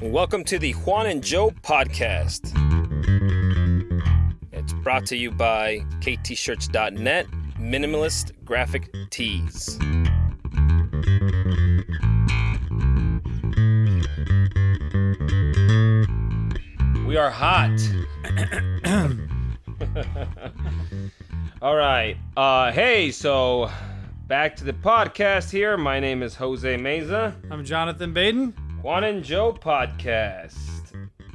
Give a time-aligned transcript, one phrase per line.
[0.00, 2.52] Welcome to the Juan and Joe podcast.
[4.52, 7.26] It's brought to you by ktshirts.net,
[7.58, 9.78] minimalist graphic tees.
[17.06, 17.78] We are hot.
[21.62, 22.16] All right.
[22.36, 23.70] Uh, hey, so
[24.32, 25.76] back to the podcast here.
[25.76, 27.34] My name is Jose Meza.
[27.50, 28.54] I'm Jonathan Baden.
[28.80, 30.56] Juan and Joe podcast.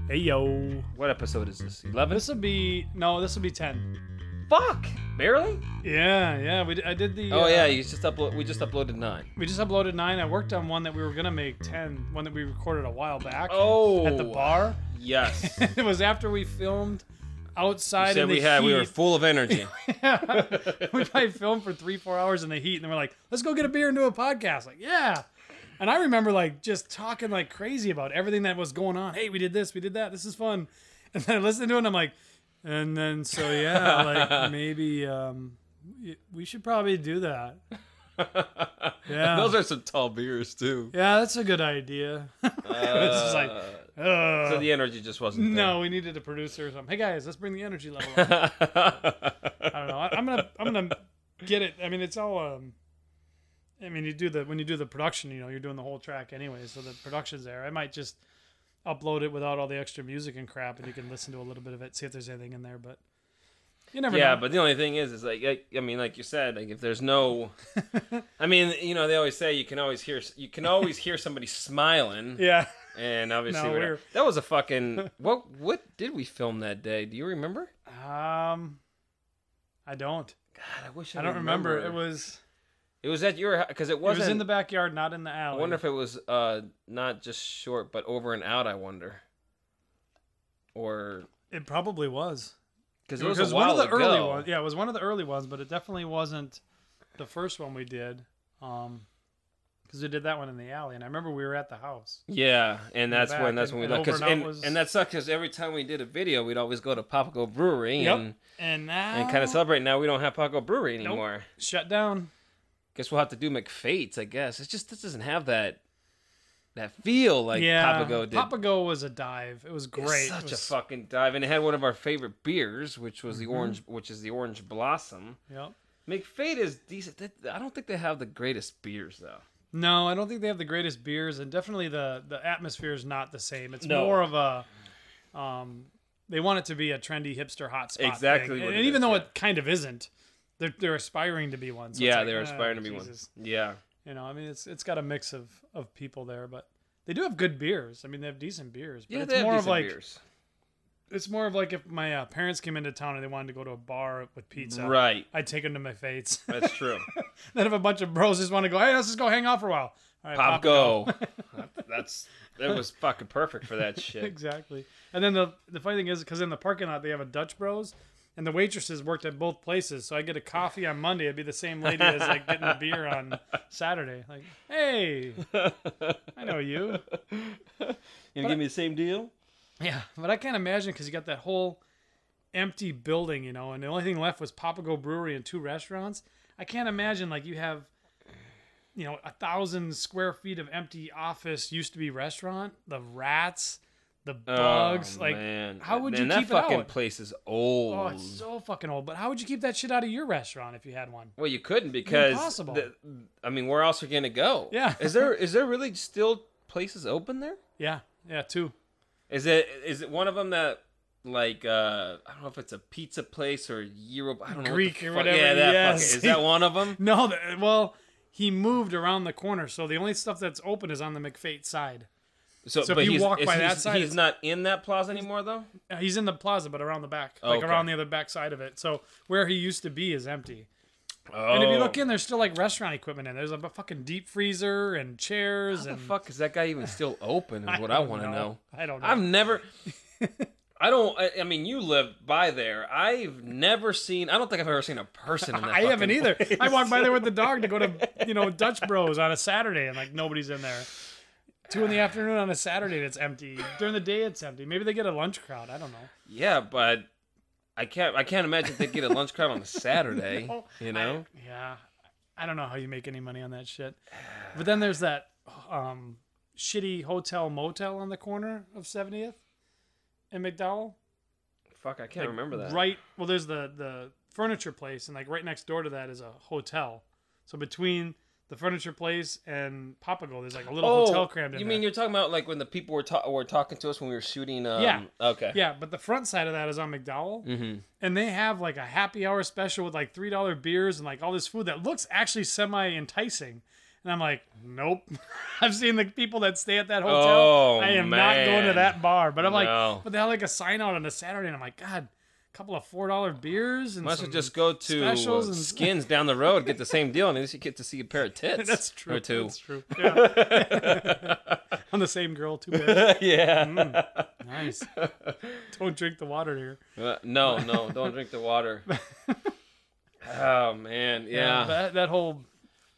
[0.07, 0.81] Hey yo.
[0.95, 1.83] What episode is this?
[1.83, 2.15] 11?
[2.15, 3.21] This will be no.
[3.21, 3.99] This will be ten.
[4.49, 4.87] Fuck!
[5.15, 5.59] Barely?
[5.83, 6.63] Yeah, yeah.
[6.63, 7.31] We d- I did the.
[7.33, 8.35] Oh uh, yeah, you just upload.
[8.35, 9.25] We just uploaded nine.
[9.37, 10.17] We just uploaded nine.
[10.17, 12.03] I worked on one that we were gonna make ten.
[12.13, 13.51] One that we recorded a while back.
[13.53, 14.07] Oh.
[14.07, 14.73] At the bar.
[14.99, 15.61] Yes.
[15.77, 17.03] it was after we filmed
[17.57, 18.61] outside Said in the we had.
[18.61, 18.67] heat.
[18.67, 19.65] We were full of energy.
[19.87, 23.43] we probably filmed for three, four hours in the heat, and then we're like, "Let's
[23.43, 25.23] go get a beer and do a podcast." Like, yeah.
[25.79, 29.13] And I remember like just talking like crazy about everything that was going on.
[29.13, 30.11] Hey, we did this, we did that.
[30.11, 30.67] This is fun.
[31.13, 32.11] And then I listened to it, and I'm like,
[32.65, 35.53] and then so yeah, like maybe um,
[36.33, 37.55] we should probably do that.
[39.09, 39.37] Yeah.
[39.37, 40.91] Those are some tall beers too.
[40.93, 42.27] Yeah, that's a good idea.
[42.43, 43.51] it's just like,
[43.97, 46.89] So the energy just wasn't no, we needed a producer or something.
[46.89, 48.53] Hey guys, let's bring the energy level up.
[48.61, 49.97] I don't know.
[49.97, 50.89] I, I'm gonna I'm gonna
[51.45, 51.75] get it.
[51.83, 52.37] I mean, it's all.
[52.37, 52.73] Um,
[53.83, 55.83] I mean, you do the when you do the production, you know, you're doing the
[55.83, 57.63] whole track anyway, so the production's there.
[57.63, 58.17] I might just
[58.85, 61.43] upload it without all the extra music and crap, and you can listen to a
[61.43, 62.77] little bit of it, see if there's anything in there.
[62.77, 62.97] But
[63.93, 64.41] you never yeah, know.
[64.41, 66.81] but the only thing is, is like, I, I mean, like you said, like if
[66.81, 67.51] there's no,
[68.39, 71.17] I mean, you know, they always say you can always hear, you can always hear
[71.17, 72.37] somebody smiling.
[72.39, 72.65] yeah,
[72.97, 75.49] And obviously, No, we're- we're- that was a fucking what?
[75.51, 77.05] What did we film that day?
[77.05, 77.69] Do you remember?
[78.05, 78.79] um,
[79.85, 80.33] I don't.
[80.55, 81.77] God, I wish I, I don't remember.
[81.79, 82.39] It was
[83.03, 85.29] It was at your because it it wasn't was in the backyard, not in the
[85.29, 85.39] alley.
[85.39, 85.59] I alley.
[85.61, 88.65] wonder if it was uh not just short, but over and out.
[88.67, 89.21] I wonder,
[90.73, 92.55] or it probably was.
[93.05, 93.95] because It it was a one of the ago.
[93.97, 94.47] early ones.
[94.47, 96.59] Yeah, it was one of the early ones, but it definitely wasn't
[97.17, 98.25] the first one we did.
[98.61, 99.01] Um,
[99.87, 101.77] because we did that one in the alley, and I remember we were at the
[101.77, 102.19] house.
[102.27, 104.09] Yeah, and that's back, when that's and- when we and left.
[104.11, 106.05] 'cause- over and and, out was- and that sucked because every time we did a
[106.05, 108.17] video, we'd always go to Papago Brewery Yep.
[108.19, 109.81] and And now and kind of celebrate.
[109.81, 111.07] Now we don't have Papago Brewery Nope.
[111.07, 111.43] anymore.
[111.57, 112.31] shut down.
[112.95, 114.17] Guess we'll have to do McFates.
[114.17, 115.81] I guess it's just this doesn't have that
[116.75, 118.33] that feel like yeah, Papago did.
[118.37, 119.63] Papago was a dive.
[119.65, 120.27] It was It's great.
[120.27, 123.23] such It was- a fucking dive, and it had one of our favorite beers, which
[123.23, 123.53] was the Mm-hmm.
[123.55, 125.37] orange, which is the orange blossom.
[125.51, 125.73] Yep.
[126.07, 127.19] McFate is decent.
[127.51, 129.41] I don't think they have the greatest beers though.
[129.73, 133.05] No, I don't think they have the greatest beers, and definitely the the atmosphere is
[133.05, 133.73] not the same.
[133.73, 134.05] It's No.
[134.05, 134.65] more of a,
[135.37, 135.85] um,
[136.29, 138.07] they want it to be a trendy hipster hotspot.
[138.07, 138.65] Exactly thing.
[138.65, 139.21] what and, it even is, though yeah.
[139.21, 140.09] it kind of isn't,
[140.59, 141.93] they're they're aspiring to be one.
[141.93, 143.29] So it's yeah, like, they're ah, aspiring to be Jesus.
[143.35, 143.45] one.
[143.45, 143.73] Yeah,
[144.05, 146.67] You know, I mean, it's it's got a mix of of people there, but
[147.05, 148.03] they do have good beers.
[148.03, 149.05] I mean, they have decent beers.
[149.05, 150.19] But yeah, it's they have more of decent like beers.
[151.11, 153.53] It's more of like if my uh, parents came into town and they wanted to
[153.53, 154.87] go to a bar with pizza.
[154.87, 156.39] Right, I'd take them to McFates.
[156.47, 156.99] that's true.
[157.53, 159.45] then if a bunch of bros just want to go, hey, let's just go hang
[159.45, 159.93] out for a while.
[160.25, 161.05] All right, Papago.
[161.55, 161.63] go.
[161.87, 162.27] that's
[162.59, 164.23] that was fucking perfect for that shit.
[164.23, 164.85] exactly.
[165.13, 167.25] And then the the funny thing is, because in the parking lot they have a
[167.25, 167.95] Dutch Bros,
[168.35, 170.05] and the waitresses worked at both places.
[170.05, 172.67] So I get a coffee on Monday, it'd be the same lady as like getting
[172.67, 174.25] a beer on Saturday.
[174.27, 175.33] Like, hey,
[176.35, 176.99] I know you.
[178.37, 179.31] You gonna give me the same deal?
[179.79, 181.81] Yeah, but I can't imagine because you got that whole
[182.53, 186.23] empty building, you know, and the only thing left was Papago Brewery and two restaurants.
[186.57, 187.85] I can't imagine like you have,
[188.95, 193.79] you know, a thousand square feet of empty office used to be restaurant, the rats,
[194.25, 195.17] the oh, bugs.
[195.17, 195.79] oh, like, man.
[195.81, 196.87] how would man, you that keep it fucking out?
[196.87, 197.95] place is old.
[197.95, 199.05] Oh, it's so fucking old.
[199.05, 201.31] But how would you keep that shit out of your restaurant if you had one?
[201.37, 202.73] Well, you couldn't because Impossible.
[202.73, 202.93] the-
[203.43, 204.69] I mean, where else are you gonna go?
[204.71, 204.95] Yeah.
[204.99, 207.55] is there is there really still places open there?
[207.79, 208.73] Yeah, yeah, two.
[209.29, 210.79] Is it is it one of them that
[211.23, 214.73] like uh I don't know if it's a pizza place or Euro I don't know
[214.73, 216.03] Greek what or whatever, Yeah, that yes.
[216.03, 216.95] fucking, is that one of them?
[216.99, 217.95] No, the, well,
[218.31, 221.65] he moved around the corner, so the only stuff that's open is on the McFate
[221.65, 222.07] side.
[222.67, 225.63] So, So if you walk by that side, he's not in that plaza anymore though.
[225.89, 227.65] Uh, He's in the plaza, but around the back, like Okay.
[227.67, 228.77] around the other back side of it.
[228.77, 230.67] So where he used to be is empty.
[231.33, 232.01] Oh, And if you look oh.
[232.01, 233.35] in, there's still like restaurant equipment in.
[233.35, 236.01] There's a fucking deep freezer and chairs how the and.
[236.01, 237.67] fuck is that guy even still open?
[237.67, 238.57] Is what I don't want to know.
[238.75, 239.07] I don't know.
[239.07, 239.61] I've never.
[240.79, 241.17] I don't.
[241.17, 242.91] I, I mean, you live by there.
[242.91, 244.29] I've never seen.
[244.29, 245.71] I don't think I've ever seen a person in that.
[245.71, 246.35] I haven't either.
[246.35, 246.57] place.
[246.59, 249.31] I walked by there with the dog to go to you know Dutch Bros on
[249.31, 250.83] a Saturday, and like nobody's in there.
[251.69, 253.59] Two in the afternoon on a Saturday, and it's empty.
[253.77, 254.65] During the day, it's empty.
[254.65, 255.69] Maybe they get a lunch crowd.
[255.69, 256.09] I don't know.
[256.25, 256.99] Yeah, but
[257.77, 258.15] I can't.
[258.15, 260.47] I can't imagine they get a lunch crowd on a Saturday.
[260.47, 261.25] No, you know.
[261.45, 261.75] Yeah,
[262.37, 263.95] I don't know how you make any money on that shit.
[264.55, 265.27] But then there's that
[265.69, 266.17] um,
[266.57, 269.35] shitty hotel motel on the corner of 70th
[270.31, 270.95] and McDowell.
[271.81, 272.71] Fuck, I can't Like, remember that.
[272.73, 272.97] Right.
[273.17, 276.31] Well, there's the the furniture place, and like right next door to that is a
[276.31, 277.03] hotel.
[277.45, 278.15] So between
[278.49, 281.69] the furniture place and Papago, there's like a little hotel crammed in Oh, you there.
[281.69, 284.09] mean you're talking about like when the people were ta- were talking to us when
[284.09, 284.65] we were shooting?
[284.65, 285.01] Um, Yeah.
[285.19, 285.51] Okay.
[285.55, 287.79] yeah, but the front side of that is on McDowell, Mm-hmm.
[288.01, 291.21] and they have like a happy hour special with like three dollar beers and like
[291.21, 293.61] all this food that looks actually semi enticing.
[294.03, 295.01] And I'm like, nope.
[295.61, 297.27] I've seen the people that stay at that hotel.
[297.27, 299.33] Oh, I am not going to that bar.
[299.33, 299.67] But I'm like,
[300.03, 302.07] but they have like a sign out on a Saturday, and I'm like, God,
[302.57, 306.05] couple of four dollar beers and Might well just go to uh, specials and- Skins
[306.05, 308.03] down the road, get the same deal, and at least you get to see a
[308.03, 308.67] pair of tits.
[308.67, 309.15] That's true.
[309.15, 309.43] Or two.
[309.43, 309.83] That's true.
[309.99, 311.35] Yeah.
[311.93, 313.19] I'm the same girl, too bad.
[313.21, 313.65] yeah.
[313.65, 314.05] Mm.
[314.47, 314.83] Nice.
[315.77, 316.79] Don't drink the water here.
[316.97, 318.81] Uh, no, no, don't drink the water.
[320.39, 321.63] oh man, yeah.
[321.65, 322.41] That, that whole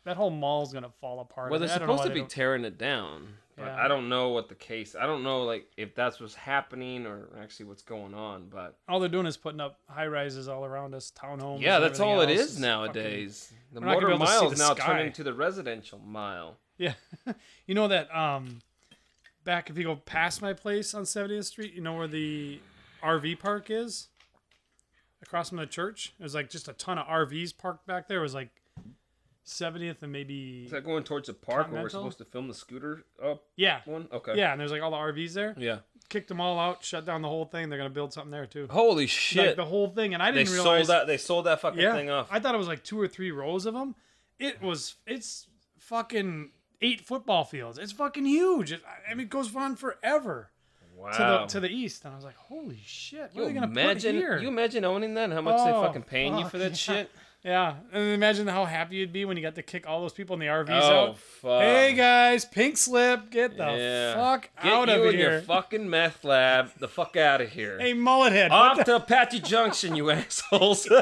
[0.05, 1.51] that whole mall's gonna fall apart.
[1.51, 3.27] well, they're I don't know supposed to be tearing it down,
[3.59, 3.83] but Yeah.
[3.83, 4.95] I don't know what the case.
[4.99, 8.47] I don't know like if that's what's happening or actually what's going on.
[8.49, 11.61] But all they're doing is putting up high rises all around us, townhomes.
[11.61, 12.31] yeah, that's all else.
[12.31, 13.51] is It's nowadays.
[13.73, 14.85] The not gonna motor be able to see mile is now sky.
[14.87, 16.57] turning to the residential mile.
[16.77, 16.93] yeah,
[17.67, 18.59] you know that um,
[19.43, 22.59] back if you go past my place on 70th Street, you know where the
[23.03, 24.07] RV park is,
[25.21, 26.13] across from the church.
[26.19, 28.19] There's like just a ton of RVs parked back there.
[28.19, 28.49] It was like
[29.49, 32.53] 70th and maybe Is that going towards the park where we're supposed to film the
[32.53, 34.07] scooter up yeah, one?
[34.13, 34.35] Okay.
[34.37, 34.51] yeah.
[34.51, 35.55] And there's like all the RVs there.
[35.57, 35.79] Yeah.
[36.07, 37.69] Kicked them all out, shut down the whole thing.
[37.69, 38.67] They're gonna build something there too.
[38.69, 39.55] Holy Like shit!
[39.55, 41.05] the whole thing, and I didn't sold realize that.
[41.05, 42.27] They sold that fucking yeah, thing off.
[42.31, 43.93] I thought it was like two or three rows of them.
[44.39, 44.95] It was.
[45.05, 45.45] It's
[45.77, 46.49] fucking
[46.81, 47.77] eight football fields.
[47.77, 48.71] It's fucking huge.
[48.71, 50.49] It, I mean, it goes on forever
[50.95, 51.11] wow.
[51.11, 52.05] to the to the east.
[52.05, 53.21] And I was like, holy shit!
[53.21, 54.15] What you are they gonna imagine?
[54.15, 54.39] put here?
[54.39, 55.25] You imagine owning that?
[55.25, 56.75] and How much they Oh, fucking paying you for that yeah.
[56.75, 57.11] shit?
[57.43, 60.33] Yeah, and imagine how happy you'd be when you got to kick all those people
[60.33, 61.17] in the RVs Oh out.
[61.17, 61.61] fuck!
[61.61, 64.15] Hey guys, pink slip, get the Yeah.
[64.15, 65.31] fuck Get out of here!
[65.31, 67.79] your fucking meth lab the fuck out of here.
[67.79, 68.51] hey, mullet head.
[68.51, 70.85] Off the- to Apache Junction, you assholes.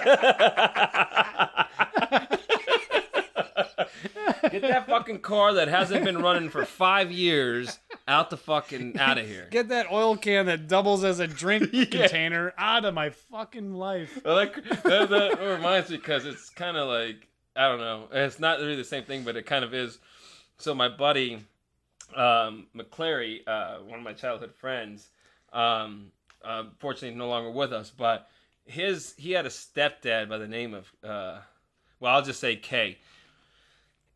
[4.41, 9.17] Get that fucking car that hasn't been running for five years out the fucking out
[9.17, 9.47] of here.
[9.51, 14.19] Get that oil can that doubles as a drink container out of my fucking life.
[14.25, 18.07] Like that, that reminds me because it's kind of like I don't know.
[18.11, 19.99] It's not really the same thing, but it kind of is.
[20.57, 21.43] So my buddy
[22.15, 25.09] um, McClary, uh, one of my childhood friends,
[25.53, 26.11] um,
[26.43, 28.27] uh, fortunately no longer with us, but
[28.65, 31.39] his he had a stepdad by the name of uh,
[31.99, 32.97] well, I'll just say K.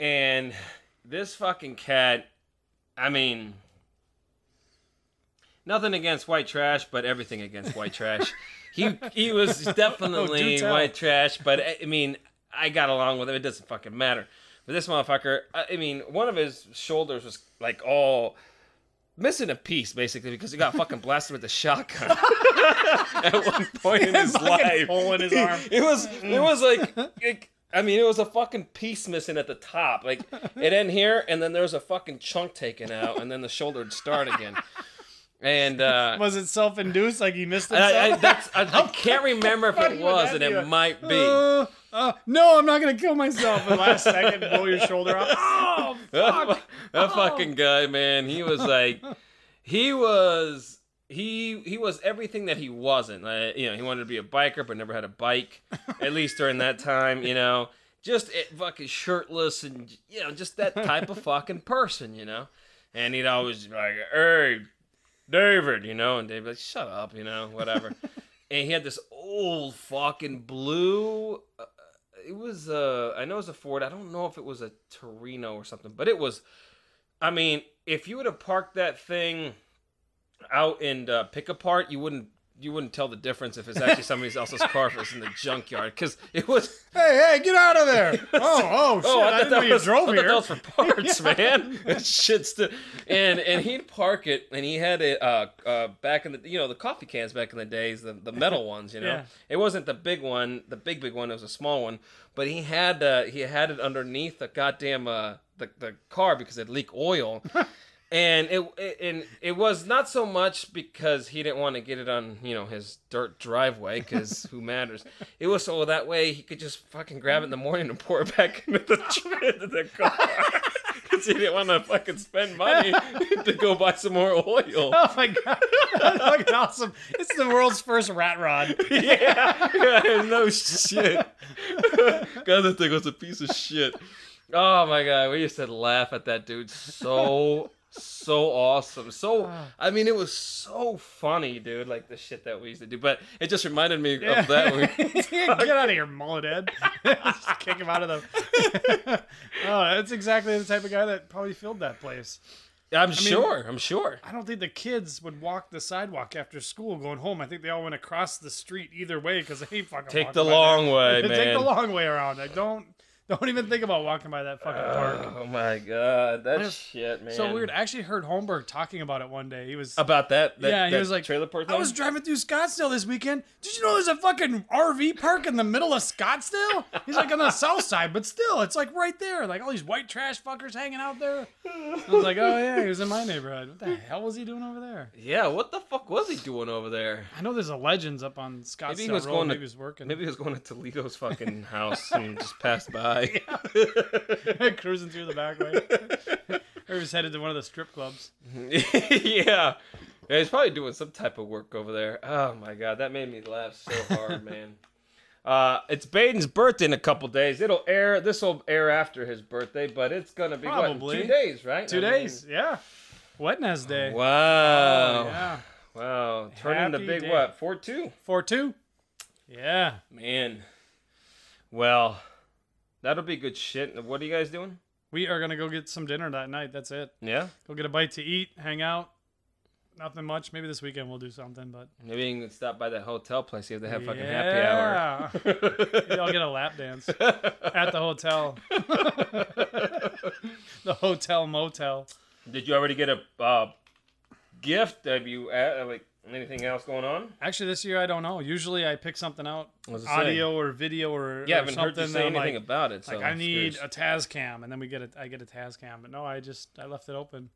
[0.01, 0.55] And
[1.05, 2.25] this fucking cat,
[2.97, 3.53] I mean,
[5.63, 8.33] nothing against white trash, but everything against white trash.
[8.73, 10.73] he he was oh, definitely tell.
[10.73, 12.17] white trash, but I mean,
[12.51, 13.35] I got along with him.
[13.35, 14.27] It doesn't fucking matter.
[14.65, 18.35] But this motherfucker, I I mean, one of his shoulders was like all
[19.17, 22.09] missing a piece basically because he got fucking blasted with a shotgun
[23.23, 24.87] at one point in his life.
[24.87, 25.59] hole in his arm.
[25.69, 29.47] It was it was like, like I mean it was a fucking piece missing at
[29.47, 30.03] the top.
[30.03, 30.21] Like
[30.55, 33.49] it ended here and then there was a fucking chunk taken out and then the
[33.49, 34.55] shoulder would start again.
[35.41, 37.19] And uh Was it self-induced?
[37.21, 37.91] Like he missed himself?
[37.93, 41.19] I, I, that's, I, I can't remember if it was, and it might be.
[41.19, 43.67] Uh, uh, no, I'm not gonna kill myself.
[43.69, 45.97] And last second, blow your shoulder off.
[46.13, 46.59] Oh, fuck.
[46.91, 49.01] that fucking guy, man, he was like,
[49.61, 50.80] he was,
[51.11, 53.23] he he was everything that he wasn't.
[53.23, 55.61] Like, you know, he wanted to be a biker, but never had a bike,
[56.01, 57.23] at least during that time.
[57.23, 57.69] You know,
[58.01, 62.15] just it, fucking shirtless and you know, just that type of fucking person.
[62.15, 62.47] You know,
[62.93, 64.59] and he'd always be like, "Hey,
[65.29, 67.87] David," you know, and David like, "Shut up," you know, whatever.
[68.51, 71.41] and he had this old fucking blue.
[71.59, 71.65] Uh,
[72.25, 73.83] it was uh, I know it was a Ford.
[73.83, 76.41] I don't know if it was a Torino or something, but it was.
[77.23, 79.53] I mean, if you would have parked that thing
[80.51, 82.27] out and uh, pick apart, you wouldn't
[82.63, 85.29] you wouldn't tell the difference if it's actually somebody else's car if it's in the
[85.35, 86.77] junkyard because it was.
[86.93, 88.19] Hey, hey, get out of there!
[88.33, 89.09] Oh, oh, shit!
[89.09, 90.27] Oh, I, I, thought didn't know that you was, drove I here.
[90.27, 91.79] that was for parts, man.
[92.03, 92.69] Shit's the
[93.07, 96.57] and and he'd park it, and he had it uh, uh back in the you
[96.57, 99.07] know the coffee cans back in the days, the the metal ones, you know.
[99.07, 99.23] Yeah.
[99.47, 101.29] It wasn't the big one, the big big one.
[101.29, 101.99] It was a small one,
[102.35, 106.57] but he had uh, he had it underneath the goddamn uh the the car because
[106.57, 107.41] it leaked oil.
[108.11, 111.97] And it, it and it was not so much because he didn't want to get
[111.97, 115.05] it on you know his dirt driveway because who matters.
[115.39, 117.97] It was so that way he could just fucking grab it in the morning and
[117.97, 118.95] pour it back into the
[119.55, 120.13] into the car
[121.03, 122.91] because he didn't want to fucking spend money
[123.45, 124.91] to go buy some more oil.
[124.93, 125.63] Oh my god,
[125.97, 126.93] that's fucking awesome!
[127.17, 128.75] It's the world's first rat rod.
[128.89, 131.25] yeah, yeah, no shit.
[132.45, 133.95] God, that thing was a piece of shit.
[134.53, 139.11] Oh my god, we used to laugh at that dude so so awesome.
[139.11, 139.67] So Ah.
[139.77, 141.87] I mean, it was so funny, dude.
[141.87, 142.97] Like the shit that we used to do.
[142.97, 144.39] But it just reminded me Yeah.
[144.39, 144.75] of that.
[144.75, 146.71] We, Get out of here, mullet head.
[147.05, 149.23] Just kick him out of the.
[149.67, 152.39] oh, that's exactly the type of guy that probably filled that place.
[152.93, 153.63] I'm sure.
[153.67, 154.19] I'm sure.
[154.23, 157.39] I don't think the kids would walk the sidewalk after school going home.
[157.39, 160.43] I think they all went across the street either way because they fucking Take the
[160.43, 161.29] long way, man.
[161.31, 162.41] Take the long way around.
[162.41, 162.85] I don't
[163.39, 165.33] don't even think about walking by that fucking oh park.
[165.39, 167.33] Oh my god, that It's shit, man.
[167.33, 167.69] So weird.
[167.71, 169.67] I actually heard Holmberg talking about it one day.
[169.67, 170.59] He was about that.
[170.61, 171.69] that Yeah, he that was like, trailer park.
[171.71, 173.43] I was driving through Scottsdale this weekend.
[173.61, 176.85] Did you know there's a fucking RV park in the middle of Scottsdale?
[177.05, 179.47] He's like on the south side, but still, it's like right there.
[179.47, 181.47] Like all these white trash fuckers hanging out there.
[181.69, 183.69] I was like, oh yeah, he was in my neighborhood.
[183.69, 185.11] What the hell was he doing over there?
[185.17, 187.25] Yeah, what the fuck was he doing over there?
[187.37, 189.33] I know there's a Legends up on Scottsdale Maybe he was Road.
[189.33, 190.07] going to- Maybe he was working.
[190.07, 193.20] Maybe he was going to Toledo's fucking house and just passed by.
[194.77, 195.81] cruising through the back way.
[196.89, 198.31] or he was headed to one of the strip clubs.
[198.53, 199.75] yeah.
[200.29, 202.19] Yeah, he's probably doing some type of work over there.
[202.23, 204.75] Oh my god, that made me laugh so hard, man.
[205.43, 207.59] Uh, it's Baden's birthday in a couple days.
[207.61, 208.21] It'll air.
[208.21, 211.23] This will air after his birthday, but it's gonna be what, Probably.
[211.23, 211.87] two days, right?
[211.87, 212.77] Two I mean- days, yeah.
[213.37, 214.13] Wednesday.
[214.13, 214.23] Wow.
[214.23, 215.57] Oh, yeah.
[215.95, 216.51] Wow.
[216.57, 217.29] Turning the big day.
[217.29, 217.57] what?
[217.57, 218.11] Four two.
[218.23, 218.73] Four two.
[219.49, 219.95] Yeah.
[220.11, 220.63] Man.
[221.71, 222.21] Well,
[223.01, 224.03] that'll be good shit.
[224.03, 224.79] What are you guys doing?
[225.11, 226.71] We are gonna go get some dinner that night.
[226.71, 227.11] That's it.
[227.21, 227.47] Yeah.
[227.67, 229.11] Go get a bite to eat, hang out.
[229.99, 230.53] Nothing much.
[230.53, 233.65] Maybe this weekend we'll do something, but Maybe you can stop by that hotel place.
[233.67, 234.93] See if they have fucking happy hour.
[234.93, 235.53] yeah.
[236.07, 238.57] Maybe I'll get a lap dance at the hotel.
[240.85, 242.07] the hotel motel.
[242.49, 243.71] Did you already get a uh,
[244.61, 245.05] gift?
[245.05, 247.33] Have you uh, like anything else going on?
[247.41, 248.39] Actually, this year I don't know.
[248.39, 250.11] Usually I pick something out, What was it say?
[250.11, 252.91] audio or video or, Yeah, I haven't something heard you say I'm anything like, about
[252.91, 253.05] it.
[253.05, 253.79] So like I need curious.
[253.81, 255.13] a Taz cam, and then we get it.
[255.19, 257.49] I get a Taz cam, but no, I just I left it open.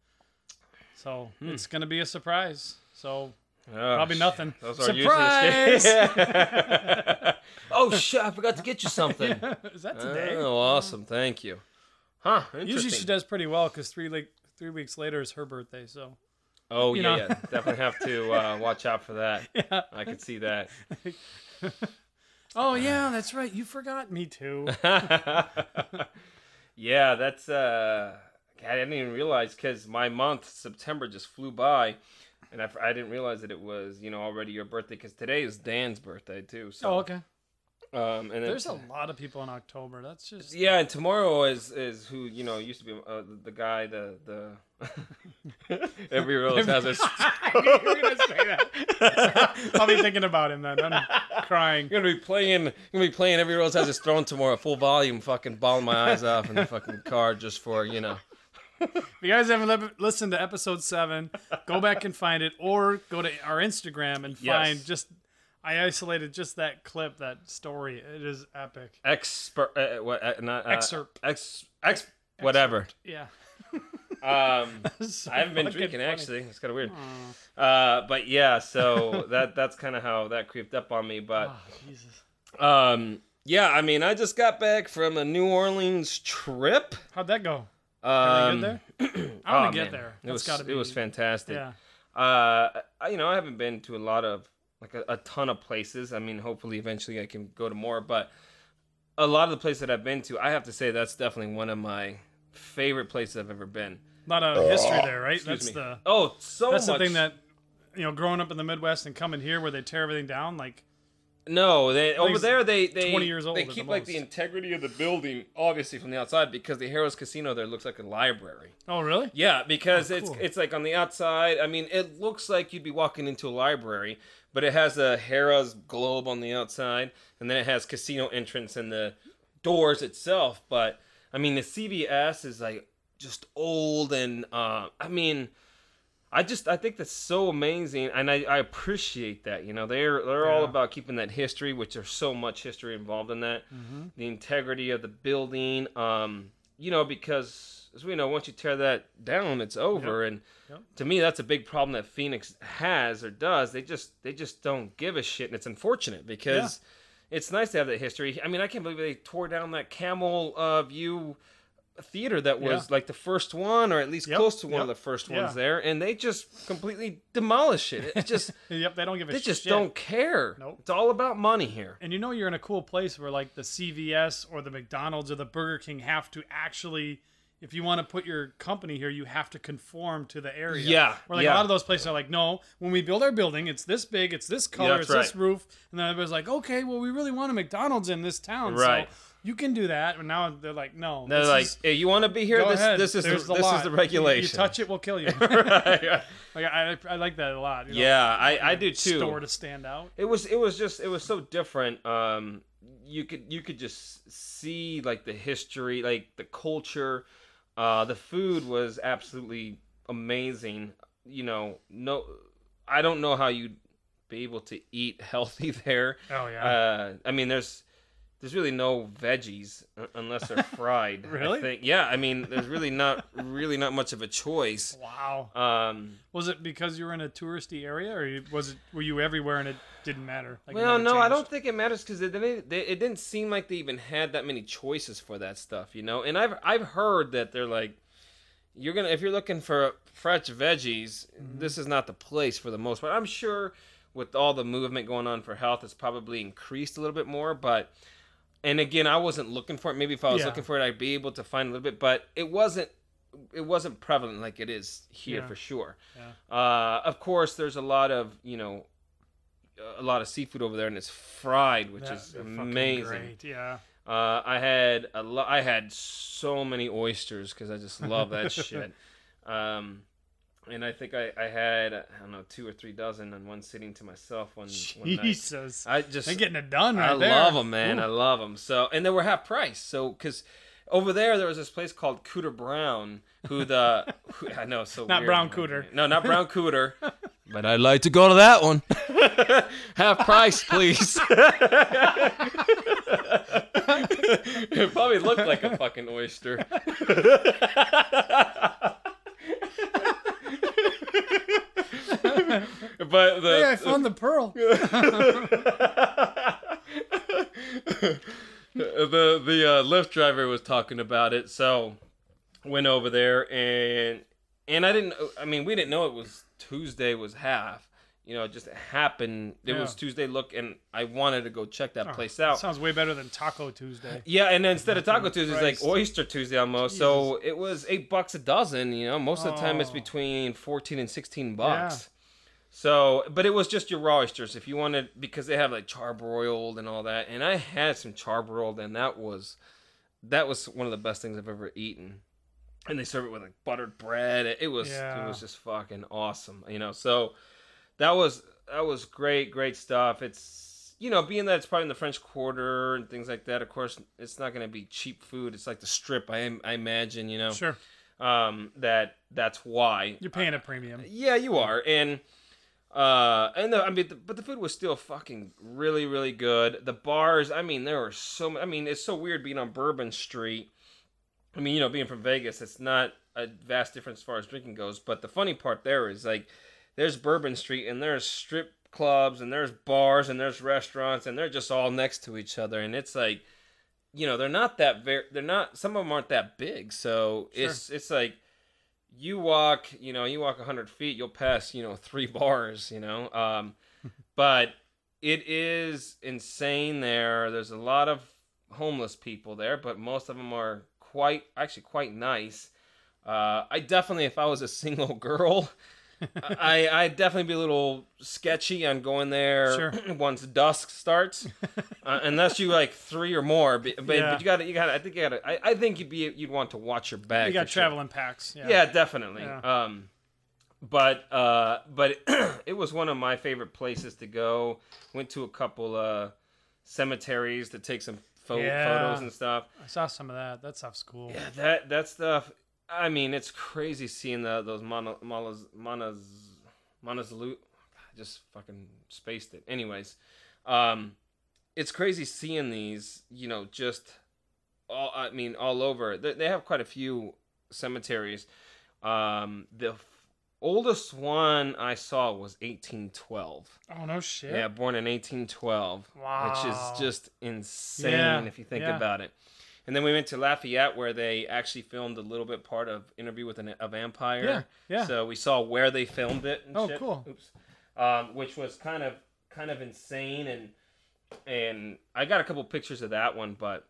[0.95, 1.49] So Hmm.
[1.49, 2.75] it's gonna be a surprise.
[2.93, 3.33] So
[3.67, 4.19] Oh, probably shit.
[4.19, 4.53] nothing.
[4.61, 5.83] Those are Surprise!
[5.85, 7.33] usually
[7.71, 8.21] oh shit!
[8.21, 9.31] I forgot to get you something.
[9.73, 10.35] is that today?
[10.35, 11.03] Oh, awesome!
[11.05, 11.59] Thank you.
[12.19, 12.43] Huh?
[12.63, 15.85] Usually she does pretty well because three like three weeks later is her birthday.
[15.87, 16.15] So
[16.71, 17.27] Oh you yeah, yeah.
[17.27, 19.47] Definitely have to uh, watch out for that.
[19.53, 19.81] yeah.
[19.93, 20.69] I can see that.
[22.55, 23.53] Oh yeah, that's right.
[23.53, 24.67] You forgot me too.
[26.75, 28.15] yeah, that's uh,
[28.61, 31.95] God, I didn't even realize because my month September just flew by,
[32.53, 35.43] and I, I didn't realize that it was you know already your birthday because today
[35.43, 36.71] is Dan's birthday too.
[36.71, 37.19] So oh okay.
[37.95, 40.01] Um, and then There's a lot of people in October.
[40.01, 43.39] That's just yeah, and tomorrow is is who you know used to be uh, the,
[43.45, 44.51] the guy the the
[46.11, 48.57] every rose has a I knew you were gonna say
[48.99, 49.55] that.
[49.75, 50.77] I'll be thinking about him then.
[50.93, 51.03] I'm
[51.43, 51.87] crying.
[51.89, 52.63] You're gonna be playing.
[52.63, 53.39] You're Gonna be playing.
[53.39, 56.65] Every rose has its thorn tomorrow, full volume, fucking bawling my eyes off in the
[56.65, 58.17] fucking car just for you know.
[58.81, 61.29] If you guys haven't li- listened to episode seven,
[61.65, 64.83] go back and find it, or go to our Instagram and find Yes.
[64.85, 65.07] just.
[65.65, 67.99] I isolated just that clip, that story.
[68.15, 68.91] It is epic.
[69.03, 69.71] Expert.
[69.75, 70.23] Uh, what?
[70.23, 71.19] Uh, not uh, Excerpt.
[71.23, 71.65] Ex.
[71.83, 72.05] Ex.
[72.39, 72.87] Whatever.
[73.03, 73.25] Yeah.
[74.23, 76.03] Um, So I haven't been drinking funny.
[76.03, 76.39] actually.
[76.39, 76.91] It's kind of weird.
[77.57, 77.61] Aw.
[77.61, 81.19] Uh, but yeah, so that that's kind of how that creeped up on me.
[81.19, 82.21] But Oh, Jesus.
[82.59, 86.95] um, yeah, I mean, I just got back from a New Orleans trip.
[87.11, 87.67] How'd that go?
[88.01, 88.81] Um, there?
[88.99, 89.05] I
[89.45, 89.91] oh, want to get man.
[89.91, 90.13] there.
[90.23, 90.73] It was gotta be.
[90.73, 91.55] it was fantastic.
[91.55, 91.73] Yeah.
[92.19, 92.69] Uh,
[92.99, 94.49] I, you know, I haven't been to a lot of
[94.93, 96.13] like a, a ton of places.
[96.13, 98.01] I mean, hopefully, eventually, I can go to more.
[98.01, 98.31] But
[99.17, 101.53] a lot of the places that I've been to, I have to say that's definitely
[101.55, 102.17] one of my
[102.51, 103.99] favorite places I've ever been.
[104.27, 104.67] A lot of oh.
[104.67, 105.35] history there, right?
[105.35, 105.81] Excuse That's me.
[105.81, 106.99] the oh, so that's much.
[106.99, 107.33] the thing that
[107.95, 110.57] you know, growing up in the Midwest and coming here where they tear everything down,
[110.57, 110.83] like
[111.47, 114.17] No, they over there they they 20 years old they at the keep like the
[114.17, 117.99] integrity of the building obviously from the outside because the Harrah's Casino there looks like
[117.99, 118.71] a library.
[118.87, 119.29] oh really?
[119.33, 121.59] Yeah, because Oh, it's it's like on the outside.
[121.59, 124.19] I mean, it looks like you'd be walking into a library,
[124.55, 128.77] but it has a Harrah's globe on the outside, and then it has casino entrance
[128.77, 129.13] and the
[129.63, 130.61] doors itself.
[130.69, 130.97] But
[131.33, 135.49] I mean, the CVS is like just old, and uh, I mean,
[136.31, 139.65] I just I think that's so amazing, and I, I appreciate that.
[139.65, 143.31] You know, they're they're all about keeping that history, which there's so much history involved
[143.31, 143.63] in that.
[143.73, 144.03] Mm-hmm.
[144.15, 148.75] The integrity of the building, um, you know, because as we know, once you tear
[148.75, 150.23] that down, it's over.
[150.23, 150.81] And Yep.
[150.97, 153.71] to me, that's a big problem that Phoenix has or does.
[153.71, 156.79] They just they just don't give a shit, and it's unfortunate because.
[157.31, 158.39] It's nice to have that history.
[158.41, 161.35] I mean, I can't believe they tore down that camel uh, view
[161.99, 162.87] theater that was Yeah.
[162.91, 165.41] like the first one, or at least Yep, close to one of the first yeah.
[165.41, 168.11] ones there, and they just completely demolish it.
[168.15, 169.41] It just Yep, they don't give a shit.
[169.41, 169.71] they just shit.
[169.71, 170.55] don't care.
[170.59, 170.77] Nope.
[170.81, 171.97] It's all about money here.
[171.99, 175.31] And you know you're in a cool place where like the CVS or the McDonald's
[175.31, 177.21] or the Burger King have to actually
[177.61, 180.83] if you want to put your company here, you have to conform to the area.
[180.85, 181.53] Yeah, Where like yeah.
[181.53, 184.05] a lot of those places are like, no, when we build our building, it's this
[184.05, 185.65] big, it's this color, that's it's this roof.
[185.91, 188.75] And then everybody's like, okay, well, we really want a McDonald's in this town.
[188.75, 189.07] Right.
[189.09, 190.17] So you can do that.
[190.17, 191.27] And now they're like, no.
[191.29, 192.65] They're this like, is- "Hey, you want to be here?
[192.65, 193.77] This this is There's the, this lot.
[193.77, 195.27] is the regulation." You, touch it, we'll kill you.
[195.39, 196.21] Right.
[196.55, 197.87] like I, I like that a lot.
[197.87, 199.19] you know, yeah, I, I do too.
[199.19, 200.11] Store to stand out.
[200.17, 202.03] It was it was just it was so different.
[202.05, 202.61] Um,
[203.05, 207.25] you could you could just see like the history, like the culture.
[207.77, 209.77] Uh, the food was absolutely
[210.07, 210.93] amazing.
[211.25, 212.23] You know, no,
[212.87, 213.75] I don't know how you'd
[214.29, 216.17] be able to eat healthy there.
[216.29, 216.65] Oh yeah.
[216.65, 217.83] Uh, I mean, there's
[218.41, 221.25] there's really no veggies unless they're fried.
[221.25, 221.61] I Really?
[221.61, 221.81] think.
[221.83, 224.97] Yeah, I mean, there's really not really not much of a choice.
[225.01, 225.49] wow.
[225.55, 229.19] Um, Was it because you were in a touristy area, or was it were you
[229.21, 230.59] everywhere and it didn't matter?
[230.67, 232.69] Like, well, no, I don't think it matters because it didn't.
[232.69, 236.03] They, it didn't seem like they even had that many choices for that stuff, you
[236.03, 236.21] know.
[236.23, 237.97] And I've I've heard that they're like,
[238.77, 241.59] you're gonna if you're looking for fresh veggies, Mm-hmm.
[241.59, 243.13] this is not the place for the most part.
[243.13, 243.73] I'm sure
[244.13, 247.53] with all the movement going on for health, it's probably increased a little bit more,
[247.53, 247.91] but.
[248.65, 249.93] And again, I wasn't looking for it.
[249.93, 250.47] Maybe if I was Yeah.
[250.47, 252.89] looking for it, I'd be able to find a little bit, but it wasn't.
[253.53, 255.47] It wasn't prevalent like it is here Yeah.
[255.47, 255.97] for sure.
[256.15, 256.31] Yeah.
[256.57, 258.85] Uh, of course, there's a lot of you know,
[259.97, 263.05] a lot of seafood over there, and it's fried, which That- is amazing.
[263.05, 263.43] Great.
[263.43, 263.79] Yeah.
[264.07, 268.51] Uh, I had a lo- I had so many oysters because I just love that
[268.51, 268.93] shit.
[269.45, 270.03] Um,
[270.71, 273.61] and I think I, I had I don't know two or three dozen on one
[273.61, 275.21] sitting to myself one, one night.
[275.23, 275.85] Jesus.
[275.87, 277.29] I just They're getting it done right I there.
[277.29, 277.99] love them, man.
[277.99, 278.03] Ooh.
[278.03, 278.57] I love them.
[278.57, 279.79] So, and they were half price.
[279.79, 280.43] So, because
[280.89, 285.05] over there, there was this place called Cooter Brown, who the who, I know, so
[285.05, 285.27] Not weird.
[285.27, 285.91] Brown Cooter.
[285.93, 286.93] No, not Brown Cooter.
[287.51, 288.81] but I'd like to go to that one.
[289.95, 291.19] half price, please.
[294.71, 296.65] it probably looked like a fucking oyster.
[303.09, 304.49] But the Hey, I found the pearl.
[308.73, 311.95] the the uh, Lyft driver was talking about it, so
[312.63, 314.21] went over there and
[314.67, 315.13] and I didn't.
[315.39, 317.87] I mean, we didn't know it was Tuesday was half.
[318.25, 319.53] You know, it just happened.
[319.67, 320.25] It was Tuesday.
[320.25, 322.57] Look, and I wanted to go check that Oh, place out.
[322.57, 324.23] Sounds way better than Taco Tuesday.
[324.25, 326.97] Yeah, and instead of Taco Tuesday, it's like Oyster Tuesday almost.
[326.97, 328.93] So it was eight bucks a dozen.
[328.93, 329.93] You know, most of the time it's Oh.
[329.93, 332.09] between fourteen and sixteen bucks.
[332.77, 334.57] So, but it was just your raw oysters.
[334.57, 338.11] If you wanted, because they have like charbroiled and all that, and I had some
[338.11, 339.55] charbroiled, and that was
[340.23, 342.15] that was one of the best things I've ever eaten.
[342.89, 344.57] And they serve it with like buttered bread.
[344.59, 346.65] It was it was just fucking awesome.
[346.67, 347.29] You know, so
[347.97, 350.21] that was that was great, great stuff.
[350.21, 353.61] It's you know, being that it's probably in the French Quarter and things like that.
[353.61, 355.53] Of course, it's not going to be cheap food.
[355.53, 356.29] It's like the Strip.
[356.29, 357.77] I I imagine you know Sure.
[358.19, 361.01] um, that that's why You're paying a premium.
[361.07, 362.19] yeah, you are, and
[362.95, 366.77] uh, and the, I mean, the, but the food was still fucking really, really good.
[366.85, 368.49] The bars, I mean, there were so.
[368.51, 370.71] ma- I mean, it's so weird being on Bourbon Street.
[371.55, 374.47] I mean, you know, being from Vegas, it's not a vast difference as far as
[374.47, 374.99] drinking goes.
[374.99, 376.47] But the funny part there is like,
[376.95, 381.49] there's Bourbon Street, and there's strip clubs, and there's bars, and there's restaurants, and they're
[381.49, 383.41] just all next to each other, and it's like,
[384.13, 385.23] you know, they're not that very.
[385.33, 385.77] They're not.
[385.77, 387.65] Some of them aren't that big, so Sure.
[387.65, 388.35] it's it's like
[389.17, 392.99] you walk, you know, you walk 100 feet, you'll pass, you know, three bars, you
[392.99, 393.29] know.
[393.31, 393.75] Um,
[394.35, 394.69] but
[395.21, 397.51] it is insane there.
[397.51, 398.21] There's a lot of
[398.71, 402.69] homeless people there, but most of them are quite, actually, quite nice.
[403.25, 405.69] Uh, I definitely, if I was a single girl,
[406.59, 410.13] I I'd definitely be a little sketchy on going there Sure.
[410.17, 411.47] once dusk starts,
[412.05, 413.79] uh, unless you like three or more.
[413.79, 414.31] But, but, Yeah.
[414.31, 415.99] but you got to you got to I think you got to I, I think
[415.99, 417.47] you'd be you'd want to watch your back.
[417.47, 417.81] You got for sure.
[417.83, 418.55] traveling packs.
[418.57, 418.67] Yeah.
[418.69, 419.43] Yeah, definitely.
[419.43, 419.59] Yeah.
[419.83, 420.09] Um,
[420.87, 422.17] but uh, but
[422.65, 424.79] it was one of my favorite places to go.
[425.13, 426.29] Went to a couple uh
[426.83, 428.87] cemeteries to take some pho- Yeah.
[429.09, 429.65] photos and stuff.
[429.83, 430.61] I saw some of that.
[430.61, 431.31] That stuff's cool.
[431.31, 432.51] Yeah, that that stuff.
[432.89, 436.19] I mean, it's crazy seeing the those mono, monas monas.
[437.07, 439.63] I just fucking spaced it.
[439.67, 440.15] Anyways,
[440.65, 441.13] um,
[441.75, 443.23] it's crazy seeing these.
[443.29, 444.11] You know, just
[444.89, 445.11] all.
[445.15, 446.17] I mean, all over.
[446.17, 447.33] They, they have quite a few
[447.71, 448.47] cemeteries.
[449.03, 450.05] Um, the f-
[450.61, 453.79] oldest one I saw was 1812.
[453.99, 454.51] Oh no shit.
[454.53, 456.49] Yeah, born in 1812, Wow.
[456.49, 458.95] which is just insane Yeah, if you think yeah.
[458.95, 459.31] about it.
[459.87, 463.03] And then we went to Lafayette, where they actually filmed a little bit part of
[463.17, 464.43] Interview with an, a Vampire.
[464.43, 465.05] Yeah, yeah.
[465.05, 466.63] So we saw where they filmed it.
[466.67, 466.97] And Oh, shit.
[466.99, 467.23] cool.
[467.29, 467.49] Oops.
[467.97, 469.13] Um, which was kind of
[469.49, 470.69] kind of insane, and
[471.47, 473.87] and I got a couple pictures of that one, but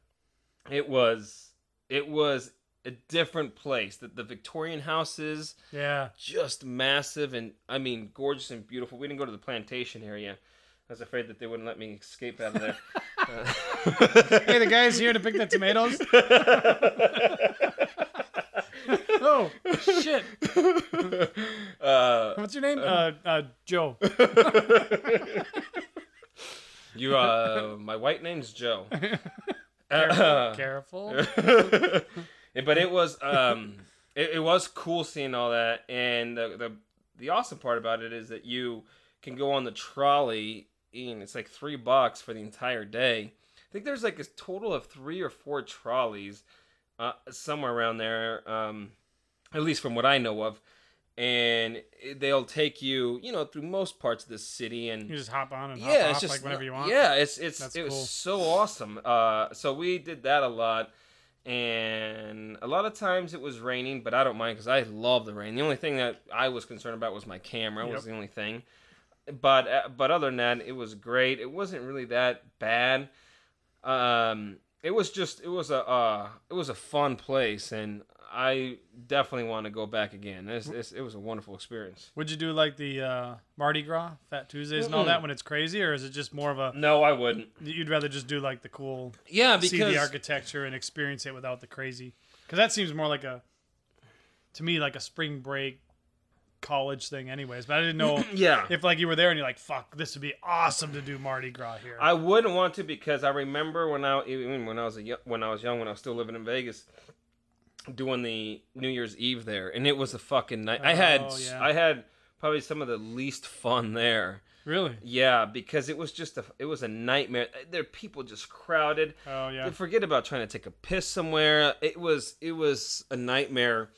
[0.70, 1.50] it was
[1.90, 2.52] it was
[2.86, 3.98] a different place.
[3.98, 6.10] The, the Victorian houses Yeah.
[6.20, 8.98] just massive and I mean gorgeous and beautiful.
[9.00, 10.38] We didn't go to the plantation area.
[10.88, 12.78] I was afraid that they wouldn't let me escape out of there.
[14.46, 16.00] Hey, the guy's here to pick the tomatoes.
[19.22, 19.50] oh
[19.82, 20.24] shit!
[21.82, 22.78] uh, What's your name?
[22.80, 23.98] Uh, uh, Joe.
[26.96, 28.86] you, uh, my white name's Joe.
[29.90, 30.54] Careful.
[30.56, 31.14] careful.
[32.54, 33.76] but it was, um,
[34.16, 36.72] it, it was cool seeing all that, and the, the
[37.18, 38.84] the awesome part about it is that you
[39.22, 43.34] can go on the trolley, and it's like three bucks for the entire day.
[43.70, 46.44] I think there's like a total of three or four trolleys,
[46.98, 48.92] uh, somewhere around there, um,
[49.54, 50.62] at least from what I know of.
[51.18, 51.82] And
[52.18, 55.54] they'll take you, you know, through most parts of the city, and You just hop
[55.54, 56.90] on and hop yeah, off it's just like whenever you want.
[56.90, 59.00] Yeah, it's it's That's it was so awesome.
[59.04, 60.92] Uh, so we did that a lot,
[61.46, 65.26] and a lot of times it was raining, but I don't mind because I love
[65.26, 65.56] the rain.
[65.56, 67.86] The only thing that I was concerned about was my camera.
[67.86, 67.96] Yep.
[67.96, 68.64] Was the only thing.
[69.32, 71.40] But uh, but other than that, it was great.
[71.40, 73.10] It wasn't really that bad.
[73.84, 78.78] Um, it was just it was a uh, it was a fun place, and I
[79.08, 80.50] definitely want to go back again.
[80.50, 82.12] It's, it's, it was a wonderful experience.
[82.16, 85.42] Would you do like the uh, Mardi Gras, Fat Tuesdays, and all that when it's
[85.42, 86.74] crazy, or is it just more of a?
[86.76, 87.48] No, I wouldn't.
[87.62, 91.34] You'd rather just do like the cool, Yeah, see because the architecture and experience it
[91.34, 92.14] without the crazy,
[92.46, 93.42] because that seems more like a,
[94.54, 95.80] to me like a spring break,
[96.66, 97.66] college thing, anyways.
[97.66, 100.16] But I didn't know yeah, if like you were there and you're like, fuck, this
[100.16, 101.98] would be awesome to do Mardi Gras here.
[102.02, 105.44] I wouldn't want to because I remember when I even when I was a when
[105.44, 106.86] I was young when I was still living in Vegas,
[107.94, 110.82] doing the New Year's Eve there, and it was a fucking night.
[110.84, 111.64] I had Oh, yeah.
[111.64, 112.06] I had
[112.40, 114.42] probably some of the least fun there.
[114.66, 114.98] really?
[115.04, 117.48] Yeah, because it was just a it was a nightmare.
[117.54, 119.14] Uh, there people just crowded.
[119.28, 119.70] Oh yeah.
[119.70, 121.76] Forget about trying to take a piss somewhere.
[121.82, 123.90] It was it was a nightmare,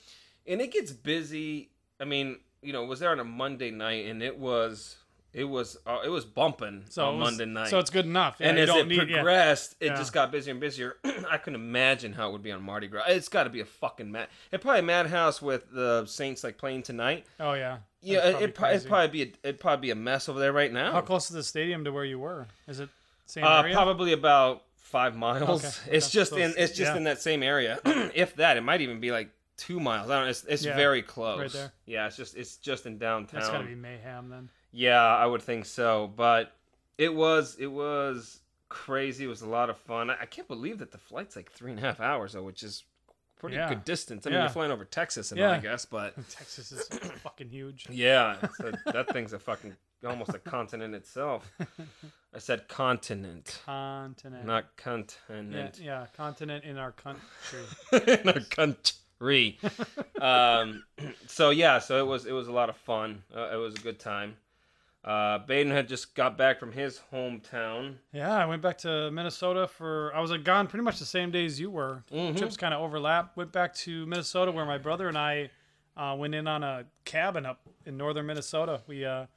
[0.45, 1.71] and it gets busy.
[1.99, 4.95] I mean, you know, was there on a Monday night, and it was
[5.33, 7.69] it was uh, it was bumping So on was- Monday night.
[7.69, 8.37] So it's good enough.
[8.39, 9.15] Yeah, and as don't it need, yeah.
[9.17, 9.95] progressed, it Yeah.
[9.95, 10.95] just got busier and busier.
[11.29, 13.03] I can imagine how it would be on Mardi Gras.
[13.07, 14.29] It's got to be a fucking mad.
[14.51, 17.25] It probably a madhouse with the Saints like playing tonight.
[17.39, 17.77] Oh yeah.
[18.01, 20.53] Yeah, it, it'd, probably it'd probably be a, it'd probably be a mess over there
[20.53, 20.91] right now.
[20.93, 22.47] How close is the stadium to where you were?
[22.67, 22.89] Is it
[23.25, 23.73] same Uh, area?
[23.75, 25.65] probably about five miles.
[25.65, 25.97] Okay.
[25.97, 27.79] It's just in it's just in that same area.
[27.85, 30.09] if that, it might even be like two miles.
[30.09, 30.29] I don't.
[30.29, 31.39] It's, it's Yeah, very close.
[31.39, 31.71] right there.
[31.85, 33.39] Yeah, it's just it's just in downtown.
[33.41, 34.49] That's gotta be mayhem then.
[34.71, 36.11] Yeah, I would think so.
[36.15, 36.53] But
[36.97, 38.39] it was it was
[38.69, 39.25] crazy.
[39.25, 40.09] It was a lot of fun.
[40.09, 42.63] I, I can't believe that the flight's like three and a half hours though, which
[42.63, 42.83] is
[43.39, 43.69] pretty Yeah.
[43.69, 44.25] good distance.
[44.25, 44.43] I mean, Yeah.
[44.43, 45.47] you're flying over Texas and Yeah.
[45.49, 46.87] all, I guess, but Texas is
[47.23, 47.87] fucking huge.
[47.89, 48.37] yeah,
[48.85, 51.49] a, that thing's a fucking almost a continent itself.
[52.33, 54.45] I said continent, Continent.
[54.45, 55.79] not yeah, continent.
[55.81, 57.21] yeah, continent in our country.
[57.93, 58.95] in our country.
[60.21, 60.83] Um,
[61.27, 63.23] so yeah, so it was it was a lot of fun.
[63.35, 64.37] Uh, it was a good time.
[65.03, 67.95] Uh, Baden had just got back from his hometown.
[68.11, 70.13] Yeah, I went back to Minnesota for.
[70.13, 72.03] I was like, gone pretty much the same days you were.
[72.11, 72.37] Mhm.
[72.37, 73.37] Trips kind of overlap.
[73.37, 75.49] Went back to Minnesota where my brother and I
[75.95, 78.81] uh, went in on a cabin up in northern Minnesota.
[78.85, 79.27] We uh,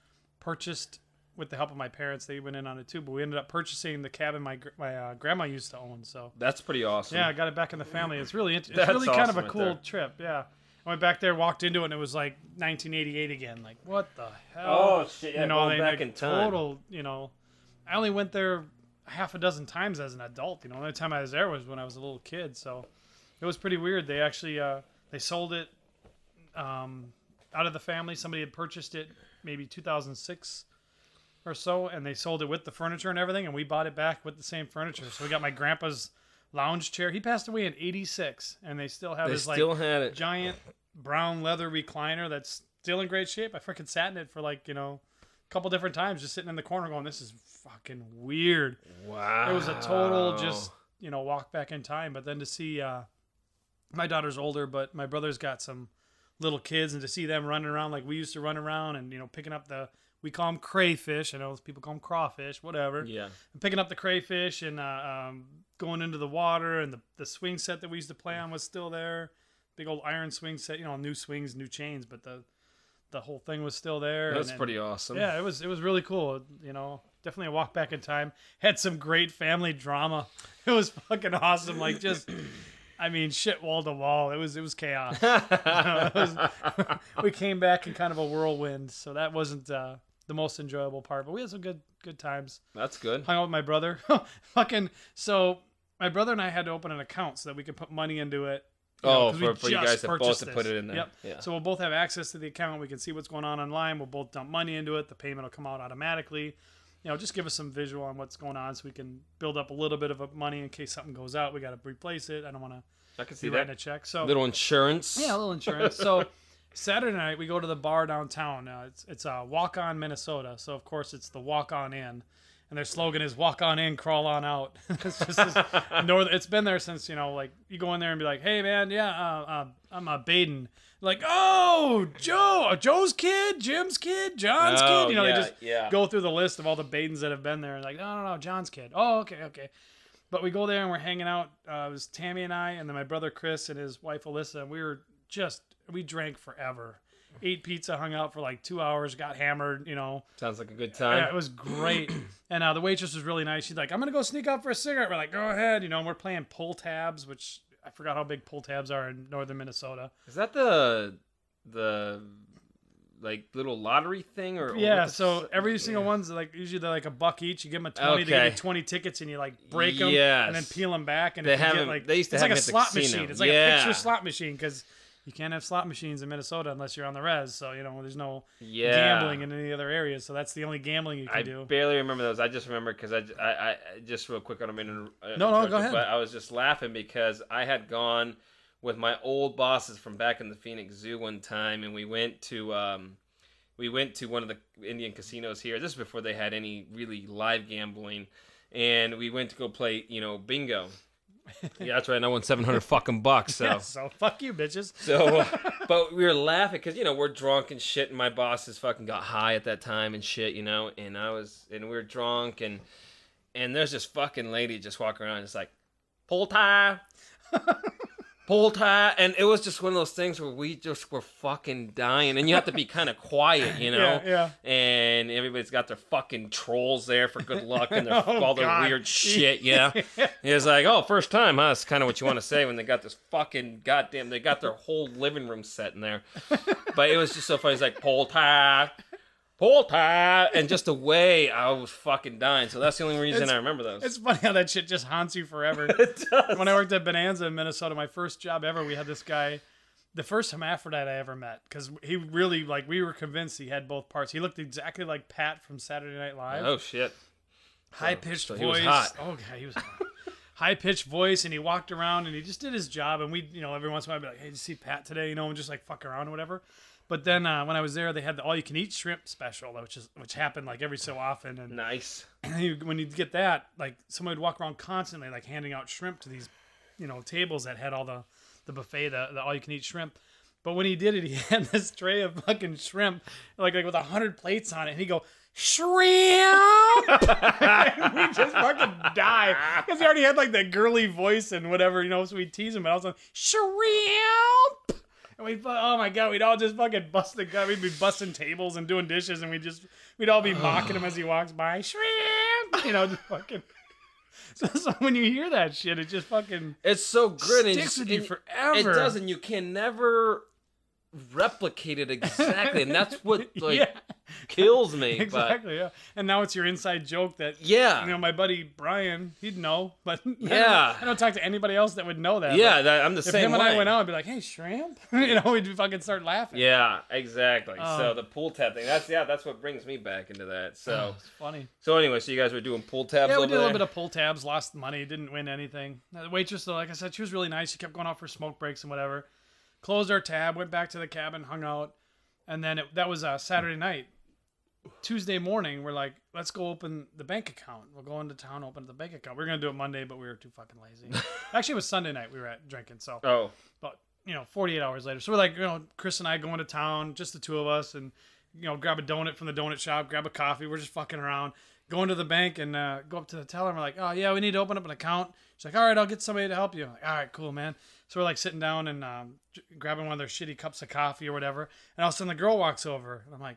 [0.41, 0.99] purchased
[1.41, 2.27] with the help of my parents.
[2.27, 4.95] They went in on it too, but we ended up purchasing the cabin my my
[4.95, 6.05] uh, grandma used to own.
[6.05, 7.17] So That's pretty awesome.
[7.17, 8.19] yeah, I got it back in the family.
[8.19, 9.81] It's really it's That's really kind of a right cool there.
[9.83, 10.15] trip.
[10.21, 10.45] Yeah.
[10.87, 13.63] I went back there, walked into it, and it was like 1988 again.
[13.63, 14.65] Like, what the hell?
[15.03, 15.35] Oh shit!
[15.35, 16.45] Yeah, you know, they, back like, in time.
[16.45, 17.31] total, you know,
[17.89, 18.65] I only went there
[19.05, 20.65] half a dozen times as an adult.
[20.65, 22.57] You know, the only time I was there was when I was a little kid.
[22.57, 22.87] So
[23.41, 24.07] it was pretty weird.
[24.07, 25.69] They actually uh, they sold it
[26.57, 27.13] um,
[27.55, 28.15] out of the family.
[28.15, 29.09] Somebody had purchased it
[29.45, 30.65] maybe 2006
[31.45, 33.47] or so, and they sold it with the furniture and everything.
[33.47, 35.05] And we bought it back with the same furniture.
[35.11, 36.11] So we got my grandpa's
[36.53, 37.11] lounge chair.
[37.11, 40.15] He passed away in '86, and they still have They his still like had it.
[40.15, 40.57] giant
[40.95, 43.55] brown leather recliner that's still in great shape.
[43.55, 46.51] I freaking sat in it for like you know a couple different times, just sitting
[46.51, 47.33] in the corner going, "This is
[47.65, 48.77] fucking weird."
[49.07, 49.51] Wow.
[49.51, 52.13] It was a total just you know walk back in time.
[52.13, 53.03] But then to see uh,
[53.95, 55.89] my daughter's older, but my brother's got some
[56.41, 59.13] little kids, and to see them running around like we used to run around, and
[59.13, 59.89] you know picking up the
[60.23, 61.35] we call them crayfish.
[61.35, 63.29] I know people call them crawfish, whatever Yeah.
[63.53, 65.45] and picking up the crayfish and uh, um,
[65.79, 68.51] going into the water and the, the swing set that we used to play on
[68.51, 69.31] was still there
[69.77, 72.43] big old iron swing set you know new swings new chains but the
[73.13, 75.17] the whole thing was still there That's and pretty awesome.
[75.17, 78.33] yeah it was it was really cool you know definitely a walk back in time.
[78.61, 80.27] Had some great family drama.
[80.67, 81.79] It was fucking awesome.
[81.79, 82.31] Like just,
[82.99, 84.31] I mean, shit wall to wall.
[84.31, 85.19] It was it was chaos.
[85.23, 86.37] It was-
[87.23, 89.97] we came back in kind of a whirlwind, so that wasn't uh,
[90.31, 91.27] the most enjoyable part.
[91.27, 92.61] But we had some good good times.
[92.75, 93.25] That's good.
[93.25, 93.99] Hung out with my brother.
[94.55, 95.59] fucking so.
[95.99, 98.21] My brother and I had to open an account so that we could put money
[98.21, 98.65] into it.
[99.05, 100.97] you know, Oh, 'cause for, for you guys to both to put it in there.
[100.97, 101.13] Yep.
[101.23, 101.41] Yeah.
[101.41, 102.81] So we'll both have access to the account.
[102.81, 103.99] We can see what's going on online.
[103.99, 105.09] We'll both dump money into it.
[105.11, 106.57] The payment will come out automatically.
[107.03, 109.59] You know, just give us some visual on what's going on so we can build
[109.59, 111.53] up a little bit of a money in case something goes out.
[111.53, 112.45] We got to replace it.
[112.47, 112.83] I don't want to
[113.19, 113.73] I can see writing that.
[113.75, 114.07] a check.
[114.07, 115.19] So Little insurance.
[115.21, 115.97] yeah, a little insurance.
[115.97, 116.25] so
[116.75, 118.69] Saturday night we go to the bar downtown.
[118.69, 120.55] Uh, it's it's uh, Walk On Minnesota.
[120.57, 122.23] So of course it's the Walk On In,
[122.71, 124.77] and their slogan is Walk On In, Crawl On Out.
[124.89, 125.55] it's just this
[126.05, 126.29] north.
[126.31, 128.63] It's been there since you know, like you go in there and be like, Hey
[128.63, 130.69] man, yeah, uh, uh, I'm a Baden.
[131.03, 135.11] Like, oh, Joe, uh, Joe's kid, Jim's kid, John's Oh, kid.
[135.13, 135.89] You know, yeah, they just yeah.
[135.91, 137.77] go through the list of all the Badens that have been there.
[137.77, 138.93] And like, no, no, no, John's kid.
[138.95, 139.71] Oh, okay, okay.
[140.31, 141.51] But we go there and we're hanging out.
[141.67, 144.61] Uh, it was Tammy and I, and then my brother Chris and his wife Alyssa.
[144.61, 147.01] And we were just we drank forever,
[147.43, 149.87] ate pizza, hung out for like two hours, got hammered.
[149.87, 151.19] You know, Sounds like a good time.
[151.19, 152.11] yeah, it was great.
[152.51, 153.65] and uh, the waitress was really nice.
[153.65, 155.89] She's like, "I'm gonna go sneak out for a cigarette." We're like, "Go ahead." You
[155.89, 159.29] know, and we're playing pull tabs, which I forgot how big pull tabs are in
[159.31, 160.11] northern Minnesota.
[160.27, 161.17] Is that the
[161.71, 162.23] the
[163.23, 166.09] like little lottery thing or Yeah, so every single yeah.
[166.09, 167.65] one's like usually they're like a buck each.
[167.65, 170.09] You give them a twenty, they give you twenty tickets, and you like break them
[170.09, 171.37] and then peel them back.
[171.37, 173.29] And They have like they used to it's have like a slot machine.
[173.31, 174.85] It's like a picture slot machine because
[175.25, 177.55] you can't have slot machines in Minnesota unless you're on the res.
[177.55, 179.19] So you know there's no yeah.
[179.19, 180.25] gambling in any other areas.
[180.25, 181.63] So that's the only gambling you can I do.
[181.63, 182.41] I barely remember those.
[182.41, 184.63] I just remember because I, I, I just real quick.
[184.63, 185.93] I don't mean to uh, No, no, go ahead.
[185.93, 188.37] But I was just laughing because I had gone
[188.83, 192.41] with my old bosses from back in the Phoenix Zoo one time, and we went
[192.43, 193.17] to um,
[193.77, 194.57] we went to one of the
[194.87, 195.79] Indian casinos here.
[195.79, 198.27] This is before they had any really live gambling,
[198.73, 200.89] and we went to go play, you know, bingo.
[201.81, 202.17] yeah, that's right.
[202.17, 203.57] And I won seven hundred fucking bucks.
[203.57, 203.65] So.
[203.65, 204.93] Yeah, so fuck you, bitches.
[204.97, 205.47] So, uh,
[205.89, 209.07] but we were laughing because you know we're drunk and shit, and my bosses fucking
[209.07, 212.03] got high at that time and shit, you know, and I was and we were
[212.03, 212.81] drunk and
[213.55, 215.71] and there's this fucking lady just walking around, just like
[216.27, 217.01] pull tie,
[218.47, 221.93] pull tie, and it was just one of those things where we just were fucking
[221.95, 224.71] dying, and you have to be kind of quiet, you know, Yeah, yeah.
[224.71, 228.67] and everybody's got their fucking trolls there for good luck and their, Oh, all their
[228.67, 228.89] God.
[228.89, 229.93] weird shit, yeah.
[230.43, 231.69] It's like, oh, first time, huh?
[231.73, 234.41] It's kind of what you want to say when they got this fucking goddamn, they
[234.41, 236.23] got their whole living room set in there.
[236.97, 237.75] But it was just so funny.
[237.75, 238.91] It's like, pull tie,
[239.61, 240.49] tie.
[240.55, 242.69] And just the way I was fucking dying.
[242.69, 244.03] So that's the only reason It's- I remember those.
[244.03, 245.87] It's funny how that shit just haunts you forever.
[245.99, 246.59] it does.
[246.59, 249.61] when I worked at Bonanza in Minnesota, my first job ever, we had this guy,
[250.15, 253.87] the first hermaphrodite I ever met, because he really like we were convinced he had
[253.87, 254.33] both parts.
[254.33, 257.13] He looked exactly like Pat from Saturday Night Live, oh, shit.
[257.93, 258.63] high pitched so voice.
[258.63, 259.17] Oh, he was hot.
[259.21, 259.85] Oh god, he was hot.
[260.55, 263.21] high pitched voice, and he walked around and he just did his job.
[263.21, 264.57] And we, you know, every once in a while, I'd be like, "Hey, did you
[264.57, 266.63] see Pat today?" You know, and just like fuck around or whatever.
[267.11, 269.23] But then uh, when I was there, they had the all you can eat shrimp
[269.27, 272.25] special, which is which happened like every so often, and Nice.
[272.45, 275.89] and you, when you get that, like somebody would walk around constantly, like handing out
[275.89, 276.49] shrimp to these,
[277.01, 278.23] you know, tables that had all the,
[278.67, 280.21] the buffet, the, the all you can eat shrimp.
[280.63, 283.25] But when he did it, he had this tray of fucking shrimp,
[283.59, 285.91] like, like with a hundred plates on it, and he go shrimp.
[287.09, 292.05] and we just fucking die because he already had like that girly voice and whatever,
[292.05, 292.25] you know.
[292.25, 295.01] So we tease him, but I was like shrimp.
[295.41, 297.67] And we, oh my god, we'd all just fucking bust the gut.
[297.67, 299.83] We'd be busting tables and doing dishes, and we just,
[300.19, 301.81] we'd all be mocking him as he walks by.
[301.81, 303.63] Shrimp, you know, just fucking.
[304.55, 307.67] So, so when you hear that shit, it just fucking It's so good.
[307.67, 308.91] and sticks you- with you and forever.
[308.91, 310.43] It does, and you can never
[311.33, 312.83] replicate it exactly.
[312.83, 313.87] And that's what, like, yeah,
[314.49, 315.17] kills me.
[315.19, 315.77] But exactly.
[315.77, 318.05] Yeah, and now it's your inside joke that yeah.
[318.05, 320.97] you know my buddy Brian, he'd know, but I don't- Yeah.
[321.01, 322.57] I don't talk to anybody else that would know that.
[322.57, 323.63] yeah, that, I'm the if same him and.
[323.63, 326.59] I went out, I'd be like, "Hey, shrimp," you know, we'd fucking start laughing.
[326.59, 327.77] Yeah, exactly.
[327.79, 327.99] Oh.
[327.99, 328.87] so um, the pull tab thing.
[328.87, 330.79] That's yeah, that's what brings me back into that.
[330.79, 331.69] So oh, it's funny.
[331.81, 333.73] so anyway, so you guys were doing pull tabs Yeah, we did a little there?
[333.75, 336.01] bit of pull tabs, lost money, didn't win anything.
[336.13, 337.73] The waitress, though, like I said, she was really nice.
[337.73, 339.27] She kept going out for smoke breaks and whatever.
[339.83, 341.95] Closed our tab, went back to the cabin, hung out,
[342.47, 344.07] and then it, that was uh, Saturday night.
[345.03, 347.85] Tuesday morning, we're like, let's go open the bank account.
[347.95, 349.37] We'll go into town, open the bank account.
[349.37, 351.09] We are gonna do it Monday, but we were too fucking lazy.
[351.53, 352.33] Actually, it was Sunday night.
[352.33, 355.21] We were at drinking, so oh, but you know, 48 hours later.
[355.21, 357.67] So we're like, you know, Chris and I going to town, just the two of
[357.67, 358.13] us, and
[358.55, 360.67] you know, grab a donut from the donut shop, grab a coffee.
[360.67, 361.53] We're just fucking around,
[361.89, 363.71] going to the bank, and uh, go up to the teller.
[363.71, 365.33] And we're like, oh yeah, we need to open up an account.
[365.57, 366.85] She's like, all right, I'll get somebody to help you.
[366.85, 367.75] I'm like, all right, cool, man.
[368.11, 369.35] So we're like sitting down and um,
[369.79, 372.27] grabbing one of their shitty cups of coffee or whatever, and all of a sudden
[372.27, 373.57] the girl walks over, and I'm like,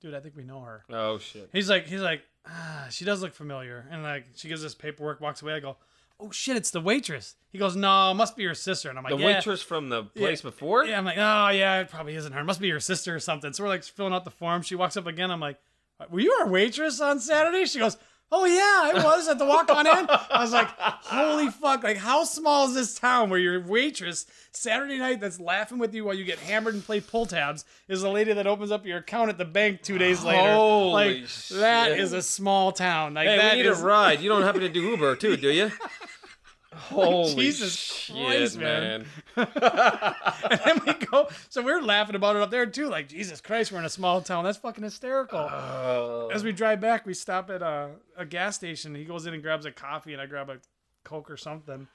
[0.00, 0.84] dude, I think we know her.
[0.88, 1.50] oh shit.
[1.52, 3.88] He's like, he's like, ah, she does look familiar.
[3.90, 5.54] And like she gives us paperwork, walks away.
[5.54, 5.78] I go,
[6.20, 7.34] oh shit, it's the waitress.
[7.50, 8.88] He goes, no, it must be your sister.
[8.88, 9.34] And I'm like, The yeah.
[9.34, 10.84] waitress from the place before?
[10.84, 12.40] Yeah, I'm like, oh yeah, it probably isn't her.
[12.40, 13.52] It must be your sister or something.
[13.52, 14.62] So we're like filling out the form.
[14.62, 15.32] She walks up again.
[15.32, 15.58] I'm like,
[16.08, 17.64] were you our waitress on Saturday?
[17.64, 17.96] She goes,
[18.30, 20.06] oh yeah, I was at the walk on in.
[20.08, 21.82] I was like, holy fuck!
[21.82, 26.04] Like, how small is this town where your waitress Saturday night that's laughing with you
[26.04, 28.98] while you get hammered and play pull tabs is the lady that opens up your
[28.98, 30.52] account at the bank two days later.
[30.54, 32.00] Holy like that shit.
[32.00, 33.14] is a small town.
[33.14, 34.20] Like Hey, that we need is- a ride.
[34.20, 35.70] You don't happen to do Uber too, do you?
[36.74, 39.06] Holy Jesus shit, Christ, man.
[39.36, 39.48] man.
[40.50, 41.28] and then we go.
[41.48, 42.88] So we're laughing about it up there too.
[42.88, 44.44] Like Jesus Christ, we're in a small town.
[44.44, 45.38] That's fucking hysterical.
[45.38, 46.30] Oh.
[46.32, 48.94] As we drive back, we stop at a, a gas station.
[48.94, 50.58] He goes in and grabs a coffee, and I grab a
[51.04, 51.88] Coke or something.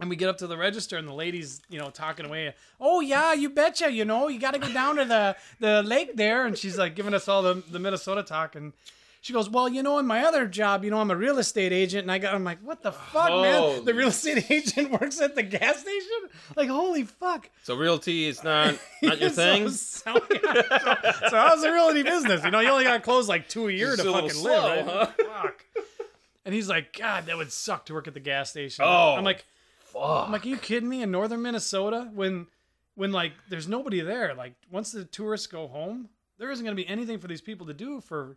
[0.00, 2.54] And we get up to the register, and the lady's, you know, talking away.
[2.80, 3.90] Oh yeah, you betcha.
[3.90, 6.46] You know, you got to go down to the the lake there.
[6.46, 8.54] And she's like giving us all the the Minnesota talk.
[8.54, 8.74] And
[9.20, 11.72] she goes, well, you know, in my other job, you know, I'm a real estate
[11.72, 12.02] agent.
[12.02, 13.60] And I got, I'm like, what the fuck, man?
[13.62, 13.80] Oh.
[13.80, 16.08] The real estate agent works at the gas station.
[16.56, 17.50] Like, holy fuck.
[17.64, 19.68] So realty is not not your thing.
[19.70, 22.44] So, yeah, so, so how's the realty business?
[22.44, 24.30] You know, you only got to close like two a year It's to a fucking
[24.30, 24.94] slow, live, right?
[24.94, 25.42] huh?
[25.42, 25.64] Fuck.
[26.44, 28.84] And he's like, God, that would suck to work at the gas station.
[28.86, 29.44] Oh, I'm like,
[29.80, 30.26] Fuck.
[30.26, 31.02] I'm like, are you kidding me?
[31.02, 32.46] In northern Minnesota, when
[32.94, 36.82] when like there's nobody there, like once the tourists go home, there isn't going to
[36.82, 38.36] be anything for these people to do for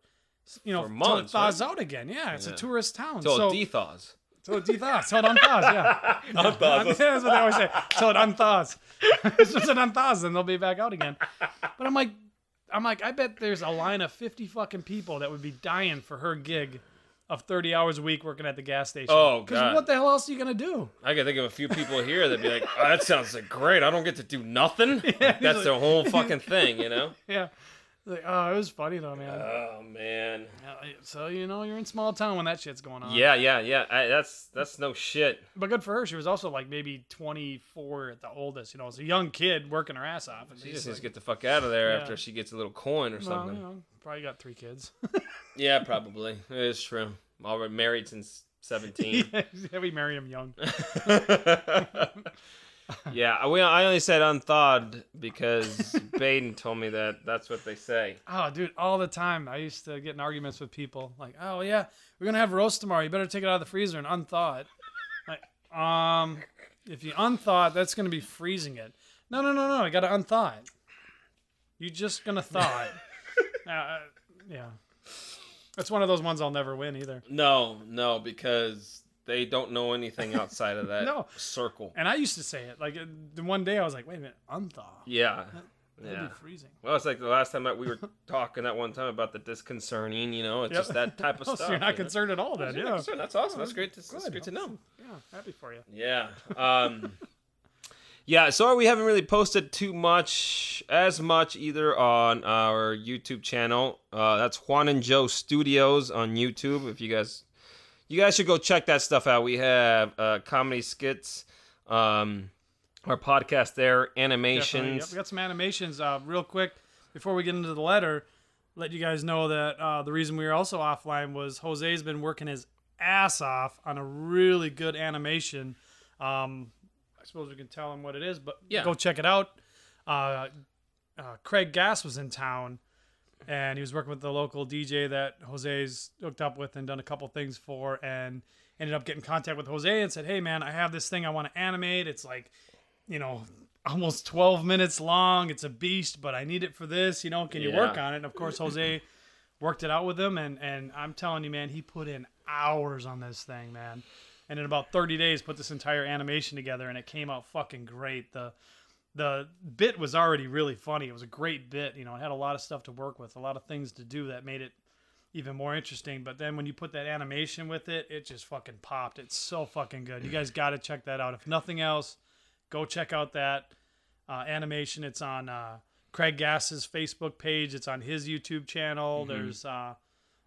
[0.64, 2.10] you know For till it thaws out again.
[2.10, 2.54] Yeah, it's Yeah.
[2.54, 3.22] a tourist town.
[3.22, 4.14] so so it dethaws.
[4.44, 5.06] so it dethaws.
[5.06, 5.64] So it unthaws.
[5.64, 6.22] Yeah.
[6.36, 6.98] Unthaws.
[6.98, 7.70] That's what they always say.
[7.98, 8.78] So it unthaws.
[9.40, 11.16] As soon as it unthaws, then they'll be back out again.
[11.40, 12.10] But I'm like,
[12.74, 16.02] I'm like, I bet there's a line of 50 fucking people that would be dying
[16.02, 16.80] for her gig
[17.30, 19.08] of 30 hours a week working at the gas station.
[19.10, 19.74] Oh, God.
[19.74, 20.90] what the hell else are you gonna do?
[21.04, 23.48] I can think of a few people here that'd be like, oh, "That sounds like
[23.48, 23.84] great.
[23.84, 27.12] I don't get to do nothing." That's like- the whole fucking thing, you know.
[27.30, 27.48] Yeah.
[28.04, 29.40] Like, oh, it was funny though, man.
[29.40, 30.46] Oh man.
[31.04, 33.14] So you know, you're in small town when that shit's going on.
[33.16, 33.86] Yeah, yeah, yeah.
[33.92, 35.40] I, that's that's no shit.
[35.56, 36.06] But good for her.
[36.08, 38.74] She was also like maybe 24 at the oldest.
[38.74, 40.50] You know, as a young kid working her ass off.
[40.50, 42.00] And She just needs to get the fuck out of there Yeah.
[42.02, 43.58] after she gets a little coin or well, something.
[43.58, 44.92] you know, probably got three kids.
[45.58, 46.38] Yeah, probably.
[46.50, 47.10] It is true.
[47.44, 49.26] Already married since seventeen.
[49.34, 50.54] yeah, we married him young.
[53.14, 57.76] yeah, I, we, I only said unthawed because Baden told me that that's what they
[57.76, 58.18] say.
[58.28, 59.48] Oh, dude, all the time.
[59.48, 61.86] I used to get in arguments with people like, "Oh yeah,
[62.20, 63.02] we're gonna have roast tomorrow.
[63.04, 64.68] You better take it out of the freezer and unthaw it."
[65.28, 66.38] Like, um,
[66.90, 68.94] if you unthaw it, that's gonna be freezing it.
[69.30, 69.84] No, no, no, no.
[69.84, 70.70] I gotta unthaw it.
[71.80, 73.70] You're just gonna thaw it.
[73.70, 74.00] uh,
[74.50, 74.70] yeah,
[75.76, 77.24] that's one of those ones I'll never win either.
[77.30, 81.28] No, no, because they don't know anything outside of that No.
[81.36, 81.94] circle.
[81.96, 82.98] And I used to say it like
[83.36, 85.46] the one day I was like, "Wait a minute, unthaw." Yeah.
[86.02, 86.28] That'd Yeah.
[86.30, 86.70] be freezing.
[86.82, 89.38] Well, it's like the last time that we were talking that one time about the
[89.40, 90.80] disconcerting, you know, it's Yep.
[90.80, 91.68] just that type of Oh, stuff.
[91.68, 91.98] so you're not you know?
[91.98, 92.74] concerned at all then?
[92.76, 93.00] Yeah.
[93.16, 93.60] That's awesome.
[93.60, 93.94] That's great.
[93.94, 94.80] To, that's great to know.
[95.00, 95.82] Yeah, happy for you.
[95.94, 96.30] Yeah.
[96.58, 97.12] Um,
[98.26, 98.50] yeah.
[98.50, 104.00] Sorry, we haven't really posted too much, as much either on our YouTube channel.
[104.12, 106.90] Uh, that's Juan and Joe Studios on YouTube.
[106.90, 107.44] If you guys,
[108.12, 109.43] you guys should go check that stuff out.
[109.43, 111.45] We have uh, comedy skits,
[111.88, 112.50] um,
[113.06, 114.97] our podcast there, animations.
[115.06, 116.02] Yep, we got some animations.
[116.02, 116.74] Uh, real quick
[117.13, 118.26] before we get into the letter,
[118.76, 122.21] let you guys know that uh, the reason we were also offline was Jose's been
[122.21, 122.67] working his
[123.00, 125.76] ass off on a really good animation.
[126.19, 126.71] Um,
[127.19, 128.84] I suppose we can tell him what it is, but Yeah.
[128.84, 129.50] go check it out.
[130.06, 130.47] Uh,
[131.17, 132.80] uh, Craig Gass was in town,
[133.48, 137.00] and he was working with the local DJ that Jose's hooked up with and done
[137.00, 138.42] a couple things for, and
[138.80, 141.26] ended up getting in contact with Jose and said, "Hey, man, I have this thing
[141.26, 142.08] I want to animate.
[142.08, 142.52] It's like,
[143.08, 143.44] you know."
[143.84, 145.50] Almost 12 minutes long.
[145.50, 147.24] It's a beast, but I need it for this.
[147.24, 148.18] You know, can you work on it?
[148.18, 149.02] And of course, Jose
[149.60, 153.08] worked it out with him, and and I'm telling you, man, he put in hours
[153.08, 154.04] on this thing, man.
[154.50, 157.86] And in about 30 days, put this entire animation together, and it came out fucking
[157.86, 158.34] great.
[158.34, 158.54] The
[159.15, 161.08] the bit was already really funny.
[161.08, 161.95] It was a great bit.
[161.95, 163.91] You know, it had a lot of stuff to work with, a lot of things
[163.93, 164.71] to do that made it
[165.34, 166.24] even more interesting.
[166.24, 169.19] But then when you put that animation with it, it just fucking popped.
[169.19, 170.24] It's so fucking good.
[170.24, 171.34] You guys got to check that out.
[171.34, 172.17] If nothing else,
[172.69, 173.71] go check out that
[174.30, 175.04] uh, animation.
[175.04, 175.78] It's on uh,
[176.12, 177.74] Craig Gass's Facebook page.
[177.76, 179.26] It's on his YouTube channel.
[179.26, 179.95] There's uh,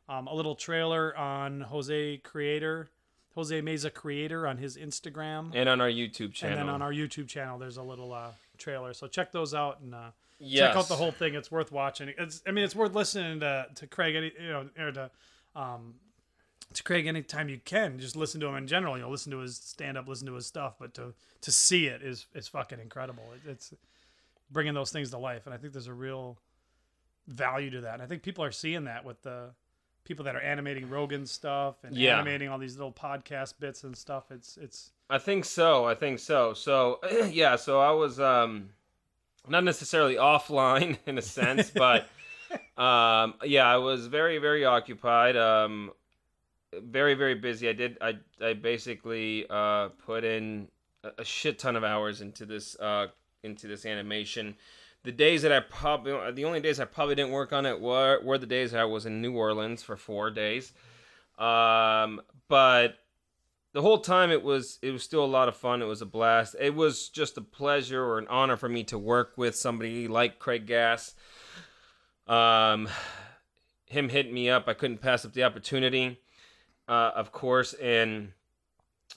[0.08, 2.88] um, a little trailer on Jose Creator,
[3.34, 6.58] Jose Meza Creator on his Instagram, and on our YouTube channel.
[6.58, 8.92] and then on our YouTube channel, there's a little uh, trailer.
[8.94, 10.68] So check those out and uh, yes.
[10.68, 11.34] check out the whole thing.
[11.34, 12.12] It's worth watching.
[12.18, 15.10] It's I mean it's worth listening to to Craig any you know or to
[15.54, 15.94] um
[16.72, 17.98] to Craig anytime you can.
[17.98, 18.96] Just listen to him in general.
[18.96, 21.86] You know, listen to his stand up, listen to his stuff, but to to see
[21.86, 23.24] it is is fucking incredible.
[23.34, 23.74] It, it's
[24.50, 26.38] bringing those things to life, and I think there's a real
[27.26, 27.94] value to that.
[27.94, 29.50] And I think people are seeing that with the
[30.04, 32.16] people that are animating Rogan stuff and Yeah.
[32.18, 34.30] animating all these little podcast bits and stuff.
[34.30, 35.84] It's it's I think so.
[35.86, 36.54] I think so.
[36.54, 37.00] So
[37.30, 38.70] yeah, so I was um
[39.48, 42.08] not necessarily offline in a sense, but
[42.76, 45.36] um yeah, I was very very occupied.
[45.36, 45.90] Um
[46.74, 47.68] very very busy.
[47.68, 50.68] I did I I basically uh put in
[51.02, 53.06] a, a shit ton of hours into this uh
[53.42, 54.56] into this animation.
[55.04, 58.20] The days that I probably the only days I probably didn't work on it were
[58.22, 60.72] were the days I was in New Orleans for 4 days.
[61.38, 62.98] Um but
[63.74, 65.82] the whole time it was it was still a lot of fun.
[65.82, 66.56] It was a blast.
[66.58, 70.38] It was just a pleasure or an honor for me to work with somebody like
[70.38, 71.14] Craig Gass.
[72.26, 72.88] Um,
[73.86, 76.18] him hitting me up, I couldn't pass up the opportunity,
[76.88, 78.32] uh, of course, and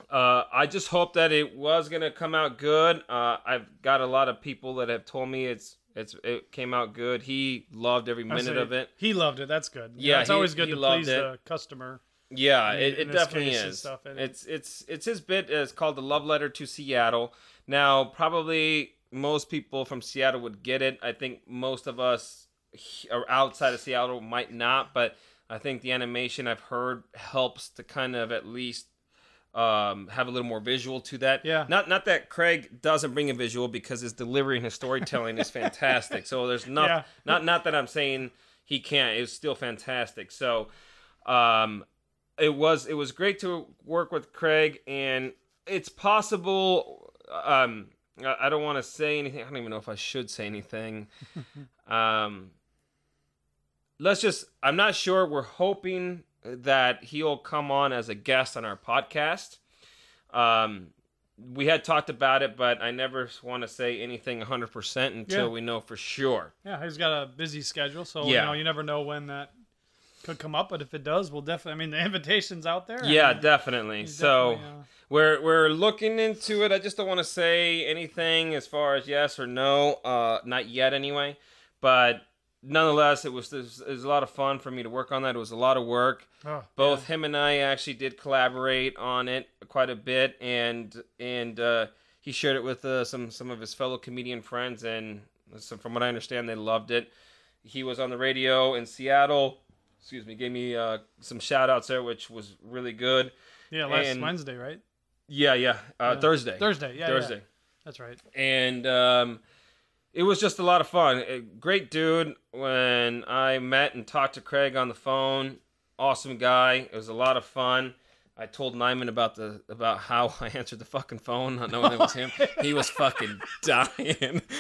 [0.10, 2.98] uh, I just hope that it was gonna come out good.
[3.10, 6.74] Uh, I've got a lot of people that have told me it's it's it came
[6.74, 7.24] out good.
[7.24, 8.90] He loved every minute of it.
[8.98, 9.48] He loved it.
[9.48, 9.94] That's good.
[9.98, 11.18] Yeah, it's he- always good to please it.
[11.18, 12.02] the customer.
[12.30, 13.80] Yeah, in- it, it this definitely is.
[13.80, 17.34] stuff, it's it's it's his bit is called the love letter to Seattle.
[17.68, 21.00] Now, probably most people from Seattle would get it.
[21.02, 22.48] I think most of us
[23.12, 25.16] are outside of Seattle might not, but
[25.50, 28.88] I think the animation I've heard helps to kind of at least
[29.58, 31.44] um, have a little more visual to that.
[31.44, 31.66] Yeah.
[31.68, 35.50] Not not that Craig doesn't bring a visual because his delivery and his storytelling is
[35.50, 36.28] fantastic.
[36.28, 37.04] So there's not Yeah.
[37.26, 38.32] not not that I'm saying
[38.64, 39.18] he can't.
[39.18, 40.32] It's still fantastic.
[40.32, 40.68] So
[41.26, 41.84] um
[42.38, 45.34] it was it was great to work with Craig and
[45.66, 47.88] it's possible um
[48.24, 49.42] I I don't want to say anything.
[49.42, 51.08] I don't even know if I should say anything.
[51.88, 52.52] um
[54.00, 55.26] let's just I'm not sure.
[55.28, 56.24] We're hoping
[56.56, 59.58] that he'll come on as a guest on our podcast.
[60.34, 60.88] Um
[61.54, 65.52] we had talked about it, but I never want to say anything 100% until Yeah.
[65.52, 66.54] we know for sure.
[66.66, 69.52] Yeah, he's got a busy schedule, so you know you never know when that
[70.24, 70.70] could come up.
[70.70, 71.74] But if it does, we'll definitely.
[71.74, 73.00] I mean, the invitation's out there.
[73.06, 74.08] Yeah, and definitely.
[74.08, 76.72] So definitely, uh, we're we're looking into it.
[76.72, 79.94] I just don't want to say anything as far as yes or no.
[80.04, 81.38] Uh, not yet, anyway.
[81.82, 82.24] But
[82.64, 85.12] nonetheless, it was, it was it was a lot of fun for me to work
[85.12, 85.36] on that.
[85.36, 86.28] It was a lot of work.
[86.46, 91.60] oh, Both him and I actually did collaborate on it quite a bit, and and
[91.60, 91.88] uh,
[92.22, 95.22] he shared it with uh, some some of his fellow comedian friends, and
[95.58, 97.12] so from what I understand, they loved it.
[97.64, 99.60] He was on the radio in Seattle.
[100.00, 103.32] Excuse me, gave me uh, some shout outs there, which was really good.
[103.72, 104.80] yeah, last and- Wednesday, right?
[105.28, 105.72] Yeah, yeah.
[106.00, 106.20] Uh, Yeah.
[106.22, 106.58] Thursday.
[106.58, 107.08] Thursday, yeah, yeah.
[107.08, 107.42] Thursday.
[107.84, 108.18] That's right.
[108.34, 109.40] And um,
[110.18, 111.24] it was just a lot of fun.
[111.28, 112.34] A great dude.
[112.52, 115.58] When I met and talked to Craig on the phone,
[116.00, 116.90] awesome guy.
[116.92, 117.94] It was a lot of fun.
[118.36, 122.00] I told Nyman about the about how I answered the fucking phone, not knowing it
[122.00, 122.32] was him.
[122.62, 124.42] he was fucking dying.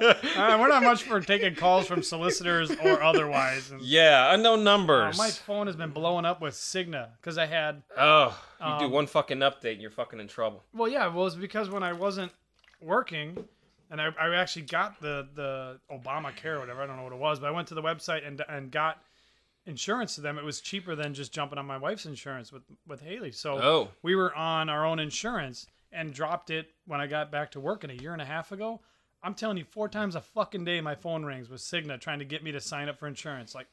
[0.00, 3.72] Uh, we're not much for taking calls from solicitors or otherwise.
[3.72, 5.18] And, yeah, unknown uh, numbers.
[5.18, 7.82] my phone has been blowing up with Cigna because I had.
[7.96, 10.62] oh, you do Um, one fucking update and you're fucking in trouble.
[10.72, 12.30] Well, yeah, well, it's because when I wasn't
[12.80, 13.44] working,
[13.90, 16.82] and I, I actually got the the Obamacare or whatever.
[16.82, 19.02] I don't know what it was, but I went to the website and and got
[19.66, 20.38] insurance to them.
[20.38, 23.32] It was cheaper than just jumping on my wife's insurance with with Haley.
[23.32, 23.88] So Oh.
[24.02, 27.84] we were on our own insurance and dropped it when I got back to work
[27.84, 28.80] in a year and a half ago.
[29.22, 32.24] I'm telling you, four times a fucking day my phone rings with Cigna trying to
[32.24, 33.54] get me to sign up for insurance.
[33.54, 33.66] Like,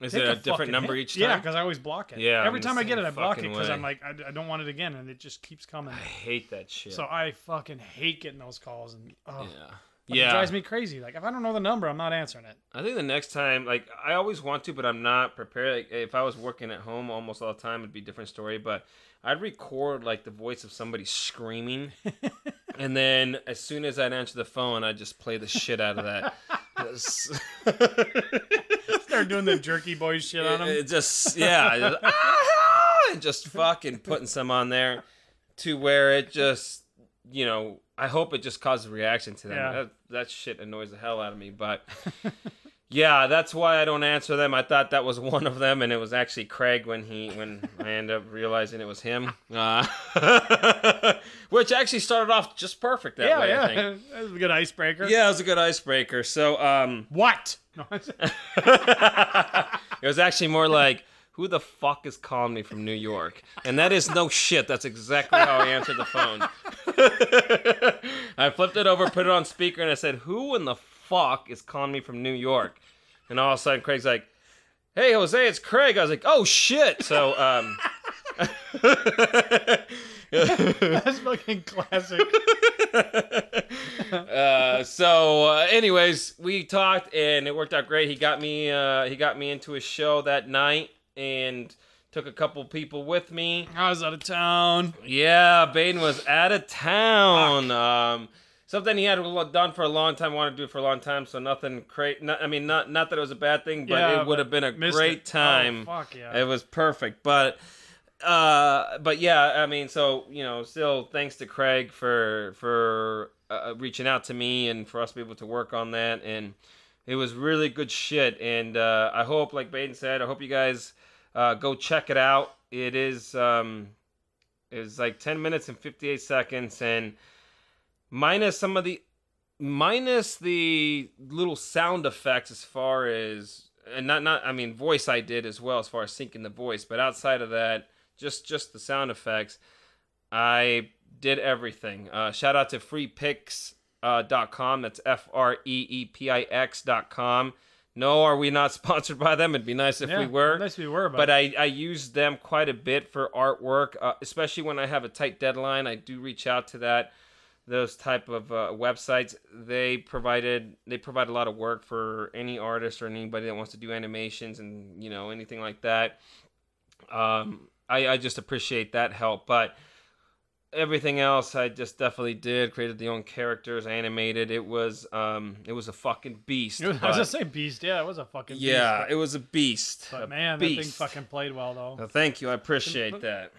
[0.00, 1.02] Is it a, different number hit.
[1.02, 1.22] each time?
[1.22, 2.18] Yeah, because I always block it.
[2.18, 3.68] Yeah, Every I'm time I get it, I block it because.
[3.68, 5.92] I'm like, I, I don't want it again, and it just keeps coming.
[5.92, 6.92] I hate that shit.
[6.92, 9.74] So I fucking hate getting those calls, and oh, yeah.
[10.08, 10.30] Yeah.
[10.30, 11.00] drives me crazy.
[11.00, 12.56] Like if I don't know the number, I'm not answering it.
[12.72, 15.76] I think the next time, like I always want to, but I'm not prepared.
[15.76, 18.28] Like if I was working at home almost all the time, it'd be a different
[18.28, 18.58] story.
[18.58, 18.86] But
[19.22, 21.92] I'd record like the voice of somebody screaming,
[22.78, 25.98] and then as soon as I'd answer the phone, I'd just play the shit out
[25.98, 26.34] of that.
[29.18, 30.68] Start doing the jerky boy shit on them.
[30.68, 35.02] it just yeah, just, "Ah!" and just fucking putting some on there
[35.58, 36.84] to where it just
[37.32, 37.80] you know.
[38.00, 39.56] I hope it just causes a reaction to them.
[39.56, 39.72] Yeah.
[39.72, 41.82] That, that shit annoys the hell out of me, but.
[42.90, 44.54] Yeah, that's why I don't answer them.
[44.54, 47.68] I thought that was one of them, and it was actually Craig when he when
[47.78, 49.34] I ended up realizing it was him.
[49.54, 49.86] Uh,
[51.50, 53.52] which actually started off just perfect that yeah, way.
[53.52, 55.06] I yeah, that was a good icebreaker.
[55.06, 56.22] Yeah, it was a good icebreaker.
[56.22, 57.58] So, um, What?
[57.90, 58.14] It
[60.02, 63.92] was actually more like, "Who the fuck is calling me from New York?" And that
[63.92, 64.66] is no shit.
[64.66, 66.42] That's exactly how I answered the phone.
[68.38, 70.76] I flipped it over, put it on speaker, and I said, "Who in the
[71.08, 72.78] fuck is calling me from New York?"
[73.28, 74.26] And all of a sudden, Craig's like,
[74.94, 77.76] "Hey, Jose, it's Craig." I was like, "Oh shit!" So, um.
[80.30, 82.20] that's fucking classic.
[84.12, 88.08] uh, so, uh, anyways, we talked and it worked out great.
[88.08, 88.70] He got me.
[88.70, 91.74] Uh, he got me into a show that night and
[92.12, 93.68] took a couple people with me.
[93.76, 94.94] I was out of town.
[95.04, 97.70] Yeah, Baden was out of town.
[97.70, 98.28] Um,
[98.68, 99.16] something he had
[99.52, 101.26] done for a long time, wanted to do for a long time.
[101.26, 102.20] So nothing crazy.
[102.30, 104.50] I mean, not not that it was a bad thing, but Yeah, it would have
[104.50, 105.30] been a great it.
[105.34, 105.84] Oh, time.
[105.84, 106.38] fuck yeah.
[106.38, 107.58] It was perfect, but
[108.22, 113.74] uh, but yeah, I mean, so you know, still thanks to Craig for for uh,
[113.78, 116.54] reaching out to me and for us to be able to work on that, and
[117.06, 118.38] it was really good shit.
[118.40, 120.92] And uh, I hope, like Baden said, I hope you guys
[121.34, 122.54] uh, go check it out.
[122.70, 123.88] It is um,
[124.70, 127.14] is like ten minutes and fifty eight seconds, and
[128.10, 129.02] minus some of the
[129.58, 135.20] minus the little sound effects as far as and not not I mean voice I
[135.20, 138.72] did as well as far as syncing the voice, but outside of that, just just
[138.72, 139.58] the sound effects,
[140.30, 140.90] I
[141.20, 142.08] did everything.
[142.10, 144.82] Uh, shout out to freepix uh, dot com.
[144.82, 147.54] That's F R E E P I X dot com.
[147.94, 149.54] No, are we not sponsored by them?
[149.54, 150.58] It'd be nice if yeah, we were.
[150.58, 153.96] Nice if we were, but, But I, I use them quite a bit for artwork,
[154.00, 155.86] uh, especially when I have a tight deadline.
[155.88, 157.12] I do reach out to that
[157.68, 159.34] those type of uh, websites.
[159.52, 163.72] They provided they provide a lot of work for any artist or anybody that wants
[163.72, 166.20] to do animations and you know anything like that.
[167.12, 169.76] Um, I, I just appreciate that help, but
[170.72, 172.72] everything else I just definitely did.
[172.72, 174.50] Created the own characters, animated.
[174.50, 176.84] It was um it was a fucking beast.
[176.84, 177.82] Was, I was but- gonna say beast.
[177.82, 178.66] Yeah, it was a fucking beast.
[178.66, 179.10] yeah, beast.
[179.12, 180.08] it was a beast.
[180.10, 181.96] But, a but man, that thing fucking played well though.
[181.98, 182.50] Well, thank you.
[182.50, 183.52] I appreciate that.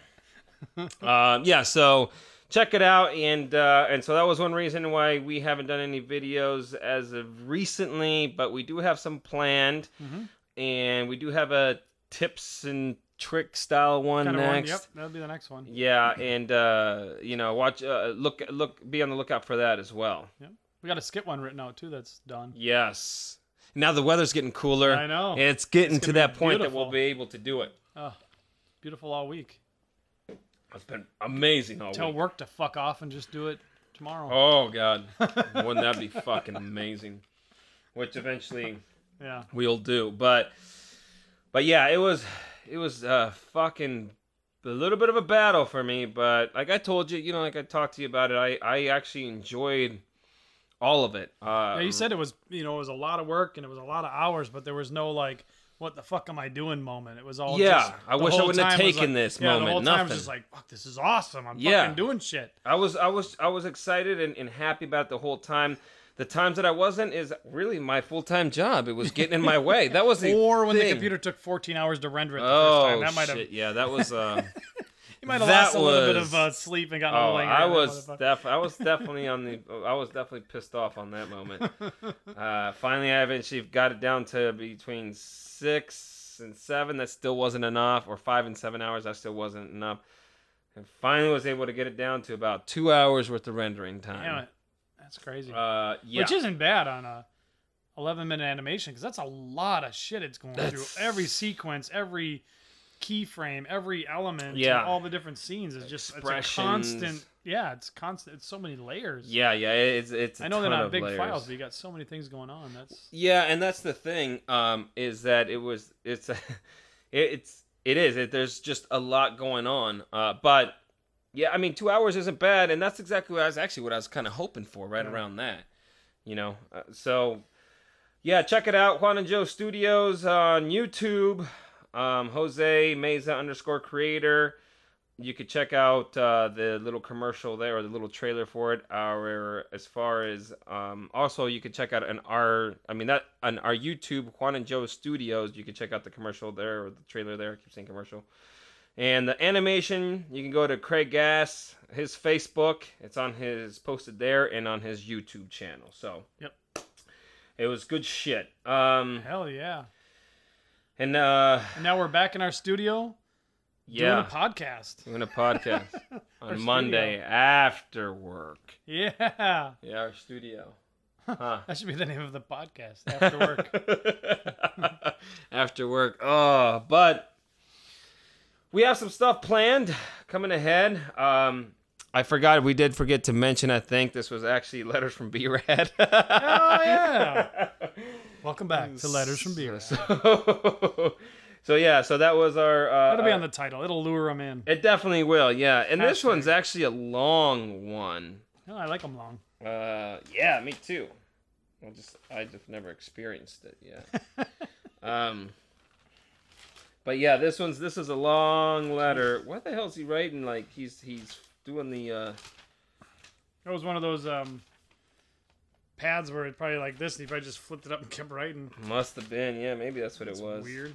[1.01, 2.09] um, yeah, so
[2.49, 5.79] check it out, and uh, and so that was one reason why we haven't done
[5.79, 10.27] any videos as of recently, but we do have some planned, Mhm.
[10.57, 11.79] and we do have a
[12.09, 14.55] tips and trick style one Kind of next.
[14.55, 14.67] one.
[14.79, 15.65] Yep, that'll be the next one.
[15.69, 19.77] Yeah, and uh, you know, watch, uh, look, look, be on the lookout for that
[19.79, 20.27] as well.
[20.39, 20.51] Yep.
[20.81, 21.89] We got a skit one written out too.
[21.89, 22.53] That's done.
[22.55, 23.37] Yes.
[23.75, 24.93] Now the weather's getting cooler.
[24.95, 25.35] I know.
[25.37, 27.73] It's getting It's to that point that we'll be able to do it.
[27.95, 28.13] Oh,
[28.81, 29.59] beautiful all week.
[30.75, 32.15] It's been amazing all Tell week.
[32.15, 33.59] work to fuck off and just do it
[33.95, 34.29] tomorrow.
[34.31, 37.21] Oh God, wouldn't that be fucking amazing?
[37.93, 38.77] Which eventually
[39.21, 39.43] Yeah.
[39.53, 40.51] we'll do, but
[41.51, 42.23] but yeah, it was
[42.69, 44.11] it was uh fucking
[44.65, 47.41] a little bit of a battle for me, but like I told you, you know,
[47.41, 49.99] like I talked to you about it, I I actually enjoyed
[50.81, 51.33] all of it.
[51.41, 53.65] Uh, Yeah, you said it was, you know, it was a lot of work and
[53.65, 55.43] it was a lot of hours, but there was no like,
[55.79, 57.17] what the fuck am I doing moment.
[57.17, 59.65] It was all Yeah, just, I wish I wouldn't have taken like- this yeah, moment,
[59.65, 60.07] The whole time nothing.
[60.09, 61.47] was just like, fuck, this is awesome.
[61.47, 61.81] I'm Yeah.
[61.83, 62.53] fucking doing shit.
[62.65, 65.77] I was I was I was excited and, and happy about it the whole time.
[66.17, 68.89] The times that I wasn't is really my full time job.
[68.89, 69.87] It was getting in my way.
[69.87, 72.81] That was the Or when the computer took 14 hours to render it the Oh
[72.83, 72.99] first time.
[73.01, 73.47] That might shit!
[73.47, 74.11] have, Yeah, that was.
[74.11, 74.41] Uh,
[75.21, 77.49] you might have lost a little bit of uh, sleep and gotten a oh, little.
[77.49, 79.61] I was def- I was definitely on the.
[79.85, 81.71] I was definitely pissed off on that moment.
[82.35, 85.13] Uh, finally, I eventually got it down to between
[85.59, 86.97] six and seven.
[86.97, 89.03] That still wasn't enough, or five and seven hours.
[89.03, 89.99] That still wasn't enough.
[90.75, 93.99] And finally, was able to get it down to about two hours worth of rendering
[93.99, 94.23] time.
[94.23, 94.49] Damn it.
[94.99, 95.51] That's crazy.
[95.51, 96.21] Uh, yeah.
[96.21, 97.25] Which isn't bad on a
[97.97, 101.03] 11 minute animation because that's a lot of shit it's going That's- through.
[101.05, 102.43] Every sequence, every
[103.01, 104.83] keyframe, every element, Yeah.
[104.85, 107.25] all the different scenes is just it's a constant.
[107.49, 108.35] Yeah, it's constant.
[108.37, 109.25] It's so many layers.
[109.27, 110.39] Yeah, yeah, it's it's.
[110.39, 112.71] I know they're not big files, but you got so many things going on.
[112.75, 114.41] That's Yeah, and that's the thing.
[114.47, 116.39] Um, is that it was it's it,
[117.11, 120.03] it's it is it, there's just a lot going on.
[120.13, 120.75] Uh, but
[121.33, 123.93] yeah, I mean, two hours isn't bad, and that's exactly what I was actually what
[123.93, 125.11] I was kind of hoping for, right Yeah.
[125.11, 125.63] around that.
[126.25, 127.41] You know, uh, so
[128.21, 131.47] yeah, check it out, Juan and Joe Studios on YouTube.
[131.93, 134.55] Um, Jose Meza underscore creator.
[135.21, 138.85] You could check out uh, the little commercial there or the little trailer for it.
[138.89, 143.23] Our as far as um, also you could check out an our I mean that
[143.43, 145.57] on our YouTube Juan and Joe Studios.
[145.57, 147.51] You could check out the commercial there or the trailer there.
[147.51, 148.23] I keep saying commercial.
[148.97, 152.83] And the animation, you can go to Craig Gass, his Facebook.
[152.99, 155.89] It's on his posted there and on his YouTube channel.
[155.91, 156.53] So Yep.
[157.57, 158.49] it was good shit.
[158.65, 159.85] Um, hell yeah.
[160.97, 163.15] and uh, And now we're back in our studio
[163.89, 165.03] yeah, doing a podcast.
[165.03, 165.83] doing a podcast
[166.41, 168.59] on Monday after work.
[168.85, 170.73] Yeah, Yeah, our studio.
[171.25, 171.59] Huh.
[171.67, 175.15] that should be the name of the podcast after work.
[175.51, 176.19] after work.
[176.21, 177.33] Oh, but
[178.71, 179.93] we have some stuff planned
[180.27, 180.99] coming ahead.
[181.17, 181.73] Um,
[182.13, 183.69] I forgot we did forget to mention.
[183.69, 185.91] I think this was actually letters from B Rad.
[185.99, 187.69] oh yeah.
[188.41, 189.79] Welcome back to Letters from Beer.
[189.81, 191.15] So,
[191.63, 192.89] so yeah, so that was our.
[192.89, 193.83] Uh, That'll be on the title.
[193.83, 194.63] It'll lure them in.
[194.65, 195.85] It definitely will, yeah.
[195.89, 196.27] And this Hashtag.
[196.27, 198.41] one's actually a long one.
[198.67, 199.39] Oh, I like them long.
[199.65, 201.07] Uh, yeah, me too.
[201.85, 204.47] I just I just never experienced it yet.
[205.03, 205.49] um,
[207.05, 209.41] but yeah, this one's this is a long letter.
[209.45, 210.43] What the hell is he writing?
[210.45, 212.11] Like he's he's doing the.
[212.11, 212.33] uh
[213.65, 214.61] It was one of those um,
[215.97, 218.31] pads where it probably like this, and he probably just flipped it up and kept
[218.31, 218.71] writing.
[218.87, 220.63] Must have been, yeah, maybe that's what It's it was.
[220.63, 220.93] weird.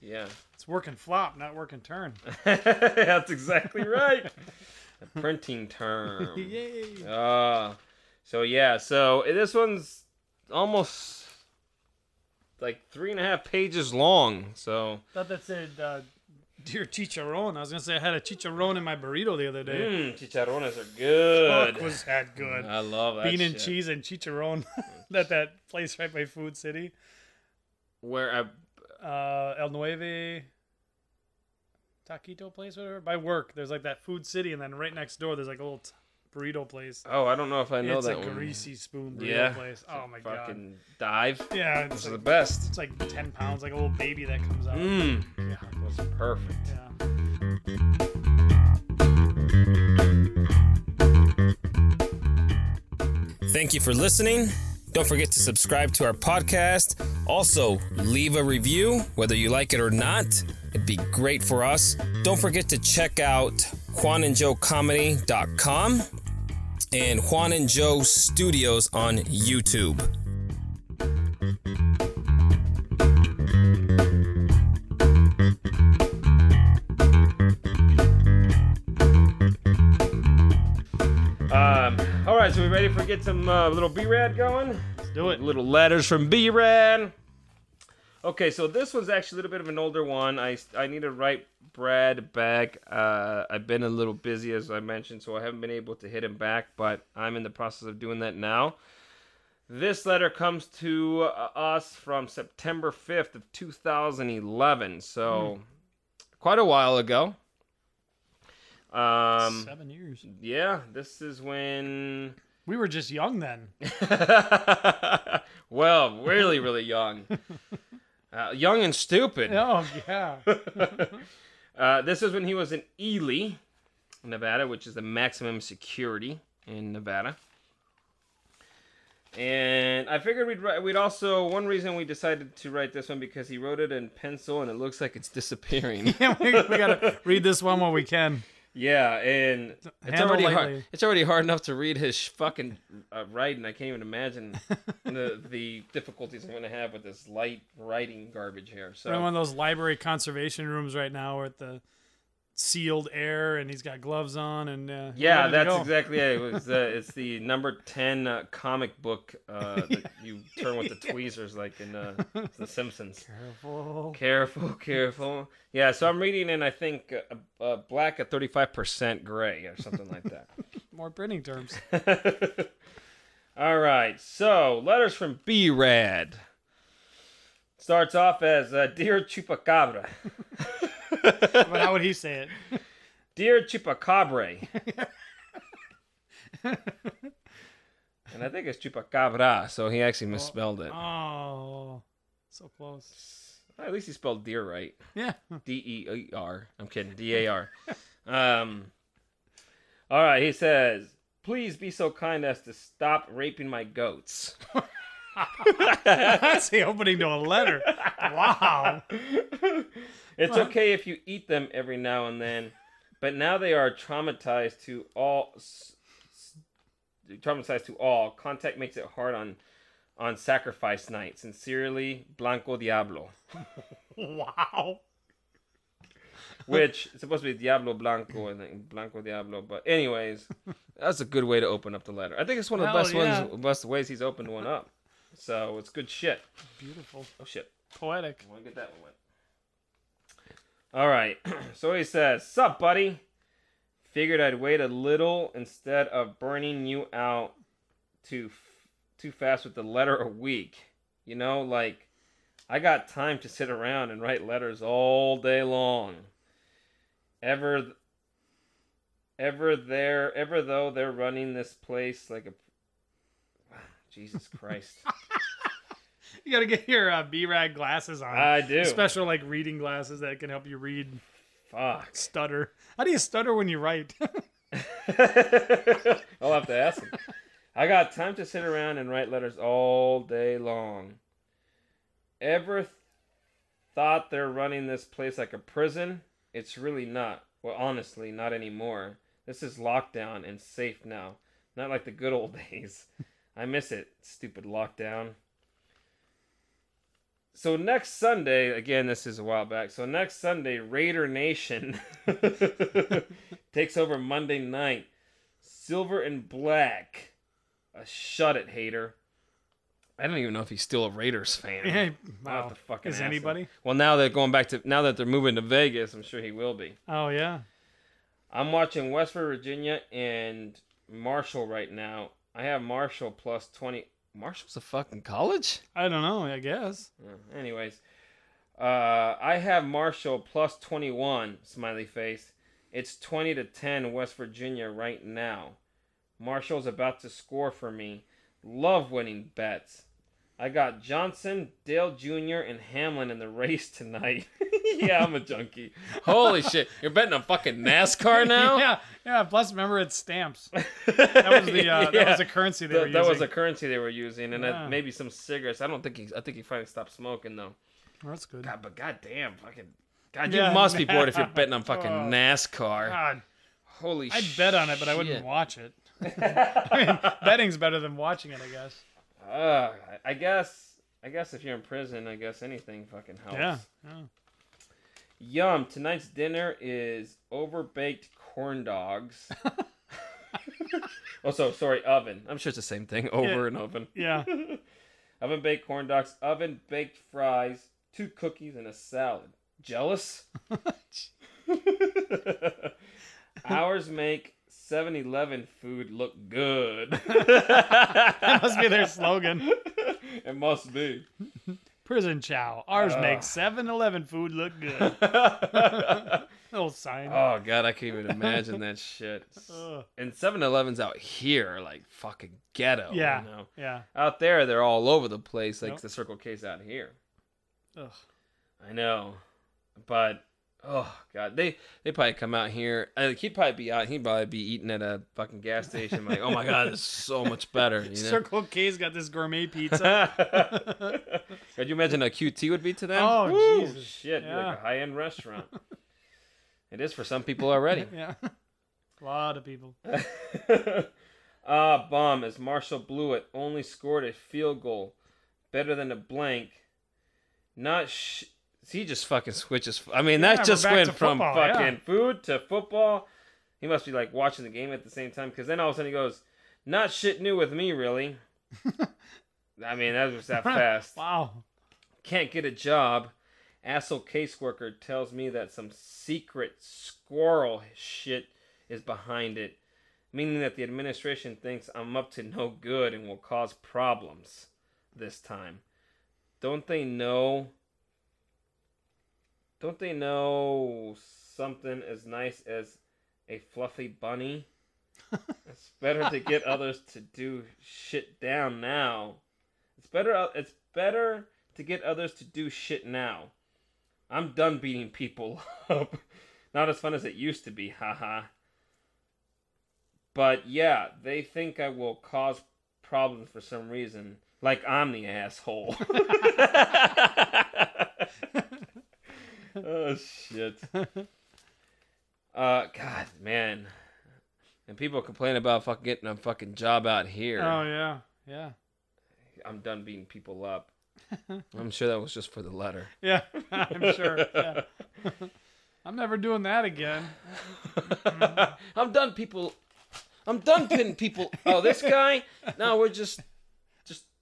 [0.00, 2.14] Yeah, It's working flop, not working turn.
[2.44, 4.30] that's exactly right.
[5.02, 6.30] A printing term.
[6.38, 7.04] Yay!
[7.06, 7.74] Uh,
[8.24, 10.04] so yeah, so this one's
[10.50, 11.24] almost
[12.60, 14.46] like three and a half pages long.
[14.54, 16.00] So thought that said uh,
[16.64, 17.56] dear chicharron.
[17.56, 20.14] I was gonna say I had a chicharron in my burrito the other day.
[20.16, 21.74] mm, chicharrones are good.
[21.74, 22.64] Fuck, was that good?
[22.64, 23.24] I love that.
[23.24, 23.62] Bean and shit.
[23.64, 24.64] cheese and chicharron.
[25.10, 26.92] that that place right by Food City,
[28.00, 28.44] Where I,
[29.06, 30.42] uh, El Nueve
[32.08, 33.00] taquito place, whatever.
[33.00, 35.64] By work, there's like that Food City, and then right next door there's like a
[35.64, 35.92] little t-
[36.34, 37.02] burrito place.
[37.10, 38.34] oh, I don't know if I know it's that a one.
[38.34, 39.52] greasy spoon burrito Yeah.
[39.54, 39.84] place.
[39.88, 40.46] Oh my god.
[40.46, 41.40] Fucking dive.
[41.54, 42.68] Yeah, This it's is the best.
[42.68, 44.76] it's like ten pounds, like a little baby that comes out.
[44.76, 46.58] Mmm, Yeah, was perfect.
[46.68, 47.96] yeah.
[53.52, 54.48] Thank you for listening.
[54.96, 57.06] Don't forget to subscribe to our podcast.
[57.26, 60.24] Also, leave a review, whether you like it or not.
[60.70, 61.98] It'd be great for us.
[62.22, 63.58] Don't forget to check out
[63.92, 66.02] juanandjoecomedy.com
[66.94, 70.25] and Juan and Joe Studios on YouTube.
[82.96, 84.80] Right, we ready for get some uh, little B-Rad going?
[84.96, 85.40] Let's do it.
[85.40, 87.12] Little letters from B-Rad.
[88.24, 90.38] Okay, so this one's actually a little bit of an older one.
[90.38, 92.78] I, I need to write Brad back.
[92.90, 96.08] Uh, I've been a little busy, as I mentioned, so I haven't been able to
[96.08, 98.76] hit him back, but I'm in the process of doing that now.
[99.68, 105.60] This letter comes to uh, us from September 5th of 2011, so
[106.40, 107.34] quite a while ago.
[108.92, 110.24] Um, Seven years.
[110.40, 112.34] yeah, this is when.
[112.66, 113.68] We were just young then.
[115.70, 117.24] well, really, really young.
[118.32, 119.50] Uh, young and stupid.
[119.54, 120.36] Oh yeah.
[121.78, 123.50] Uh, this is when he was in Ely,
[124.24, 127.36] Nevada, which is the maximum security in Nevada.
[129.36, 133.20] And I figured we'd write, we'd also one reason we decided to write this one
[133.20, 136.14] because he wrote it in pencil and it looks like it's disappearing.
[136.18, 138.42] yeah, we, we gotta read this one while we can.
[138.76, 139.74] Yeah, and
[140.06, 140.54] it's already lightly.
[140.54, 140.84] hard.
[140.92, 142.76] It's already hard enough to read his fucking
[143.10, 143.64] uh, writing.
[143.64, 144.58] I can't even imagine
[145.04, 148.92] the the difficulties I'm going to have with this light writing garbage here.
[148.94, 151.80] So We're in one of those library conservation rooms right now, where at the
[152.58, 156.36] sealed air, and he's got gloves on, and uh, Yeah, that's exactly it.
[156.36, 160.88] It was uh, it's the number ten uh, comic book uh, that you turn with
[160.88, 162.14] the tweezers, like in uh,
[162.58, 163.24] The Simpsons.
[163.24, 164.14] Careful.
[164.16, 165.50] Careful, careful.
[165.72, 169.66] Yeah, so I'm reading in I think uh, uh, black at thirty five percent gray
[169.66, 170.48] or something like that.
[170.92, 171.74] More printing terms.
[173.58, 176.36] All right, so letters from B Rad.
[177.78, 180.08] Starts off as uh, Dear Chupacabra.
[181.40, 182.80] But how would he say it?
[183.34, 184.66] Dear Chupacabre.
[186.64, 190.92] and I think it's Chupacabra, so he actually misspelled it.
[190.92, 192.02] Oh,
[192.50, 193.60] so close.
[193.78, 194.94] At least he spelled deer right.
[195.14, 195.34] Yeah.
[195.64, 196.68] D E E R.
[196.78, 197.12] I'm kidding.
[197.14, 197.70] D A R.
[198.26, 198.86] Um.
[200.10, 200.42] All right.
[200.42, 201.06] He says,
[201.42, 204.56] "Please be so kind as to stop raping my goats."
[206.04, 207.82] That's the opening to a letter.
[208.18, 209.02] Wow.
[210.38, 212.72] it's okay if you eat them every now and then,
[213.20, 215.54] but now they are traumatized to all.
[217.28, 218.30] Traumatized to all.
[218.30, 219.56] Contact makes it hard on,
[220.18, 221.38] on sacrifice night.
[221.38, 223.30] Sincerely, Blanco Diablo.
[224.18, 225.00] Wow.
[226.64, 229.60] which is supposed to be Diablo Blanco and then Blanco Diablo.
[229.60, 230.46] But anyways,
[230.98, 232.34] that's a good way to open up the letter.
[232.38, 233.42] I think it's one of the Hell best yeah.
[233.44, 234.88] ones, best ways he's opened one up.
[235.34, 236.40] So it's good shit.
[236.78, 237.26] Beautiful.
[237.38, 238.42] Oh shit, Poetic.
[238.48, 239.10] I want to get that one.
[240.96, 241.36] All right,
[241.74, 243.20] so he says, "Sup, buddy?
[244.10, 247.52] Figured I'd wait a little instead of burning you out
[248.24, 248.88] too f-
[249.18, 250.76] too fast with the letter a week.
[251.24, 252.08] You know, like."
[252.68, 256.16] I got time to sit around and write letters all day long.
[257.42, 257.92] Ever
[259.38, 263.76] ever there ever though they're running this place like a
[264.10, 264.96] Jesus Christ.
[266.46, 268.36] You gotta get your uh, B-rag glasses on.
[268.36, 268.84] I do.
[268.84, 271.18] Special like reading glasses that can help you read
[271.72, 272.10] Fuck.
[272.14, 272.70] stutter.
[272.96, 274.14] How do you stutter when you write?
[275.10, 277.10] I'll have to ask him.
[277.74, 281.14] I got time to sit around and write letters all day long.
[282.40, 282.92] Ever th-
[283.96, 286.20] thought they're running this place like a prison?
[286.54, 287.42] It's really not.
[287.62, 289.18] Well, honestly, not anymore.
[289.46, 291.38] This is lockdown and safe now.
[291.76, 293.06] Not like the good old days.
[293.56, 294.08] I miss it.
[294.22, 295.30] Stupid lockdown.
[297.56, 299.90] So next Sunday, again, this is a while back.
[299.90, 301.98] So next Sunday, Raider Nation
[303.72, 305.06] takes over Monday night.
[305.58, 307.32] Silver and black.
[307.94, 309.14] A shut it, hater.
[310.18, 311.86] I don't even know if he's still a Raiders fan.
[311.86, 312.10] Yeah,
[312.44, 312.68] wow.
[312.68, 313.68] the fucking Is anybody?
[313.82, 316.12] Well, now they're going back to now that they're moving to Vegas.
[316.12, 316.96] I'm sure he will be.
[317.08, 317.60] Oh yeah.
[318.52, 320.78] I'm watching West Virginia and
[321.10, 322.32] Marshall right now.
[322.54, 324.04] I have Marshall plus twenty.
[324.38, 325.80] Marshall's a fucking college.
[325.94, 326.44] I don't know.
[326.44, 327.10] I guess.
[327.22, 328.00] Yeah, anyways,
[328.78, 331.58] uh, I have Marshall plus twenty one.
[331.62, 332.52] Smiley face.
[332.92, 335.72] It's twenty to ten West Virginia right now.
[336.38, 338.24] Marshall's about to score for me.
[338.62, 340.05] Love winning bets.
[340.58, 344.46] I got Johnson, Dale Jr., and Hamlin in the race tonight.
[344.96, 345.92] yeah, I'm a junkie.
[346.24, 346.88] Holy shit.
[347.02, 348.78] You're betting on fucking NASCAR now?
[348.78, 349.42] yeah, yeah.
[349.44, 350.70] Plus, remember it's stamps.
[350.72, 350.86] That
[351.50, 353.22] was the uh, that was the currency they Th- were using.
[353.22, 354.88] that was a currency they were using, and Yeah.
[354.88, 355.80] maybe some cigarettes.
[355.82, 356.28] I don't think he.
[356.34, 357.74] I think he finally stopped smoking though.
[358.24, 358.64] Oh, that's good.
[358.64, 359.84] God, but goddamn, fucking.
[360.32, 360.68] God, Yeah.
[360.68, 362.30] you must be bored if you're betting on fucking Oh.
[362.30, 363.08] NASCAR.
[363.10, 363.42] God,
[363.84, 364.42] Holy shit.
[364.44, 365.92] I'd bet on it, but I wouldn't watch it.
[366.22, 368.94] I mean, betting's better than watching it, I guess.
[369.50, 369.92] Uh,
[370.24, 370.94] I guess.
[371.24, 373.58] I guess if you're in prison, I guess anything fucking helps.
[373.58, 373.78] Yeah.
[374.04, 374.12] yeah.
[375.40, 375.86] Yum.
[375.86, 379.48] Tonight's dinner is overbaked corn dogs.
[381.44, 382.42] oh, so sorry, oven.
[382.48, 383.28] I'm sure it's the same thing.
[383.30, 383.66] Over Yeah.
[383.66, 384.08] and oven.
[384.14, 384.44] Yeah.
[385.42, 387.78] Oven baked corn dogs, oven baked fries,
[388.14, 389.50] two cookies, and a salad.
[389.82, 390.44] Jealous?
[393.66, 394.54] Ours make
[394.88, 397.10] 7 Eleven food look good.
[397.26, 399.68] That must be their slogan.
[400.44, 401.26] It must be.
[402.04, 402.84] Prison chow.
[402.86, 403.20] Ours Ugh.
[403.20, 405.16] makes 7-Eleven food look good.
[405.22, 407.30] oh, Little sign.
[407.32, 409.44] Oh, God, I can't even imagine that shit.
[410.16, 413.10] And 7 Elevens out here are like fucking ghetto.
[413.12, 413.40] Yeah.
[413.42, 413.66] You know?
[413.76, 414.02] Yeah.
[414.14, 416.00] Out there, they're all over the place, like Yep.
[416.02, 417.10] the Circle K's out here.
[417.96, 418.10] Ugh.
[418.88, 419.34] I know,
[420.06, 420.44] but
[420.86, 423.08] oh god, they they probably come out here.
[423.16, 424.08] uh, He'd probably be out.
[424.08, 426.24] He'd probably be eating at a fucking gas station.
[426.24, 428.02] Like, oh my god, it's so much better.
[428.02, 428.14] You know.
[428.14, 430.30] Circle K's got this gourmet pizza.
[431.76, 433.22] Could you imagine a QT would be to them?
[433.22, 434.04] Oh, Woo, Jesus.
[434.04, 434.56] Shit, Yeah.
[434.68, 435.66] like a high end restaurant.
[436.90, 438.06] it is for some people already.
[438.14, 438.34] yeah.
[438.42, 439.94] A lot of people.
[441.68, 445.16] Ah, bomb as Marshall Blewett only scored a field goal,
[445.72, 446.70] better than a blank.
[447.74, 448.44] Not sh-
[448.92, 450.02] he just fucking switches.
[450.12, 451.72] I mean, Yeah, that just went from football, yeah.
[451.74, 453.28] fucking food to football.
[453.80, 455.94] He must be like watching the game at the same time because then all of
[455.94, 456.42] a sudden he goes,
[456.84, 458.36] "Not shit new with me, really."
[459.84, 461.16] I mean, that was that fast.
[461.16, 461.50] Wow.
[462.22, 463.28] Can't get a job.
[463.84, 468.46] Asshole caseworker tells me that some secret squirrel shit
[468.88, 469.78] is behind it,
[470.32, 474.66] meaning that the administration thinks I'm up to no good and will cause problems
[475.14, 475.80] this time.
[476.60, 477.68] Don't they know?
[479.80, 481.16] Don't they know
[481.56, 482.98] something as nice as
[483.48, 484.66] a fluffy bunny?
[485.66, 489.34] it's better to get others to do shit down now.
[489.98, 490.48] It's better.
[490.54, 493.50] It's better to get others to do shit now.
[494.30, 496.16] I'm done beating people up.
[496.74, 498.42] Not as fun as it used to be, haha.
[500.34, 502.60] But yeah, they think I will cause
[503.02, 504.36] problems for some reason.
[504.60, 505.96] Like I'm the asshole.
[509.76, 510.78] oh shit.
[512.54, 513.86] Uh God, man.
[514.88, 517.60] And people complain about fucking getting a fucking job out here.
[517.60, 518.20] Oh yeah.
[518.46, 518.70] Yeah.
[519.66, 520.88] I'm done beating people up.
[521.78, 523.08] I'm sure that was just for the letter.
[523.20, 523.42] Yeah.
[523.70, 524.38] I'm sure.
[524.54, 524.82] Yeah.
[526.06, 527.24] I'm never doing that again.
[528.96, 529.74] I'm done people
[530.46, 532.42] I'm done pinning people oh this guy?
[532.78, 533.40] No, we're just just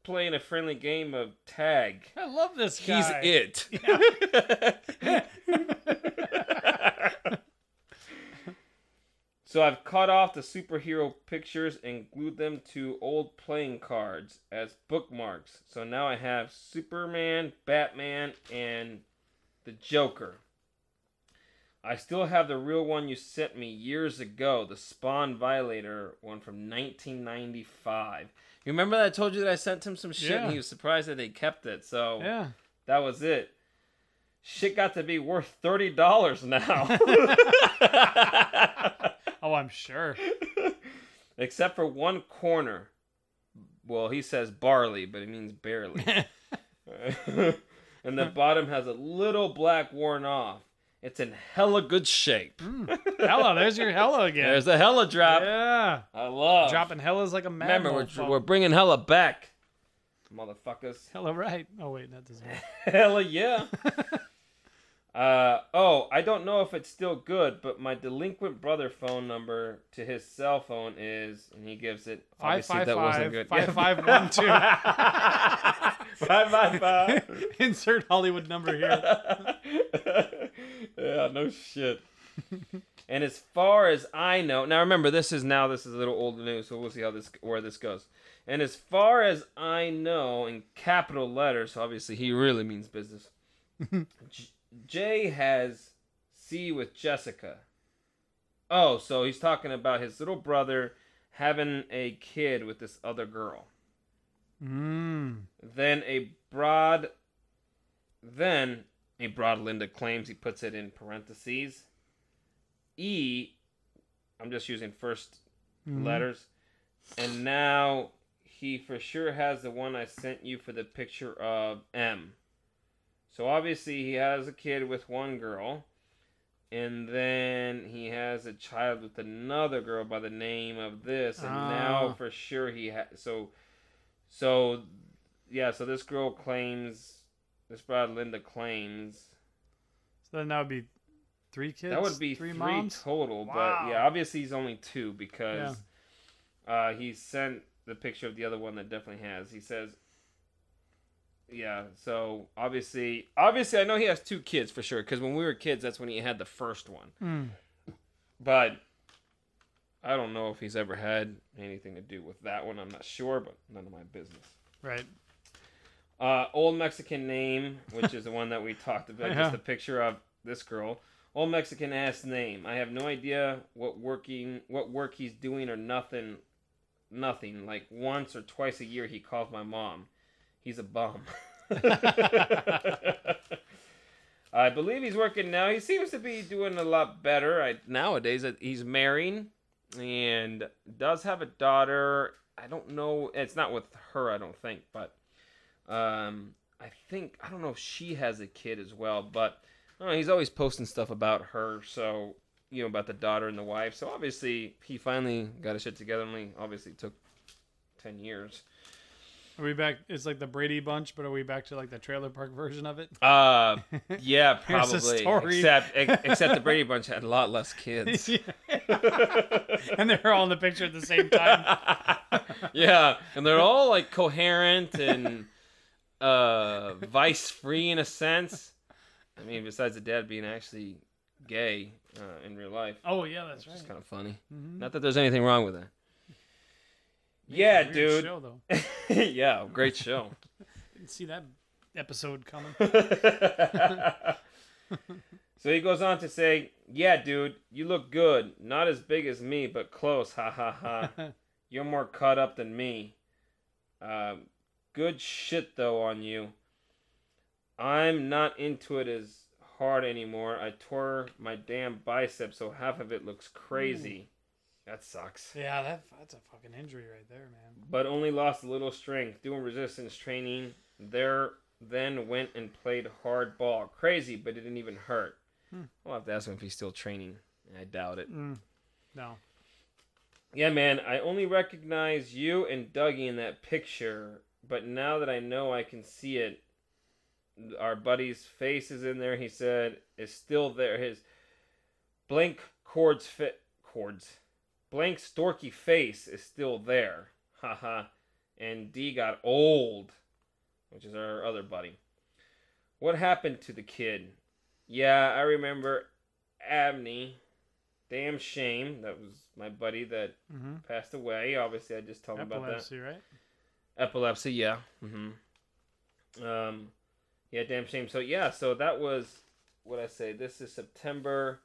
[0.04, 2.10] playing a friendly game of tag.
[2.16, 3.20] I love this guy.
[3.22, 3.68] He's it.
[9.44, 14.76] so I've cut off the superhero pictures and glued them to old playing cards as
[14.88, 15.62] bookmarks.
[15.68, 19.00] So now I have Superman, Batman, and
[19.64, 20.36] the Joker.
[21.82, 26.40] I still have the real one you sent me years ago, the Spawn Violator one
[26.40, 28.28] from 1995.
[28.64, 30.42] You remember that I told you that I sent him some shit Yeah.
[30.44, 31.84] and he was surprised that they kept it.
[31.84, 32.48] So Yeah.
[32.86, 33.50] that was it.
[34.42, 36.86] Shit got to be worth thirty dollars now.
[39.42, 40.16] Oh, I'm sure.
[41.36, 42.88] Except for one corner.
[43.86, 46.02] well, he says barley, but it means barely.
[47.26, 50.62] and the bottom has a little black worn off.
[51.04, 52.62] It's in hella good shape.
[53.18, 54.46] Hella, there's your hella again.
[54.46, 55.42] There's a hella drop.
[55.42, 56.00] yeah.
[56.14, 56.70] I love.
[56.70, 59.50] Dropping hellas like a mad Remember, we're, we're bringing hella back,
[60.34, 61.10] motherfuckers.
[61.12, 61.66] Hella right.
[61.78, 62.56] Oh, wait, that doesn't work.
[62.86, 63.66] Hella yeah.
[65.14, 69.80] uh oh, I don't know if it's still good, but my delinquent brother phone number
[69.92, 72.24] to his cell phone is, and he gives it.
[72.40, 73.48] Five, Obviously, five, that wasn't good.
[73.48, 73.72] five, Yeah.
[73.72, 74.46] five, one, two.
[76.26, 77.44] five five five.
[77.60, 79.02] Insert Hollywood number here.
[80.96, 82.00] Yeah, no shit.
[83.08, 86.14] and as far as I know, now remember this is now this is a little
[86.14, 88.06] old news, so we'll see how this where this goes.
[88.46, 93.28] And as far as I know, in capital letters, so obviously he really means business.
[93.90, 94.50] J-
[94.86, 95.90] Jay has
[96.32, 97.58] C with Jessica.
[98.70, 100.94] Oh, so he's talking about his little brother
[101.32, 103.66] having a kid with this other girl.
[104.62, 105.42] Mm.
[105.62, 107.08] Then a broad
[108.22, 108.84] then
[109.24, 111.84] a broad Linda claims he puts it in parentheses.
[112.96, 113.50] E
[114.40, 115.36] I'm just using first
[115.86, 116.04] Mhm.
[116.04, 116.46] letters.
[117.18, 118.12] And now
[118.42, 122.34] he for sure has the one I sent you for the picture of M.
[123.30, 125.84] So obviously he has a kid with one girl.
[126.72, 131.38] And then he has a child with another girl by the name of this.
[131.38, 132.12] And now Ah.
[132.14, 133.20] for sure he has.
[133.20, 133.52] So,
[134.28, 134.84] so,
[135.50, 137.23] yeah, so this girl claims,
[137.70, 139.20] this bride Linda claims
[140.30, 140.84] So then that would be
[141.52, 141.90] three kids.
[141.90, 143.00] that would be three, three, moms.
[143.02, 145.76] total, but yeah, obviously he's only two because
[146.66, 149.50] uh, he sent the picture of the other one that definitely has.
[149.50, 149.90] He says,
[151.50, 151.84] yeah.
[152.04, 155.54] So obviously, obviously, I know he has two kids for sure because when we were
[155.54, 157.08] kids, that's when he had the first one.
[157.22, 157.48] Mm.
[158.40, 158.72] But
[160.02, 162.78] I don't know if he's ever had anything to do with that one.
[162.78, 164.44] I'm not sure, but none of my business.
[164.82, 165.04] Right.
[166.20, 169.34] Uh, old Mexican name, which is the one that we talked about, Yeah.
[169.44, 171.00] just a picture of this girl.
[171.34, 172.64] Old Mexican ass name.
[172.66, 176.36] I have no idea what working what work he's doing or nothing
[177.10, 177.66] nothing.
[177.66, 180.06] Like once or twice a year he calls my mom.
[180.62, 181.22] He's a bum.
[184.52, 185.70] I believe he's working now.
[185.70, 187.60] He seems to be doing a lot better.
[187.62, 189.48] I nowadays he's marrying
[189.98, 192.34] and does have a daughter.
[192.56, 193.32] I don't know.
[193.34, 195.16] It's not with her, I don't think, but
[195.88, 199.58] um, I think I don't know if she has a kid as well, but
[200.00, 201.80] know, he's always posting stuff about her.
[201.86, 202.34] So
[202.70, 203.94] you know about the daughter and the wife.
[203.94, 206.22] So obviously he finally got his shit together.
[206.22, 207.14] Only obviously took
[208.02, 208.62] ten years.
[209.56, 209.98] Are we back?
[210.08, 212.86] It's like the Brady Bunch, but are we back to like the trailer park version
[212.86, 213.08] of it?
[213.22, 213.76] Uh,
[214.20, 215.24] yeah, probably.
[215.58, 218.28] Except ex- except the Brady Bunch had a lot less kids.
[219.96, 221.78] and they're all in the picture at the same time.
[222.72, 225.46] yeah, and they're all like coherent and
[226.20, 228.72] uh, vice free in a sense.
[229.38, 230.98] I mean, besides the dad being actually
[231.46, 233.76] gay uh, in real life, Oh yeah, that's right.
[233.76, 234.38] is kind of funny.
[234.52, 234.78] Mhm.
[234.78, 235.88] Not that there's anything wrong with that.
[236.28, 236.38] It's
[237.58, 238.24] Yeah, dude.
[238.24, 238.60] Show, though.
[239.14, 240.30] yeah, great show.
[240.94, 241.44] Didn't see that
[241.96, 242.74] episode coming.
[245.58, 248.52] so he goes on to say, "Yeah, dude, you look good.
[248.60, 250.32] Not as big as me, but close.
[250.34, 251.10] Ha ha ha.
[251.70, 253.16] You're more cut up than me.
[254.00, 254.36] Uh,
[254.94, 256.48] good shit though on you.
[257.78, 259.28] I'm not into it as
[259.78, 260.56] hard anymore.
[260.56, 264.28] I tore my damn bicep, so half of it looks crazy.
[264.86, 265.52] That sucks.
[265.56, 267.84] yeah, that that's a fucking injury right there, man.
[267.90, 270.74] But only lost a little strength doing resistance training.
[271.00, 273.90] There, then went and played hardball.
[273.98, 275.36] Crazy, but it didn't even hurt.
[275.70, 275.82] Hmm.
[276.06, 277.36] I'll have to ask him if he's still training.
[277.78, 278.32] I doubt it.
[278.32, 278.58] Mm.
[279.14, 279.36] No.
[280.54, 285.40] Yeah, man, I only recognize you and Dougie in that picture, but now that I
[285.40, 286.62] know I can see it,
[287.78, 289.36] our buddy's face is in there.
[289.36, 290.98] He said is still there.
[290.98, 291.18] His
[292.28, 294.38] blank cords fit cords,
[294.90, 297.28] blank storky face is still there.
[297.60, 298.04] Haha.
[298.58, 300.12] and D got old,
[300.90, 301.96] which is our other buddy.
[302.98, 304.28] What happened to the kid?
[304.86, 306.06] Yeah, I remember
[306.68, 307.40] Abney.
[308.10, 309.00] Damn shame.
[309.02, 310.76] That was my buddy that Mm-hmm.
[310.86, 311.56] passed away.
[311.56, 312.66] Obviously, I just told him about that.
[312.68, 313.20] Epilepsy, right?
[313.96, 314.76] Epilepsy, yeah.
[315.04, 316.44] Mm-hmm.
[316.44, 316.88] Um,
[317.50, 318.08] yeah, damn shame.
[318.08, 319.40] So yeah, so that was
[319.84, 320.32] what I say.
[320.32, 321.60] This is September.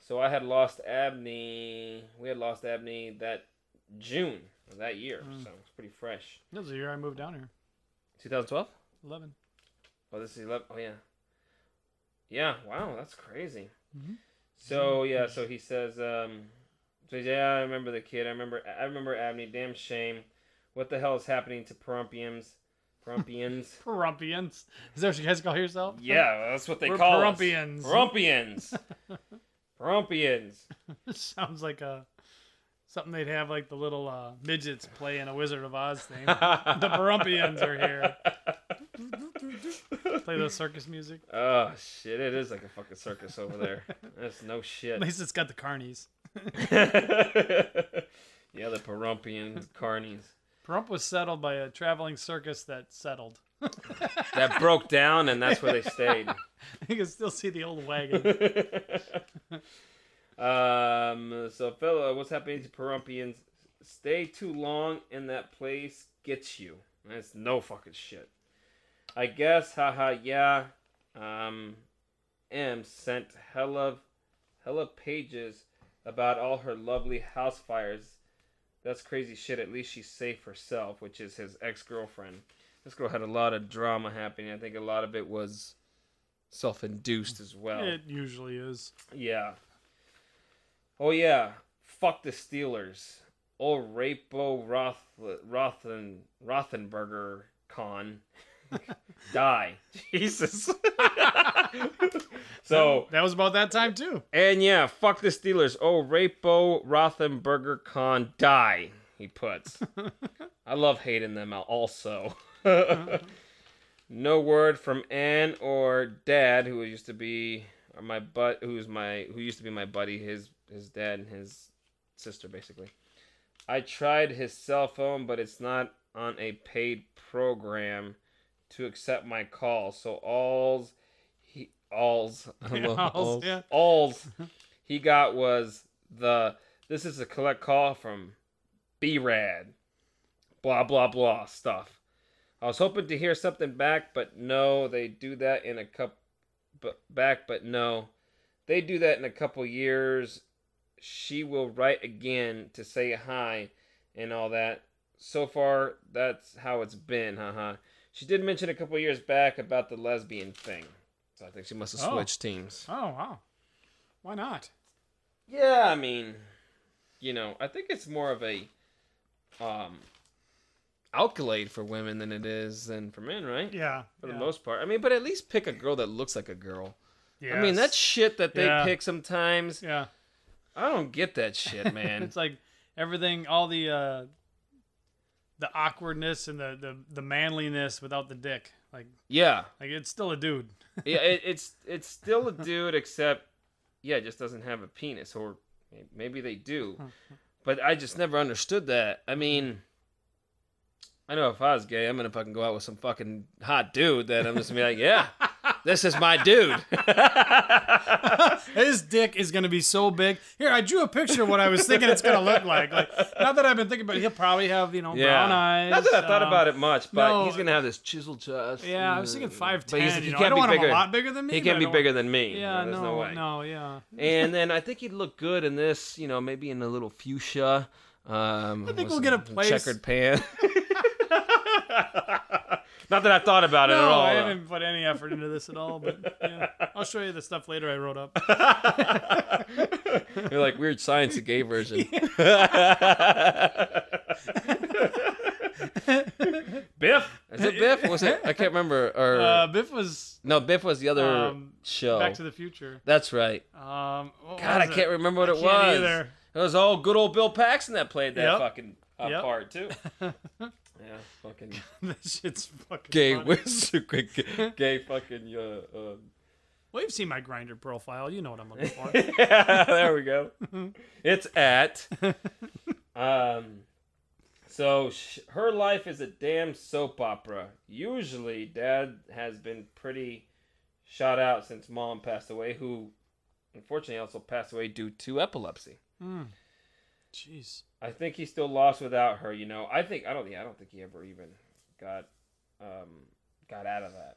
[0.00, 2.04] So I had lost Abney.
[2.20, 3.44] We had lost Abney that
[3.98, 5.22] June of that year.
[5.28, 5.42] Mm.
[5.44, 6.40] So it's pretty fresh.
[6.52, 7.48] That was the year I moved down here.
[8.22, 8.66] 2012.
[9.04, 9.34] Eleven.
[10.12, 10.66] Oh, this is 11.
[10.70, 10.90] Oh yeah.
[12.30, 12.54] Yeah.
[12.66, 13.68] Wow, that's crazy.
[13.96, 14.16] Mhm.
[14.58, 16.42] So yeah, so he says, um,
[17.08, 18.26] so yeah, I remember the kid.
[18.26, 19.46] I remember, I remember Abney.
[19.46, 20.24] Damn shame.
[20.78, 22.50] What the hell is happening to Pahrumpians?
[23.04, 23.66] Pahrumpians?
[23.84, 24.62] Pahrumpians.
[24.94, 25.96] Is that what you guys call yourself?
[26.00, 27.80] yeah, that's what they We're call Pahrumpians.
[27.80, 27.84] us.
[27.84, 28.78] Pahrumpians.
[29.82, 30.56] Pahrumpians.
[31.16, 32.06] Sounds like a
[32.86, 36.24] something they'd have like the little uh, midgets play in a Wizard of Oz thing.
[36.26, 38.16] the the Pahrumpians are here.
[40.20, 41.22] Play the circus music.
[41.32, 42.20] Oh shit!
[42.20, 43.82] It is like a fucking circus over there.
[44.16, 44.94] That's no shit.
[44.94, 46.06] At least it's got the carnies.
[48.54, 50.22] yeah, the Pahrumpian carnies
[50.68, 53.40] Pahrump was settled by a traveling circus that settled.
[54.34, 56.28] that broke down, and that's where they stayed.
[56.88, 58.20] you can still see the old wagon.
[60.38, 61.48] um.
[61.50, 63.36] So, fella, what's happening to Pahrumpians?
[63.82, 66.76] Stay too long in that place gets you.
[67.08, 68.28] That's no fucking shit.
[69.16, 69.74] I guess.
[69.74, 70.16] Haha.
[70.22, 70.64] Yeah.
[71.16, 71.76] Um.
[72.50, 73.96] M sent hella,
[74.64, 75.64] hella pages
[76.04, 78.17] about all her lovely house fires.
[78.88, 79.58] That's crazy shit.
[79.58, 82.40] At least she's safe herself, which is his ex girlfriend.
[82.84, 84.50] This girl had a lot of drama happening.
[84.50, 85.74] I think a lot of it was
[86.48, 87.86] self induced as well.
[87.86, 88.92] It usually is.
[89.14, 89.52] Yeah.
[90.98, 91.50] Oh yeah.
[91.84, 93.16] Fuck the Steelers.
[93.58, 98.20] Old Rapo Roth Rothen Rothenberger con.
[99.32, 99.74] Die.
[100.12, 100.64] Jesus.
[102.62, 104.22] so that was about that time too.
[104.32, 105.76] and yeah, fuck the Steelers.
[105.80, 108.90] Oh Rapo Rothenberger Khan die.
[109.16, 109.78] He puts.
[110.66, 112.36] I love hating them also.
[114.08, 117.64] no word from Ann or Dad, who used to be
[117.98, 121.28] or my butt, who's my who used to be my buddy, his his dad and
[121.28, 121.70] his
[122.16, 122.88] sister basically.
[123.68, 128.14] I tried his cell phone, but it's not on a paid program
[128.70, 129.92] to accept my call.
[129.92, 130.92] So all's
[131.40, 133.62] he all's I Alls, all's, yeah.
[133.70, 134.26] all's
[134.84, 136.56] he got was the
[136.88, 138.32] this is a collect call from
[139.00, 139.68] B Rad.
[140.62, 142.00] Blah blah blah stuff.
[142.60, 146.18] I was hoping to hear something back, but no, they do that in a cup
[146.80, 148.08] but back, but no.
[148.66, 150.42] They do that in a couple years.
[151.00, 153.70] She will write again to say hi
[154.16, 154.82] and all that.
[155.16, 157.76] So far, that's how it's been, haha.
[158.18, 160.84] She did mention a couple years back about the lesbian thing.
[161.38, 162.14] So I think she must have Oh.
[162.16, 162.84] switched teams.
[162.88, 163.38] Oh wow.
[164.22, 164.70] Why not?
[165.46, 166.34] Yeah, I mean,
[167.20, 168.68] you know, I think it's more of a
[169.60, 170.00] um
[171.14, 173.72] accolade for women than it is than for men, right?
[173.72, 174.02] Yeah.
[174.20, 174.32] For yeah.
[174.32, 174.82] the most part.
[174.82, 176.96] I mean, but at least pick a girl that looks like a girl.
[177.40, 177.76] I mean, Yes.
[177.76, 178.84] that shit that they Yeah.
[178.84, 180.06] pick sometimes, yeah.
[180.74, 182.24] I don't get that shit, man.
[182.24, 182.56] it's like
[182.96, 184.24] everything, all the uh,
[185.58, 188.72] the awkwardness and the, the the manliness without the dick.
[188.92, 189.64] Like yeah.
[189.80, 190.68] like it's still a dude.
[191.04, 193.46] Yeah, it, it's it's still a dude except
[194.02, 195.56] yeah, it just doesn't have a penis or
[196.14, 196.96] maybe they do.
[197.64, 199.22] But I just never understood that.
[199.28, 199.82] I mean,
[201.28, 203.92] I know if I was gay, I'm gonna fucking go out with some fucking hot
[203.92, 205.26] dude that I'm just gonna be like, yeah,
[205.84, 206.82] this is my dude.
[208.74, 210.38] His dick is gonna be so big.
[210.58, 212.92] Here, I drew a picture of what I was thinking it's gonna look like.
[212.92, 215.90] Like not that I've been thinking about it, he'll probably have, you know, brown eyes.
[215.90, 217.44] Not that I thought um, about it much, but no.
[217.46, 218.84] he's gonna have this chiseled chest.
[218.84, 220.72] Yeah, I was thinking five But he's- he You know, can't I don't be want
[220.72, 220.88] him bigger.
[220.90, 221.54] a lot bigger than me.
[221.54, 222.58] He can't be bigger than me.
[222.60, 223.34] Yeah, There's no, no way.
[223.34, 224.00] no, yeah.
[224.18, 227.10] and then I think he'd look good in this, you know, maybe in a little
[227.10, 227.88] fuchsia.
[228.26, 230.42] Um, I think we'll get a some place- checkered pants.
[233.10, 234.20] Not that I thought about it at No, all.
[234.20, 234.40] I though.
[234.46, 235.98] haven't put any effort into this at all.
[235.98, 238.38] But yeah, I'll show you the stuff later I wrote up.
[240.50, 242.06] You're like weird science a gay version.
[246.98, 247.40] Biff?
[247.52, 248.08] Is it Biff?
[248.08, 248.40] Was it?
[248.44, 249.08] I can't remember.
[249.14, 252.18] Or Uh, Biff was no, Biff was the other um, show.
[252.18, 253.00] Back to the Future.
[253.04, 253.62] That's right.
[253.74, 255.12] Um, God, I was can't it?
[255.12, 255.96] remember what I it can't was.
[255.98, 256.28] either.
[256.54, 258.58] It was all good old Bill Paxton that played that Yep.
[258.58, 259.42] fucking uh, Yep.
[259.42, 259.88] part too.
[261.00, 261.72] yeah, fucking
[262.02, 263.46] that shit's fucking gay funny.
[263.46, 265.60] wizard, gay, gay fucking uh,
[265.96, 266.14] uh,
[266.92, 268.30] Well, you've seen my Grindr profile.
[268.30, 269.10] You know what I'm looking for.
[269.38, 270.50] yeah, there we go.
[271.24, 272.06] It's at.
[273.16, 273.80] Um,
[274.68, 277.68] so sh- her life is a damn soap opera.
[277.88, 280.46] Usually, Dad has been pretty
[281.04, 283.10] shot out since Mom passed away, who
[283.74, 285.98] unfortunately also passed away due to epilepsy.
[286.22, 286.42] Hmm.
[287.32, 287.82] Jeez.
[288.00, 289.52] I think he's still lost without her.
[289.52, 290.50] You know, I think I don't.
[290.50, 291.48] Yeah, I don't think he ever even
[292.00, 292.26] got
[292.80, 293.26] um,
[293.68, 294.36] got out of that.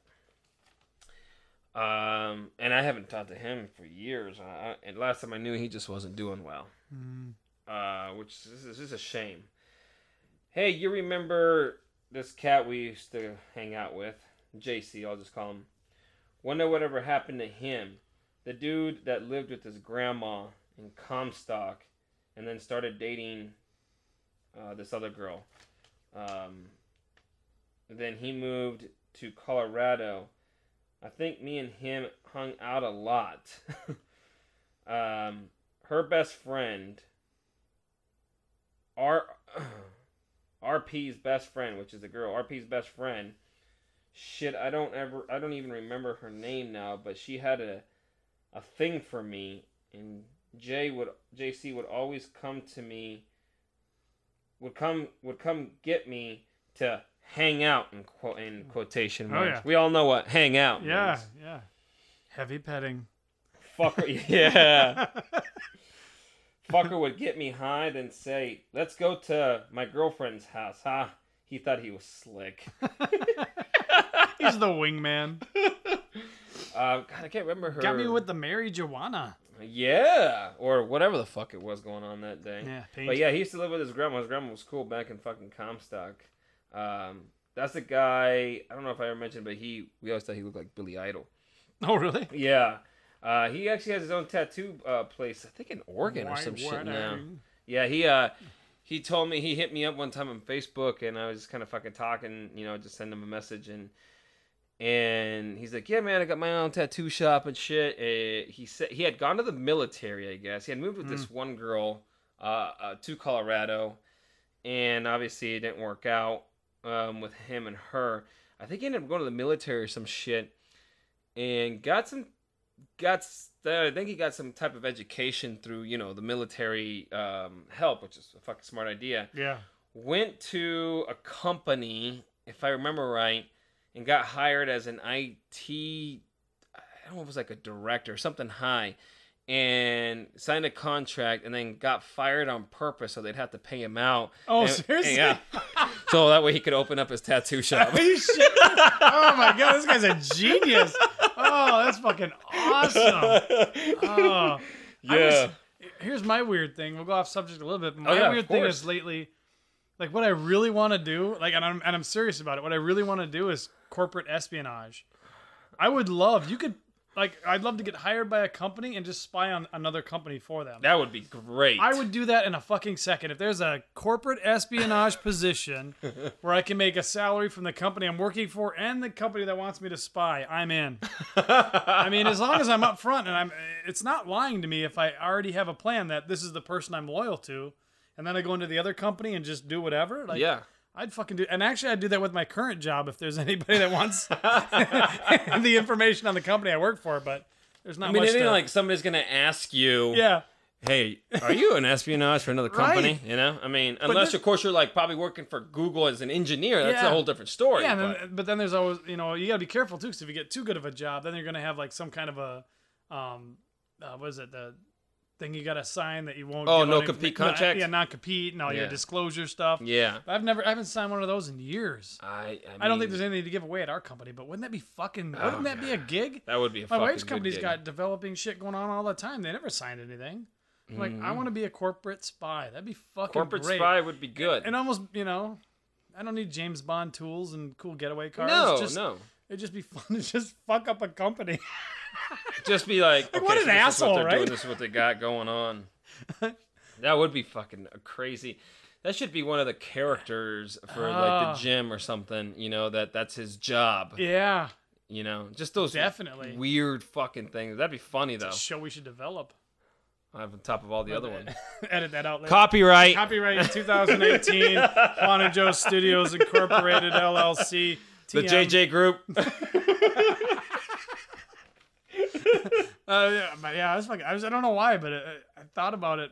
[1.74, 4.40] Um, and I haven't talked to him for years.
[4.42, 6.68] I, and last time I knew, he just wasn't doing well.
[6.94, 7.30] Hmm.
[7.68, 9.44] Uh, which is, is is a shame.
[10.50, 11.80] Hey, you remember
[12.12, 14.16] this cat we used to hang out with,
[14.60, 15.08] JC?
[15.08, 15.66] I'll just call him.
[16.44, 17.94] Wonder whatever happened to him.
[18.44, 21.86] The dude that lived with his grandma in Comstock,
[22.42, 23.52] and then started dating
[24.60, 25.44] uh, this other girl.
[26.16, 26.66] Um,
[27.88, 28.88] then he moved
[29.20, 30.28] to Colorado.
[31.04, 33.60] I think me and him hung out a lot.
[34.88, 35.50] um,
[35.84, 37.00] her best friend,
[38.98, 39.26] R,
[40.64, 43.34] RP's best friend, which is a girl, RP's best friend.
[44.14, 47.84] Shit, I don't ever, I don't even remember her name now, but she had a,
[48.52, 50.24] a thing for me, and
[50.60, 53.24] Jay would, JC would always come to me,
[54.60, 56.46] would come, would come get me
[56.76, 59.62] to hang out in quote in quotation Oh, yeah.
[59.64, 61.28] We all know what hang out Yeah, means.
[61.42, 61.60] yeah.
[62.30, 63.08] Heavy petting.
[63.80, 65.08] Fucker, yeah.
[66.70, 71.08] Fucker would get me high, then say, "Let's go to my girlfriend's house." Huh?
[71.46, 72.66] He thought he was slick.
[74.40, 75.42] He's the wingman.
[76.76, 77.82] Uh, God, I can't remember her.
[77.82, 79.36] Got me with the Mary Joanna.
[79.64, 82.64] Yeah, or whatever the fuck it was going on that day.
[82.66, 83.08] Yeah, paint.
[83.08, 84.20] But yeah, he used to live with his grandma.
[84.20, 86.24] His grandma was cool back in fucking Comstock.
[86.74, 87.22] Um,
[87.56, 88.62] that's the guy.
[88.70, 90.76] I don't know if I ever mentioned, but he we always thought he looked like
[90.76, 91.28] Billy Idol.
[91.84, 92.28] Oh, really?
[92.32, 92.78] Yeah.
[93.24, 96.56] Uh, he actually has his own tattoo uh, place, I think in Oregon or some
[96.56, 97.20] shit now.
[97.66, 98.30] Yeah, he uh
[98.84, 101.50] he told me he hit me up one time on Facebook and I was just
[101.52, 103.90] kind of fucking talking, you know, just send him a message and
[104.82, 108.66] and he's like, "Yeah, man, I got my own tattoo shop and shit." Uh, he
[108.66, 110.66] said he had gone to the military, I guess.
[110.66, 112.02] He had moved with this one girl
[112.42, 114.00] uh, uh, to Colorado,
[114.66, 116.46] and obviously it didn't work out
[116.84, 118.26] um, with him and her.
[118.60, 120.56] I think he ended up going to the military or some shit,
[121.36, 122.26] and got some
[122.98, 123.24] got
[123.64, 128.02] I think he got some type of education through you know the military um, help,
[128.02, 129.30] which is a fucking smart idea.
[129.36, 129.58] Yeah.
[129.94, 133.46] Went to a company, if I remember right,
[133.96, 136.22] and got hired as an IT.
[136.76, 138.96] I don't know if it was like a director, or something high,
[139.48, 143.82] and signed a contract, and then got fired on purpose, so they'd have to pay
[143.84, 144.32] him out.
[144.48, 145.16] Oh, And- seriously?
[145.16, 145.38] Yeah.
[146.10, 147.94] so that way he could open up his tattoo shop.
[147.94, 148.52] Are you shit?
[148.64, 150.96] Oh my god, this guy's a genius.
[151.38, 153.42] Oh, that's fucking awesome.
[154.04, 154.58] Oh,
[155.02, 155.16] yeah.
[155.46, 155.50] was-
[156.00, 156.96] here's my weird thing.
[156.96, 157.98] We'll go off subject a little bit.
[157.98, 159.30] My Oh, yeah, weird thing is lately,
[160.00, 162.62] like what I really want to do, like, and I'm and I'm serious about it.
[162.64, 165.06] What I really want to do is corporate espionage.
[165.80, 166.74] I would love you could
[167.16, 170.40] like I'd love to get hired by a company and just spy on another company
[170.40, 170.82] for them.
[170.82, 171.80] That would be great.
[171.80, 173.32] I would do that in a fucking second.
[173.32, 175.94] If there's a corporate espionage position
[176.40, 179.44] where I can make a salary from the company I'm working for and the company
[179.46, 181.00] that wants me to spy, I'm in.
[181.36, 183.52] I mean, as long as I'm up front and I'm
[183.86, 186.62] it's not lying to me if I already have a plan that this is the
[186.62, 187.74] person I'm loyal to
[188.18, 190.26] and then I go into the other company and just do whatever.
[190.26, 190.62] Like yeah.
[190.94, 193.80] I'd fucking do and actually I'd do that with my current job if there's anybody
[193.80, 197.46] that wants the information on the company I work for, but
[197.84, 200.42] there's not I mean, much it ain't to, like somebody's gonna ask you, Yeah.
[200.82, 203.22] "Hey, are you an espionage for another company?" Right.
[203.26, 206.22] You know, I mean, unless this- of course you're like probably working for Google as
[206.22, 206.84] an engineer.
[206.84, 207.84] That's a whole different story.
[207.84, 210.08] Yeah, but- then, but then there's always you know you got to be careful too
[210.08, 212.12] because if you get too good of a job, then you're gonna have like some
[212.12, 212.66] kind of a
[213.10, 213.58] um,
[214.02, 214.76] uh, what is it the
[215.42, 216.70] thing you got to sign that you won't.
[216.70, 217.80] Oh, no compete contract?
[217.80, 219.82] Yeah, non compete and all your disclosure stuff.
[219.84, 222.20] yeah, I've never, I haven't signed one of those in years.
[222.22, 224.62] I, I, I don't think there's anything to give away at our company, but wouldn't
[224.62, 225.36] that be fucking?
[225.38, 226.44] Oh, wouldn't that be a gig?
[226.46, 227.64] that would be a My wife's company's gig.
[227.64, 229.42] got developing shit going on all the time.
[229.42, 230.46] They never signed anything.
[230.90, 231.56] I'm Like I want to mm.
[231.56, 232.70] be a corporate spy.
[232.72, 233.80] That'd be fucking corporate great.
[233.80, 234.64] spy would be good.
[234.66, 235.58] And almost, you know,
[236.18, 238.52] I don't need James Bond tools and cool getaway cars.
[238.52, 239.18] no, just, no,
[239.50, 241.60] It'd just be fun to just fuck up a company.
[242.66, 244.50] just be like, Like, okay, what so an this is asshole, what they're doing, right?
[244.50, 245.84] This is what they got going on.
[247.02, 248.60] that would be fucking crazy.
[249.04, 251.54] That should be one of the characters for like Ah.
[251.54, 252.54] the gym or something.
[252.56, 254.14] You know that that's his job.
[254.20, 254.70] yeah,
[255.10, 256.56] You know, just those definitely.
[256.56, 257.78] weird fucking things.
[257.78, 258.52] That'd be funny though.
[258.52, 259.54] Show we should develop.
[260.34, 261.50] On top of all the other ones.
[261.90, 262.50] Edit that out later.
[262.50, 263.16] Copyright.
[263.16, 264.76] Copyright 2018.
[265.22, 267.98] Juan and Joe Studios Incorporated LLC.
[268.32, 269.20] the JJ Group.
[273.08, 274.24] Uh, yeah, but yeah, I was fucking.
[274.26, 274.44] I was.
[274.46, 275.18] I don't know why, but I,
[275.58, 276.32] I thought about it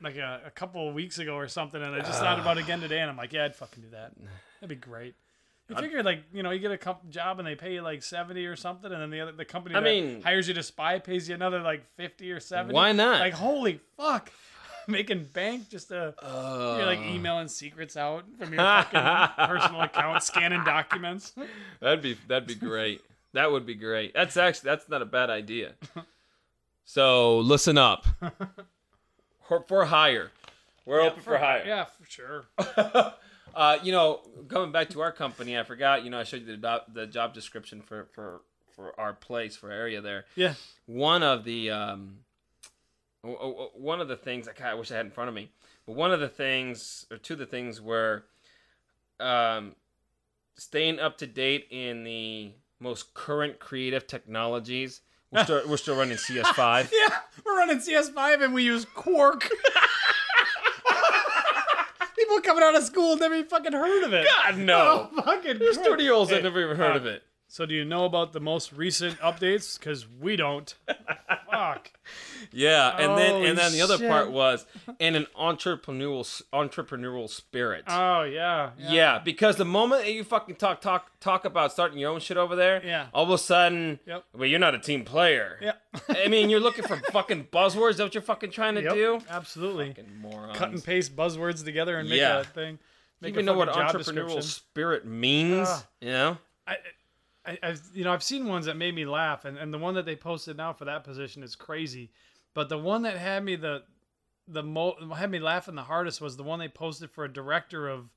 [0.00, 2.64] like a, a couple of weeks ago or something, and I just thought about it
[2.64, 4.12] again today, and I'm like, yeah, I'd fucking do that.
[4.60, 5.16] That'd be great.
[5.68, 8.02] You figure like you know you get a comp- job and they pay you like
[8.04, 10.62] seventy or something, and then the other the company I that mean- hires you to
[10.62, 12.74] spy pays you another like fifty or seventy.
[12.74, 13.18] Why not?
[13.18, 14.30] Like holy fuck,
[14.86, 19.00] making bank just to Uh, you're like emailing secrets out from your fucking
[19.46, 21.32] personal account, scanning documents.
[21.80, 23.00] That'd be that'd be great.
[23.34, 24.14] That would be great.
[24.14, 25.74] That's actually that's not a bad idea.
[26.86, 28.04] So listen up.
[29.48, 30.30] For, for hire,
[30.84, 31.64] we're open for, hire.
[31.66, 32.44] Yeah, for sure.
[33.54, 36.02] Uh, you know, going back to our company, I forgot.
[36.02, 38.42] You know, I showed you the do- the job description for for
[38.74, 40.24] for our place for our area there.
[40.34, 40.54] Yeah.
[40.86, 42.18] One of the um,
[43.22, 45.50] one of the things I kind of wish I had in front of me,
[45.86, 48.24] but one of the things or two of the things were
[49.20, 49.76] um,
[50.56, 52.52] staying up to date in the
[52.84, 55.00] most current creative technologies.
[55.32, 56.92] We're still, we're still running CS5.
[56.92, 59.50] Yeah, we're running CS5 and we use Quark.
[62.16, 64.26] People coming out of school never even fucking heard of it.
[64.42, 65.10] God no.
[65.16, 65.90] Oh, fucking There's Quark.
[65.90, 67.22] 30 year olds that never even heard of it.
[67.54, 69.78] So do you know about the most recent updates?
[69.78, 70.74] Because we don't.
[71.48, 71.92] Fuck.
[72.50, 74.08] Yeah, and then Holy and then the other shit.
[74.10, 74.66] part was
[74.98, 77.84] in an entrepreneurial entrepreneurial spirit.
[77.86, 78.70] Oh yeah.
[78.76, 79.20] yeah.
[79.20, 82.56] because the moment that you fucking talk talk talk about starting your own shit over
[82.56, 83.06] there, Yeah.
[83.14, 84.24] all of a sudden, Yep.
[84.34, 85.56] well, you're not a team player.
[85.62, 85.72] Yeah.
[86.08, 87.90] I mean, you're looking for fucking buzzwords.
[87.90, 89.20] Is that what you're fucking trying to Yep, do?
[89.30, 89.90] Absolutely.
[89.90, 90.58] Fucking morons.
[90.58, 92.40] Cut and paste buzzwords together and make Yeah.
[92.40, 92.72] a thing.
[92.72, 92.78] you
[93.20, 94.42] Make even a know what fucking job entrepreneurial description.
[94.42, 95.68] spirit means?
[95.70, 95.86] Ah.
[96.00, 96.38] you know?
[96.66, 96.76] I,
[97.46, 99.94] I, I've you know I've seen ones that made me laugh, and, and the one
[99.94, 102.10] that they posted now for that position is crazy.
[102.54, 103.82] But the one that had me the
[104.48, 107.88] the mo had me laughing the hardest was the one they posted for a director
[107.88, 108.10] of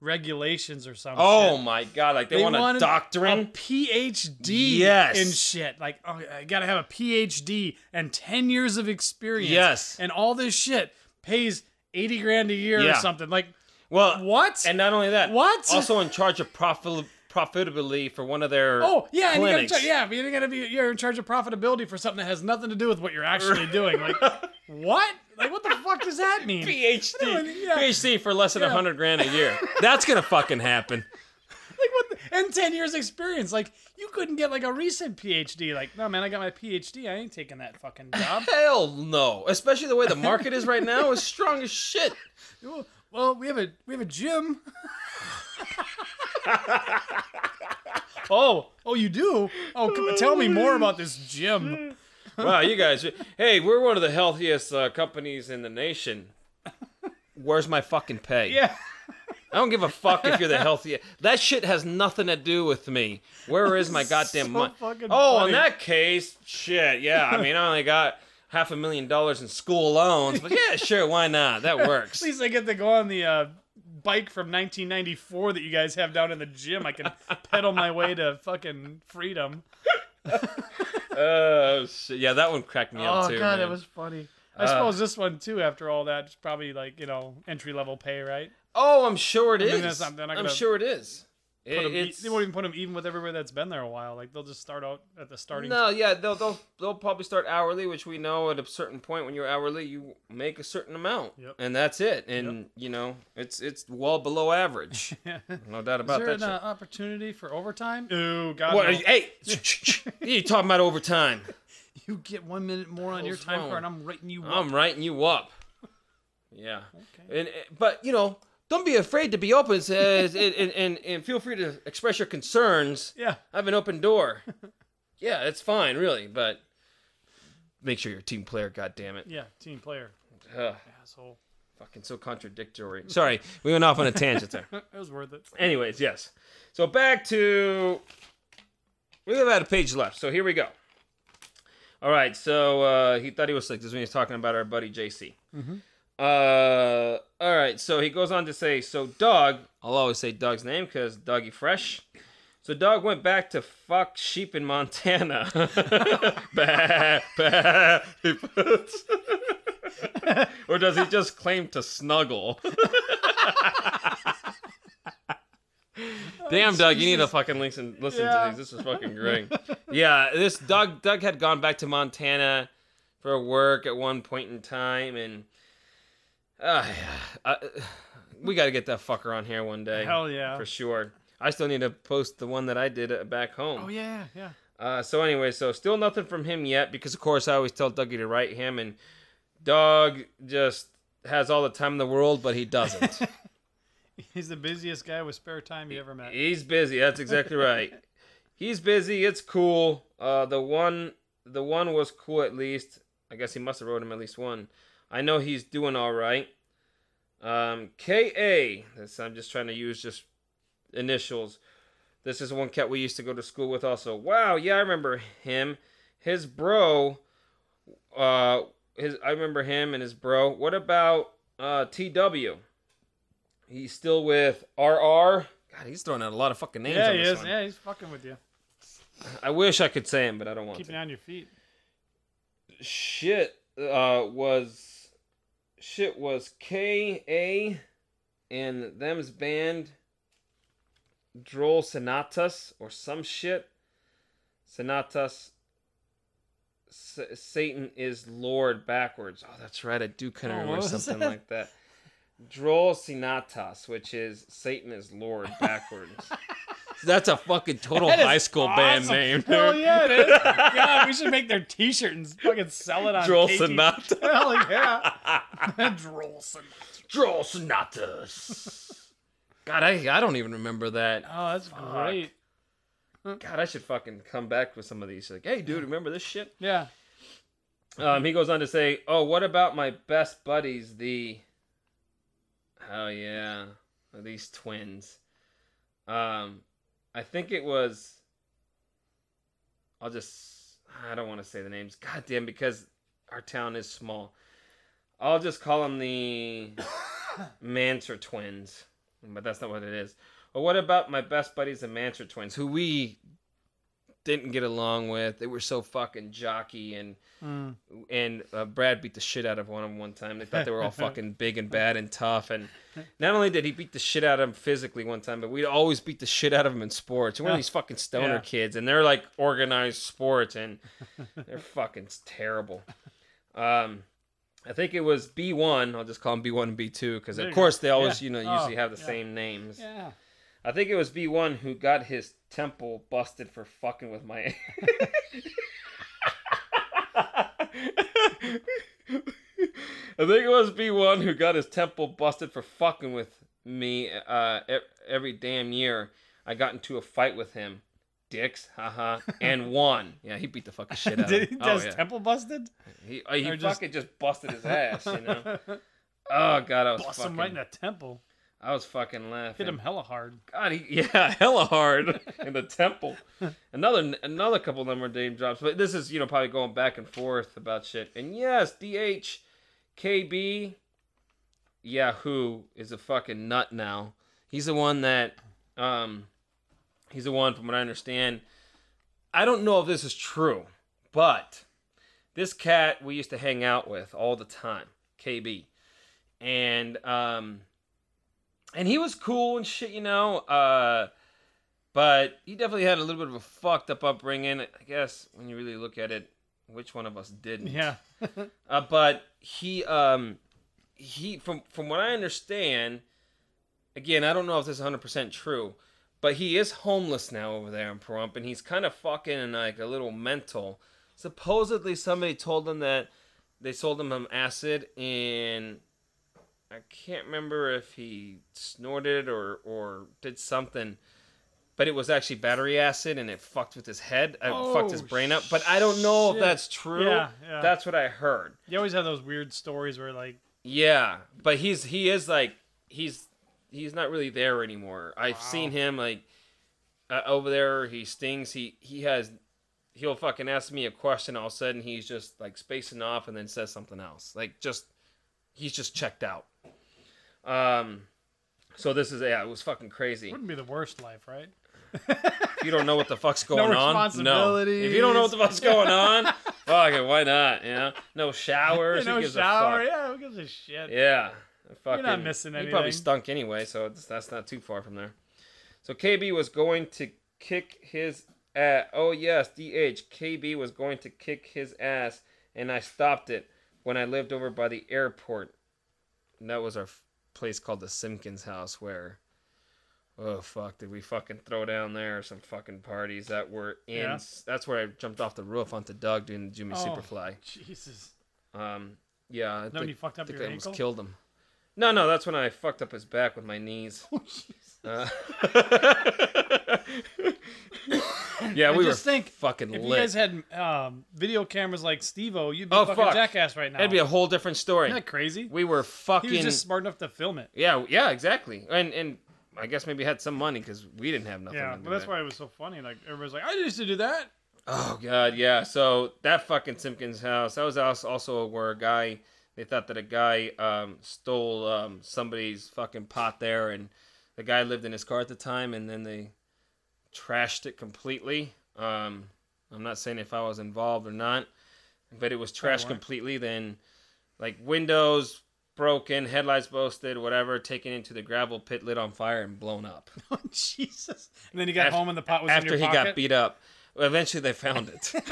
[0.00, 1.22] regulations or something.
[1.24, 2.14] Oh my god!
[2.14, 3.38] Like they, want a doctorate.
[3.38, 5.18] a PhD Yes.
[5.18, 5.78] in shit.
[5.80, 9.50] Like, oh, I gotta have a PhD and ten years of experience.
[9.50, 9.96] Yes.
[9.98, 10.92] and all this shit
[11.22, 11.62] pays
[11.94, 12.92] eighty grand a year Yeah.
[12.92, 13.28] or something.
[13.28, 13.46] Like,
[13.90, 14.64] well, what?
[14.66, 15.72] and not only that, What?
[15.74, 19.86] Also in charge of profit profitability for one of their Oh yeah, and you gotta
[19.86, 22.70] yeah, but you gotta be you're in charge of profitability for something that has nothing
[22.70, 24.00] to do with what you're actually doing.
[24.00, 24.16] Like
[24.66, 25.14] what?
[25.38, 26.66] Like what the fuck does that mean?
[26.66, 27.14] PhD,
[27.62, 27.76] yeah.
[27.78, 28.72] PhD for less than a Yeah.
[28.72, 29.56] hundred grand a year.
[29.80, 31.04] That's gonna fucking happen.
[31.80, 32.10] Like what?
[32.30, 33.52] The, and ten years experience.
[33.52, 35.74] Like you couldn't get like a recent PhD.
[35.74, 37.08] Like no man, I got my PhD.
[37.08, 38.42] I ain't taking that fucking job.
[38.52, 39.44] Hell no.
[39.48, 42.12] Especially the way the market is right now is strong as shit.
[42.62, 44.60] Well- well, we have a we have a gym.
[48.30, 49.50] oh, oh, you do?
[49.74, 51.94] Oh, come, tell me more about this gym.
[52.38, 53.04] Wow, you guys.
[53.36, 56.28] Hey, we're one of the healthiest uh, companies in the nation.
[57.34, 58.50] Where's my fucking pay?
[58.52, 58.74] Yeah.
[59.52, 61.02] I don't give a fuck if you're the healthiest.
[61.22, 63.20] That shit has nothing to do with me.
[63.48, 64.74] Where is my goddamn So money?
[64.80, 65.46] Oh, funny.
[65.48, 67.00] in that case, shit.
[67.00, 70.76] Yeah, I mean, I only got half a million dollars in school loans, but yeah,
[70.76, 71.62] sure, why not?
[71.62, 72.22] That works.
[72.22, 73.46] At least I get to go on the uh,
[74.02, 76.86] bike from 1994 that you guys have down in the gym.
[76.86, 77.10] I can
[77.50, 79.62] pedal my way to fucking freedom.
[81.16, 82.18] Oh shit.
[82.18, 83.36] Yeah, that one cracked me up too.
[83.36, 83.58] Oh god, man.
[83.60, 84.28] that was funny.
[84.56, 85.60] I Uh, suppose this one too.
[85.62, 88.50] After all that, is probably like you know entry level pay, right?
[88.74, 89.72] Oh, I'm sure it I is.
[89.72, 91.24] mean, that's not- they're not I'm gonna sure it is.
[91.66, 93.82] Put It- 'em e- they won't even put them even with everybody that's been there
[93.82, 94.16] a while.
[94.16, 95.68] Like they'll just start out at the starting.
[95.68, 99.26] no, yeah, they'll, they'll they'll probably start hourly, which we know at a certain point
[99.26, 101.56] when you're hourly, you make a certain amount, Yep.
[101.58, 102.26] and that's it.
[102.28, 105.14] And you know, it's it's well below average,
[105.68, 106.42] no doubt Is about there that.
[106.42, 108.08] an uh, opportunity for overtime?
[108.10, 108.74] Oh God!
[108.74, 108.90] What?
[108.90, 108.96] no.
[108.96, 109.30] Hey,
[110.22, 111.42] you talking about overtime?
[112.06, 113.68] You get one minute more on your time wrong?
[113.68, 114.44] card, and I'm writing you.
[114.44, 114.56] up.
[114.56, 115.52] I'm writing you up.
[116.52, 116.80] Yeah.
[116.94, 117.40] Okay.
[117.40, 118.38] And but you know,
[118.70, 123.12] don't be afraid to be open and, and, and, feel free to express your concerns.
[123.16, 123.34] Yeah.
[123.52, 124.42] I have an open door.
[125.18, 126.60] yeah, it's fine, really, but
[127.82, 128.70] make sure you're a team player.
[128.70, 129.26] God damn it.
[129.28, 129.44] Yeah.
[129.58, 130.12] Team player.
[130.56, 131.36] Ugh, Asshole.
[131.78, 133.04] fucking so contradictory.
[133.08, 134.66] Sorry, we went off on a tangent there.
[134.72, 135.42] it was worth it.
[135.58, 136.30] Anyways, yes.
[136.72, 138.00] So back to
[139.26, 140.18] we have had a page left.
[140.18, 140.66] So here we go.
[142.02, 142.36] All right.
[142.36, 143.80] So uh, he thought he was sick.
[143.80, 145.34] This is when he was talking about our buddy JC.
[146.20, 147.80] Uh, all right.
[147.80, 149.58] So he goes on to say, so Doug.
[149.82, 152.02] I'll always say Doug's name because Dougie Fresh.
[152.62, 155.48] So Doug went back to fuck sheep in Montana.
[156.54, 158.00] bah, bah,
[160.68, 162.60] or does he just claim to snuggle?
[166.50, 168.44] Damn, Doug, you need to fucking listen listen Yeah.
[168.44, 168.58] to these.
[168.58, 169.50] This is fucking great.
[169.90, 172.68] yeah, this Doug Doug had gone back to Montana
[173.20, 175.44] for work at one point in time, and
[176.62, 176.84] uh,
[177.44, 177.54] uh,
[178.42, 180.04] we got to get that fucker on here one day.
[180.04, 180.56] Hell yeah.
[180.56, 181.12] for sure.
[181.40, 183.82] I still need to post the one that I did uh, back home.
[183.84, 184.50] Oh yeah, yeah.
[184.78, 187.90] Uh, so anyway, so still nothing from him yet because of course I always tell
[187.90, 188.94] Dougie to write him, and
[189.62, 190.86] Doug just
[191.24, 193.20] has all the time in the world, but he doesn't.
[194.34, 196.32] He's the busiest guy with spare time you ever met.
[196.32, 196.98] He's busy.
[196.98, 197.92] That's exactly right.
[198.54, 199.24] He's busy.
[199.24, 200.04] It's cool.
[200.18, 201.12] Uh, the one,
[201.46, 203.00] the one was cool at least.
[203.30, 204.68] I guess he must have wrote him at least one.
[205.10, 206.48] I know he's doing all right.
[207.42, 208.84] Um, K A.
[208.96, 210.24] This I'm just trying to use just
[210.92, 211.58] initials.
[212.22, 213.82] This is one cat we used to go to school with.
[213.82, 215.78] Also, wow, yeah, I remember him.
[216.18, 217.18] His bro.
[218.16, 218.62] Uh,
[218.94, 220.50] his I remember him and his bro.
[220.50, 222.58] What about uh T W?
[223.68, 225.46] He's still with RR.
[225.72, 226.96] God, he's throwing out a lot of fucking names.
[226.96, 227.38] Yeah, on he this is.
[227.38, 227.46] one.
[227.46, 228.36] Yeah, he's fucking with you.
[229.42, 230.84] I wish I could say him, but I don't want to.
[230.84, 231.48] Keeping on your feet.
[232.80, 234.99] Shit uh, was
[235.80, 237.80] shit was K A
[238.50, 239.90] and them's band
[241.42, 243.68] Droll Senatus or some shit.
[244.66, 245.52] Senatus.
[246.88, 249.44] S- Satan is Lord backwards.
[249.46, 250.02] Oh, that's right.
[250.02, 251.28] I do kind of Oh, remember something that?
[251.28, 251.70] like that.
[252.48, 256.10] Droll Sinatas, which is Satan is Lord backwards.
[257.04, 259.14] that's a fucking total That high school band awesome.
[259.16, 259.42] name.
[259.42, 259.82] Hell dude.
[259.82, 260.26] yeah, it is.
[260.74, 263.58] God, we should make their T-shirt and fucking sell it on Droll KT.
[263.58, 264.18] Sonata.
[264.22, 265.40] Hell yeah.
[265.96, 266.68] Droll Sonata.
[267.08, 269.10] Droll Sonatas.
[269.64, 271.24] God, I I don't even remember that.
[271.30, 272.32] Oh, that's great.
[273.24, 275.30] God, I should fucking come back with some of these.
[275.30, 276.54] Like, hey, dude, remember this shit?
[276.58, 276.86] Yeah.
[277.98, 281.38] Um, he goes on to say, "Oh, what about my best buddies, the?
[282.90, 283.66] Oh yeah,
[284.14, 285.18] these twins.
[286.08, 286.60] Um,
[287.14, 288.14] I think it was.
[290.00, 290.78] I'll just.
[291.10, 291.94] I don't want to say the names.
[291.96, 292.86] God damn, because
[293.30, 294.32] our town is small.
[295.20, 296.70] I'll just call them the
[297.64, 298.84] Manser twins,
[299.22, 300.14] but that's not what it is.
[300.54, 303.18] Or what about my best buddies, the Manser twins, who we
[304.24, 305.38] didn't get along with?
[305.38, 307.76] They were so fucking jockey and Mm.
[308.10, 310.38] and uh, Brad beat the shit out of one of them one time.
[310.38, 312.50] They thought they were all fucking big and bad and tough.
[312.50, 312.68] And
[313.18, 315.64] not only did he beat the shit out of them physically one time, but we'd
[315.64, 317.40] always beat the shit out of them in sports.
[317.40, 318.40] We're of these fucking stoner Yeah.
[318.40, 320.80] kids, and they're like organized sports, and
[321.46, 322.82] they're fucking terrible.
[323.54, 324.02] Um,
[324.66, 325.94] I think it was B one.
[325.96, 328.26] I'll just call them B one and B two because of course they always Yeah.
[328.26, 329.06] you know Oh, usually have the yeah.
[329.06, 329.78] same names.
[329.80, 330.10] Yeah.
[330.64, 334.54] I think it was B one who got his temple busted for fucking with my.
[340.18, 344.10] I think it was B one who got his temple busted for fucking with me
[344.26, 344.60] uh,
[345.08, 346.10] every damn year.
[346.46, 347.82] I got into a fight with him,
[348.30, 350.14] dicks, haha, and won.
[350.22, 351.58] Yeah, he beat the fucking shit out of Did him.
[351.58, 351.90] he Oh, yeah.
[351.90, 352.68] temple busted?
[353.06, 355.58] He, uh, he or just- fucking just busted his ass, you know.
[356.32, 357.32] Oh god, I was Bust fucking.
[357.32, 358.20] him right in the temple.
[358.62, 359.56] I was fucking laughing.
[359.66, 360.38] Hit him hella hard.
[360.52, 363.16] God, he, yeah, hella hard in the temple.
[363.72, 367.08] Another another couple number name drops, but this is you know probably going back and
[367.08, 368.12] forth about shit.
[368.14, 369.38] And yes, DH,
[369.96, 370.74] KB,
[371.82, 374.12] Yahoo is a fucking nut now.
[374.48, 375.34] He's the one that,
[375.76, 376.26] um,
[377.12, 378.40] he's the one from what I understand.
[379.32, 380.66] I don't know if this is true,
[381.12, 381.64] but
[382.34, 384.86] this cat we used to hang out with all the time,
[385.22, 385.64] KB,
[386.40, 387.60] and um
[388.74, 390.38] and he was cool and shit, you know.
[390.38, 391.08] Uh,
[391.92, 394.60] but he definitely had a little bit of a fucked up upbringing.
[394.60, 396.30] I guess when you really look at it,
[396.66, 397.68] which one of us didn't?
[397.68, 397.96] Yeah.
[398.68, 400.38] Uh, but he, um,
[400.94, 403.00] he from from what I understand,
[403.96, 405.74] again, I don't know if this is 100 percent true,
[406.20, 409.52] but he is homeless now over there in Pahrump, and he's kind of fucking and
[409.52, 410.80] like a little mental.
[411.16, 413.08] Supposedly, somebody told him that
[413.60, 415.80] they sold him some acid and
[416.70, 420.96] I can't remember if he snorted or or did something,
[421.76, 424.36] but it was actually battery acid and it fucked with his head.
[424.42, 425.42] It fucked his Oh, brain up.
[425.50, 426.36] But I don't know shit.
[426.36, 427.04] if that's true.
[427.06, 427.60] Yeah, yeah.
[427.60, 428.54] That's what I heard.
[428.68, 432.54] You always have those weird stories where like Yeah, but he's he is like
[432.88, 433.26] he's
[433.70, 435.12] he's not really there anymore.
[435.16, 435.40] I've Wow.
[435.40, 436.22] seen him like
[437.08, 437.86] uh, over there.
[437.86, 438.52] He stings.
[438.52, 439.30] He he has.
[439.94, 441.36] He'll fucking ask me a question.
[441.36, 444.34] All of a sudden, he's just like spacing off, and then says something else.
[444.36, 444.84] Like just
[445.52, 446.46] he's just checked out.
[447.44, 448.02] Um,
[448.76, 450.30] so this is yeah, it was fucking crazy.
[450.30, 451.48] wouldn't be the worst life, right?
[451.92, 454.56] If you don't know what the fuck's going on, no.
[454.58, 456.32] If you don't know what the fuck's going on,
[456.66, 457.64] fuck it, why not?
[457.64, 459.04] You know, no showers.
[459.06, 459.82] no shower.
[459.82, 460.90] Yeah, who gives a shit?
[460.90, 461.30] Yeah.
[461.84, 462.68] Fucking, missing anything.
[462.68, 465.14] He probably stunk anyway, so it's, that's not too far from there.
[465.82, 468.24] So KB was going to kick his
[468.54, 468.86] ass.
[468.92, 470.10] Oh yes, DH.
[470.10, 472.22] KB was going to kick his ass,
[472.54, 473.48] and I stopped it
[473.82, 475.54] when I lived over by the airport.
[476.38, 477.00] And that was our f-
[477.34, 479.18] place called the Simpkins House, where.
[480.18, 480.76] Oh fuck!
[480.76, 483.96] Did we fucking throw down there some fucking parties that were in?
[483.96, 484.18] Yeah.
[484.46, 486.84] That's where I jumped off the roof onto Doug doing the Jimmy Oh.
[486.84, 487.36] Superfly.
[487.42, 488.10] Jesus.
[488.52, 488.98] Um,
[489.30, 489.54] yeah.
[489.54, 491.14] I No, when think- you fucked up I think your I almost killed him.
[491.76, 494.04] No, no, that's when I fucked up his back with my knees.
[494.12, 494.56] Oh, Jesus.
[494.82, 495.06] Uh,
[498.54, 499.90] yeah, I we were think fucking If lit.
[499.90, 503.14] you guys had um, video cameras like Steve-O, you'd be Oh, fucking fuck.
[503.14, 503.78] jackass right now.
[503.78, 504.88] That'd be a whole different story.
[504.88, 505.46] Isn't that crazy?
[505.50, 506.30] We were fucking.
[506.30, 507.50] He was just smart enough to film it.
[507.54, 508.66] Yeah, yeah, exactly.
[508.70, 509.18] And and
[509.58, 511.58] I guess maybe had some money because we didn't have nothing.
[511.58, 512.10] Yeah, but that's that.
[512.10, 512.80] why it was so funny.
[512.80, 514.26] Like everybody's like, I used to do that.
[514.66, 515.62] Oh god, yeah.
[515.62, 517.56] So that fucking Simpkins house.
[517.56, 519.18] That was als- also where a guy.
[519.56, 523.88] They thought that a guy um, stole um, somebody's fucking pot there, and
[524.36, 526.30] the guy lived in his car at the time, and then they
[527.14, 528.52] trashed it completely.
[528.76, 529.24] Um,
[529.72, 531.46] I'm not saying if I was involved or not,
[532.18, 533.38] but it was trashed completely.
[533.38, 533.76] Then,
[534.38, 535.42] like windows,
[535.76, 540.10] broken, headlights busted, whatever, taken into the gravel pit, lit on fire, and blown up.
[540.30, 541.28] Oh, Jesus.
[541.50, 543.04] And then he got After- home and the pot was in After he pocket.
[543.04, 543.58] got beat up.
[543.96, 545.12] Eventually they found it.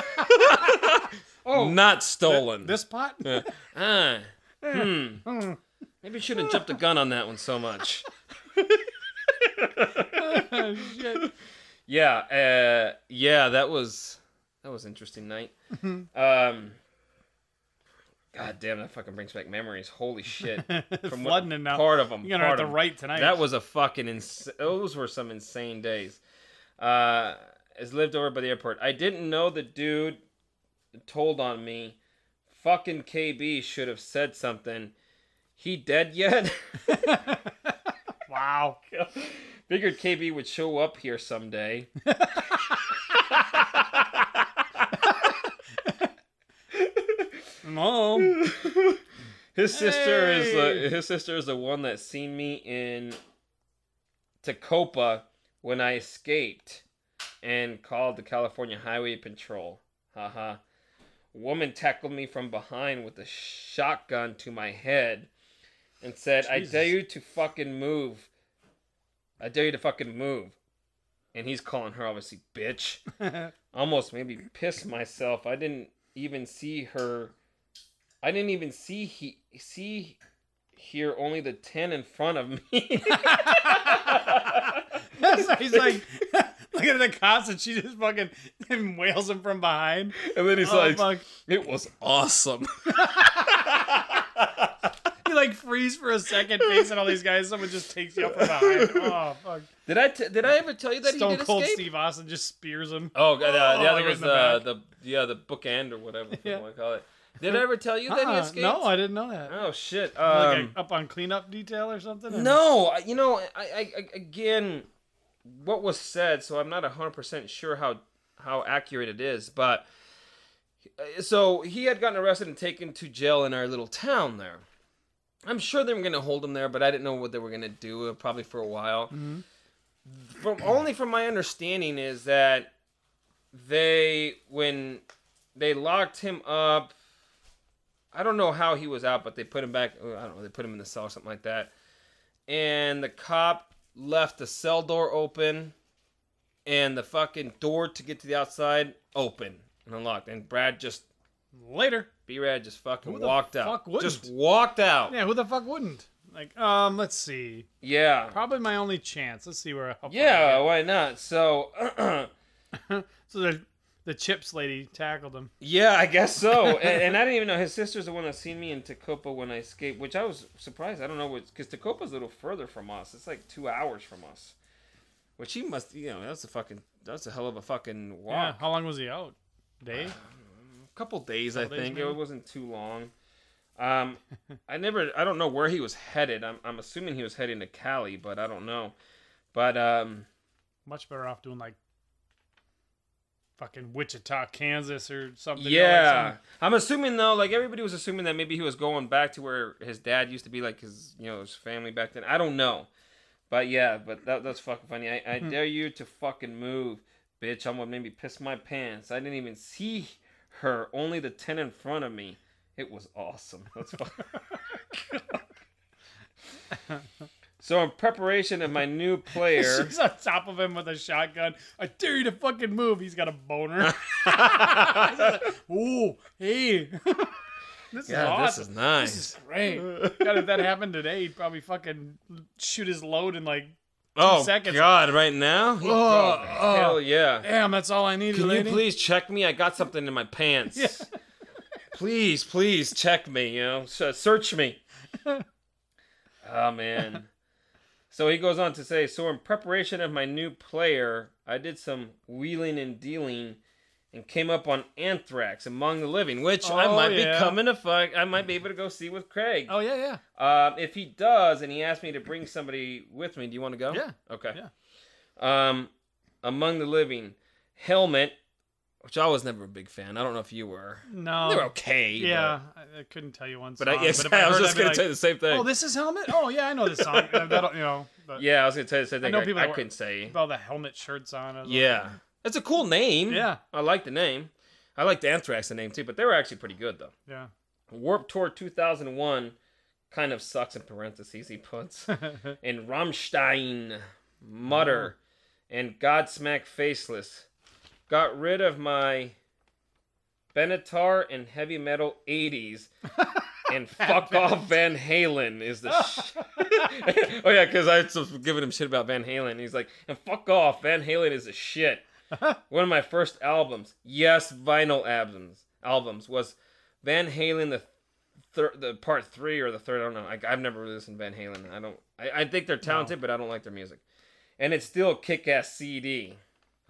[1.51, 2.67] Oh, Not stolen.
[2.67, 3.15] this pot?
[3.25, 3.41] Yeah.
[3.75, 4.19] Ah,
[4.63, 5.53] hmm.
[6.03, 8.05] Maybe I shouldn't have jumped the gun on that one so much.
[10.53, 11.33] Oh, shit.
[11.87, 14.19] Yeah, uh, yeah, that was
[14.63, 15.53] that was interesting night.
[15.83, 16.73] um,
[18.35, 19.89] God damn, that fucking brings back memories.
[19.89, 20.65] Holy shit!
[21.09, 21.77] From Flooding now.
[21.79, 22.23] part of them.
[22.27, 22.75] You're gonna part have 'em.
[22.75, 23.21] write tonight.
[23.21, 26.21] That was a fucking ins- those were some insane days.
[26.79, 27.35] Uh,
[27.79, 28.79] has lived over by the airport.
[28.81, 30.19] I didn't know the dude
[31.07, 31.97] told on me.
[32.63, 34.93] Fucking KB should have said something.
[35.55, 36.53] He dead yet?
[38.31, 38.79] wow.
[39.69, 41.89] Figured KB would show up here someday.
[47.69, 48.19] No.
[49.55, 53.13] His sister is the his sister is the one that seen me in
[54.43, 55.23] Tecopa
[55.61, 56.83] when I escaped
[57.43, 59.81] and called the California Highway Patrol.
[60.15, 60.57] Haha.
[61.35, 65.29] Woman tackled me from behind with a shotgun to my head
[66.03, 68.29] and said, "I dare you to fucking move.
[69.41, 70.53] I dare you to fucking move."
[71.35, 72.99] And he's calling her obviously bitch.
[73.75, 75.47] Almost made me piss myself.
[75.47, 77.33] I didn't even see her
[78.23, 80.19] I didn't even see he see
[80.77, 82.61] here only the ten in front of me.
[85.59, 86.03] he's like
[86.87, 88.31] looking at the cops and she just fucking
[88.97, 90.13] wails him from behind.
[90.37, 91.19] and then he's Oh, like, fuck.
[91.47, 92.67] "It was awesome."
[95.29, 97.51] You like freeze for a second facing all these guys.
[97.51, 98.91] Someone just takes you up from behind.
[98.95, 99.61] Oh fuck!
[99.87, 101.75] did I t- did I ever tell you that he Stone did Cold escape?
[101.77, 103.11] Steve Austin just spears him.
[103.15, 105.99] Oh, God, uh, Oh, the other like was the the, the yeah the bookend or
[105.99, 106.57] whatever Yeah.
[106.57, 107.05] you want to call it.
[107.43, 108.41] Did I ever tell you that he Uh-uh.
[108.41, 108.63] escaped?
[108.63, 109.51] No, I didn't know that.
[109.53, 110.17] Oh shit.
[110.17, 112.33] like Um, a, up on cleanup detail or something.
[112.33, 114.85] or- No, you know, I, I, I again,
[115.65, 118.01] what was said, so I'm not hundred percent sure how
[118.43, 119.87] how accurate it is, but
[120.99, 124.57] uh, so he had gotten arrested and taken to jail in our little town there.
[125.47, 127.39] I'm sure they were going to hold him there, but I didn't know what they
[127.39, 128.09] were going to do.
[128.09, 129.09] uh, Probably for a while.
[130.41, 132.73] From only from my understanding is that
[133.69, 135.01] they when
[135.57, 136.95] they locked him up.
[138.13, 139.93] I don't know how he was out, but they put him back.
[140.03, 140.43] uh, I don't know.
[140.43, 141.73] They put him in the cell or something like that.
[142.49, 145.75] And the cop left the cell door open,
[146.67, 149.57] and the fucking door to get to the outside open
[149.87, 150.29] and unlocked.
[150.29, 151.03] And Brad just
[151.67, 152.09] Later.
[152.27, 153.85] B-Rad just fucking walked out.
[153.87, 154.01] fuck?
[154.03, 155.13] Just walked out.
[155.13, 156.07] Yeah, who the fuck wouldn't?
[156.33, 157.67] Like, um, let's see.
[157.81, 158.29] Yeah.
[158.31, 159.47] Probably my only chance.
[159.47, 159.89] Let's see where.
[159.89, 161.19] how far I Yeah, why not?
[161.19, 161.73] So.
[163.31, 163.61] So the
[164.09, 165.51] the chips lady tackled him.
[165.61, 166.79] yeah, I guess so.
[166.79, 169.35] and, and I didn't even know his sister's the one that seen me in Tecopa
[169.35, 171.03] when I escaped, which I was surprised.
[171.03, 173.13] I don't know because Tecopa's a little further from us.
[173.13, 174.55] It's like two hours from us.
[175.37, 178.33] Which he must, you know, that's a fucking, that's a hell of a fucking walk.
[178.35, 178.53] Yeah.
[178.59, 179.35] How long was he out?
[179.85, 180.07] Day.
[180.07, 181.97] A couple days, I Couple days, think.
[181.97, 182.09] maybe?
[182.09, 183.11] it wasn't too long.
[183.79, 184.17] Um,
[184.69, 186.43] I never, I don't know where he was headed.
[186.45, 188.95] I'm, I'm assuming he was heading to Cali, but I don't know.
[189.53, 190.25] But um,
[190.87, 191.75] Much better off doing like
[193.59, 195.65] fucking Wichita, Kansas, or something.
[195.65, 199.09] like Yeah, some- I'm assuming though, like everybody was assuming that maybe he was going
[199.09, 202.13] back to where his dad used to be, like his, you know, his family back
[202.13, 202.25] then.
[202.25, 202.87] I don't know,
[203.51, 205.09] but yeah, but that, that's fucking funny.
[205.09, 205.51] I, I hmm.
[205.51, 207.01] dare you to fucking move,
[207.43, 207.67] bitch.
[207.67, 209.11] I'm gonna maybe piss my pants.
[209.11, 210.09] I didn't even see
[210.61, 212.37] her, only the ten in front of me.
[212.77, 213.65] It was awesome.
[213.75, 214.25] That's fucking.
[217.61, 219.87] so in preparation of my new player.
[219.87, 221.55] She's on top of him with a shotgun.
[221.79, 223.01] I dare you to fucking move.
[223.01, 223.93] He's got a boner.
[225.71, 226.89] Ooh, hey.
[227.93, 228.45] this is yeah, awesome.
[228.47, 229.15] this is nice.
[229.15, 229.79] This is great.
[230.19, 232.19] God, if that happened today, he'd probably fucking
[232.59, 233.67] shoot his load in like,
[234.17, 234.77] oh seconds.
[234.77, 235.11] God!
[235.11, 235.79] Right now?
[235.83, 236.77] Oh, oh, oh.
[236.77, 237.41] hell yeah!
[237.43, 239.45] damn, that's all I needed, Can you please check me?
[239.45, 240.77] I got something in my pants.
[240.77, 240.89] Yeah.
[241.95, 243.57] Please, please check me.
[243.57, 244.79] You know, search me.
[245.27, 247.25] oh man.
[248.19, 251.79] So he goes on to say, so in preparation of my new player, I did
[251.79, 253.55] some wheeling and dealing,
[254.13, 257.35] and came up on Anthrax Among the Living, which I Oh, might yeah.
[257.35, 258.11] be coming to fuck.
[258.17, 259.69] I might be able to go see with Craig.
[259.71, 260.67] Oh yeah, yeah.
[260.67, 263.61] Um, if he does, and he asked me to bring somebody with me, do you
[263.61, 263.93] want to go?
[263.95, 264.11] Yeah.
[264.29, 264.53] Okay.
[264.57, 265.69] Yeah.
[265.69, 265.89] Um,
[266.43, 267.37] Among the Living,
[267.77, 268.33] Helmet,
[269.01, 270.17] which I was never a big fan.
[270.17, 270.99] I don't know if you were.
[271.13, 271.51] No.
[271.51, 272.13] They were okay.
[272.13, 273.95] Yeah, I, I couldn't tell you one But, song.
[273.97, 275.59] but I, yes, if I, I was just gonna like, tell you the same thing.
[275.59, 276.25] Oh, this is Helmet.
[276.33, 277.23] Oh yeah, I know this song.
[277.33, 279.35] That'll, you know, but yeah, I was gonna tell you the same thing.
[279.35, 280.31] I know people I that were- couldn't say.
[280.35, 281.57] all the helmet shirts on.
[281.57, 282.09] I was like, Yeah,
[282.45, 283.33] it's a cool name.
[283.33, 283.59] Yeah.
[283.73, 284.51] I like the name.
[284.97, 287.11] I like the Anthrax the name too, but they were actually pretty good though.
[287.29, 287.47] Yeah.
[287.91, 289.53] Warp Tour 2001
[290.11, 291.49] kind of sucks in parentheses.
[291.49, 292.07] He puts
[292.63, 293.99] and Rammstein,
[294.47, 295.23] Mutter, oh.
[295.71, 297.45] and Godsmack Faceless.
[298.09, 299.33] Got rid of my
[300.55, 302.89] Benatar and heavy metal 80s.
[303.71, 306.33] And fuck off Van Halen is the sh-
[307.45, 309.59] Oh yeah, because I was giving him shit about Van Halen.
[309.61, 312.01] He's like, and fuck off, Van Halen is a shit.
[312.69, 316.55] One of my first albums, yes, vinyl albums, albums was
[317.05, 317.83] Van Halen the
[318.55, 320.01] the part three or the third.
[320.01, 320.25] I don't know.
[320.27, 321.71] I, I've never really listened to Van Halen.
[321.71, 321.99] I don't.
[322.19, 324.01] I, I think they're talented, but I don't like their music.
[324.59, 326.35] And it's still a kick-ass CD.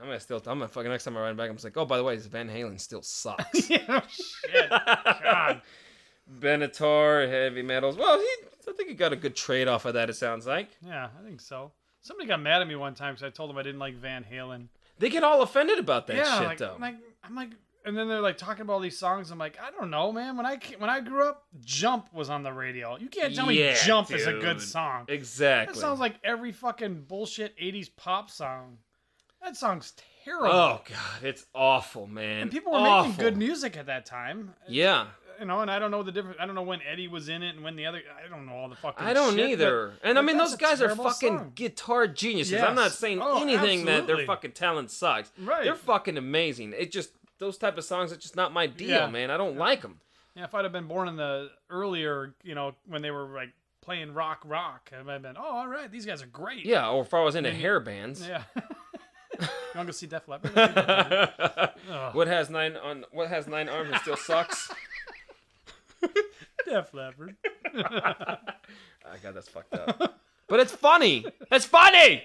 [0.01, 0.39] I'm gonna still.
[0.39, 1.51] I'm gonna fucking next time I ride back.
[1.51, 3.69] I'm just like, oh, by the way, this Van Halen still sucks.
[3.71, 4.71] yeah, oh, shit.
[4.71, 5.63] God.
[6.41, 7.97] Benatar, heavy metals.
[7.97, 8.27] Well, he.
[8.69, 10.11] I think he got a good trade off of that.
[10.11, 11.73] It sounds like Yeah, I think so.
[12.03, 14.25] Somebody got mad at me one time because I told them I didn't like Van
[14.31, 14.69] Halen.
[14.99, 16.77] they get all offended about that yeah, shit like, though.
[16.79, 17.51] like I'm like,
[17.87, 19.31] and then they're like talking about all these songs.
[19.31, 20.37] I'm like, I don't know, man.
[20.37, 22.99] When I when I grew up, Jump was on the radio.
[22.99, 25.07] You can't tell me Yeah, Jump is a good song.
[25.09, 25.75] exactly.
[25.75, 28.79] That sounds like every fucking bullshit '80s pop song.
[29.43, 29.95] That song's
[30.25, 30.47] terrible.
[30.49, 32.43] Oh god, it's awful, man.
[32.43, 33.11] and people were Awful.
[33.11, 34.55] making good music at that time.
[34.69, 35.07] Yeah,
[35.41, 36.37] You know, and I don't know the difference.
[36.41, 38.03] I don't know when Eddie was in it and when the other.
[38.25, 39.07] I don't know all the fucking.
[39.07, 39.95] I don't shit, either.
[40.03, 41.53] but- and I mean, those guys are fucking song.
[41.55, 42.61] guitar geniuses.
[42.61, 45.31] I'm not saying Oh, anything that their fucking talent sucks.
[45.39, 45.65] Right.
[45.65, 46.75] They're fucking amazing.
[46.77, 49.07] It just those type of songs are just not my deal, Yeah.
[49.07, 49.31] man.
[49.31, 50.01] I don't like them.
[50.35, 53.51] Yeah, if I'd have been born in the earlier, you know, when they were like
[53.81, 56.67] playing rock, rock, I might have been, oh, all right, these guys are great.
[56.67, 58.27] Yeah, or if I was into hair bands.
[58.27, 58.43] Yeah.
[59.41, 60.53] you want to go see Def Leppard?
[60.57, 62.15] Ugh.
[62.15, 63.05] what has nine on?
[63.13, 64.71] What has nine arms and still sucks?
[66.65, 67.37] Def Leppard.
[67.75, 70.21] I got that's fucked up.
[70.49, 71.25] But it's funny.
[71.51, 72.25] It's funny.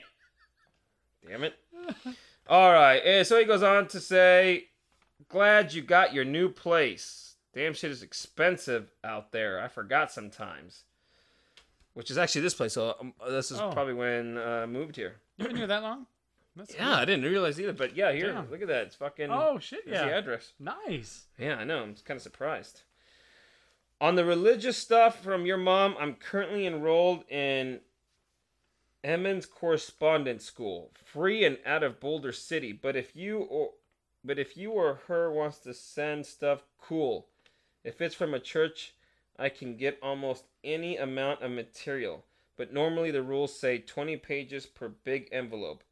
[1.28, 1.56] Damn it.
[2.48, 3.00] All right.
[3.04, 4.66] eh, So he goes on to say,
[5.30, 7.36] "Glad you got your new place.
[7.54, 9.60] Damn shit is expensive out there.
[9.62, 10.84] I forgot sometimes."
[11.94, 12.74] Which is actually this place.
[12.74, 13.70] So um, this is Oh.
[13.72, 15.18] probably when uh, I moved here.
[15.38, 16.08] You've been here that long?
[16.56, 17.74] That's Yeah, I didn't realize either.
[17.74, 18.50] But yeah, here, Damn.
[18.50, 18.88] look at that.
[18.88, 19.30] It's fucking.
[19.32, 19.86] Oh shit!
[19.86, 20.54] there's the address.
[20.60, 21.26] Nice.
[21.38, 21.82] Yeah, I know.
[21.84, 22.82] I'm kind of surprised.
[24.00, 27.80] On the religious stuff from your mom, I'm currently enrolled in
[29.04, 32.72] Emmaus Correspondence School, free and out of Boulder City.
[32.72, 33.72] But if you or
[34.24, 37.28] but if you or her wants to send stuff, cool.
[37.84, 38.94] If it's from a church,
[39.38, 42.24] I can get almost any amount of material.
[42.56, 45.84] But normally the rules say 20 pages per big envelope.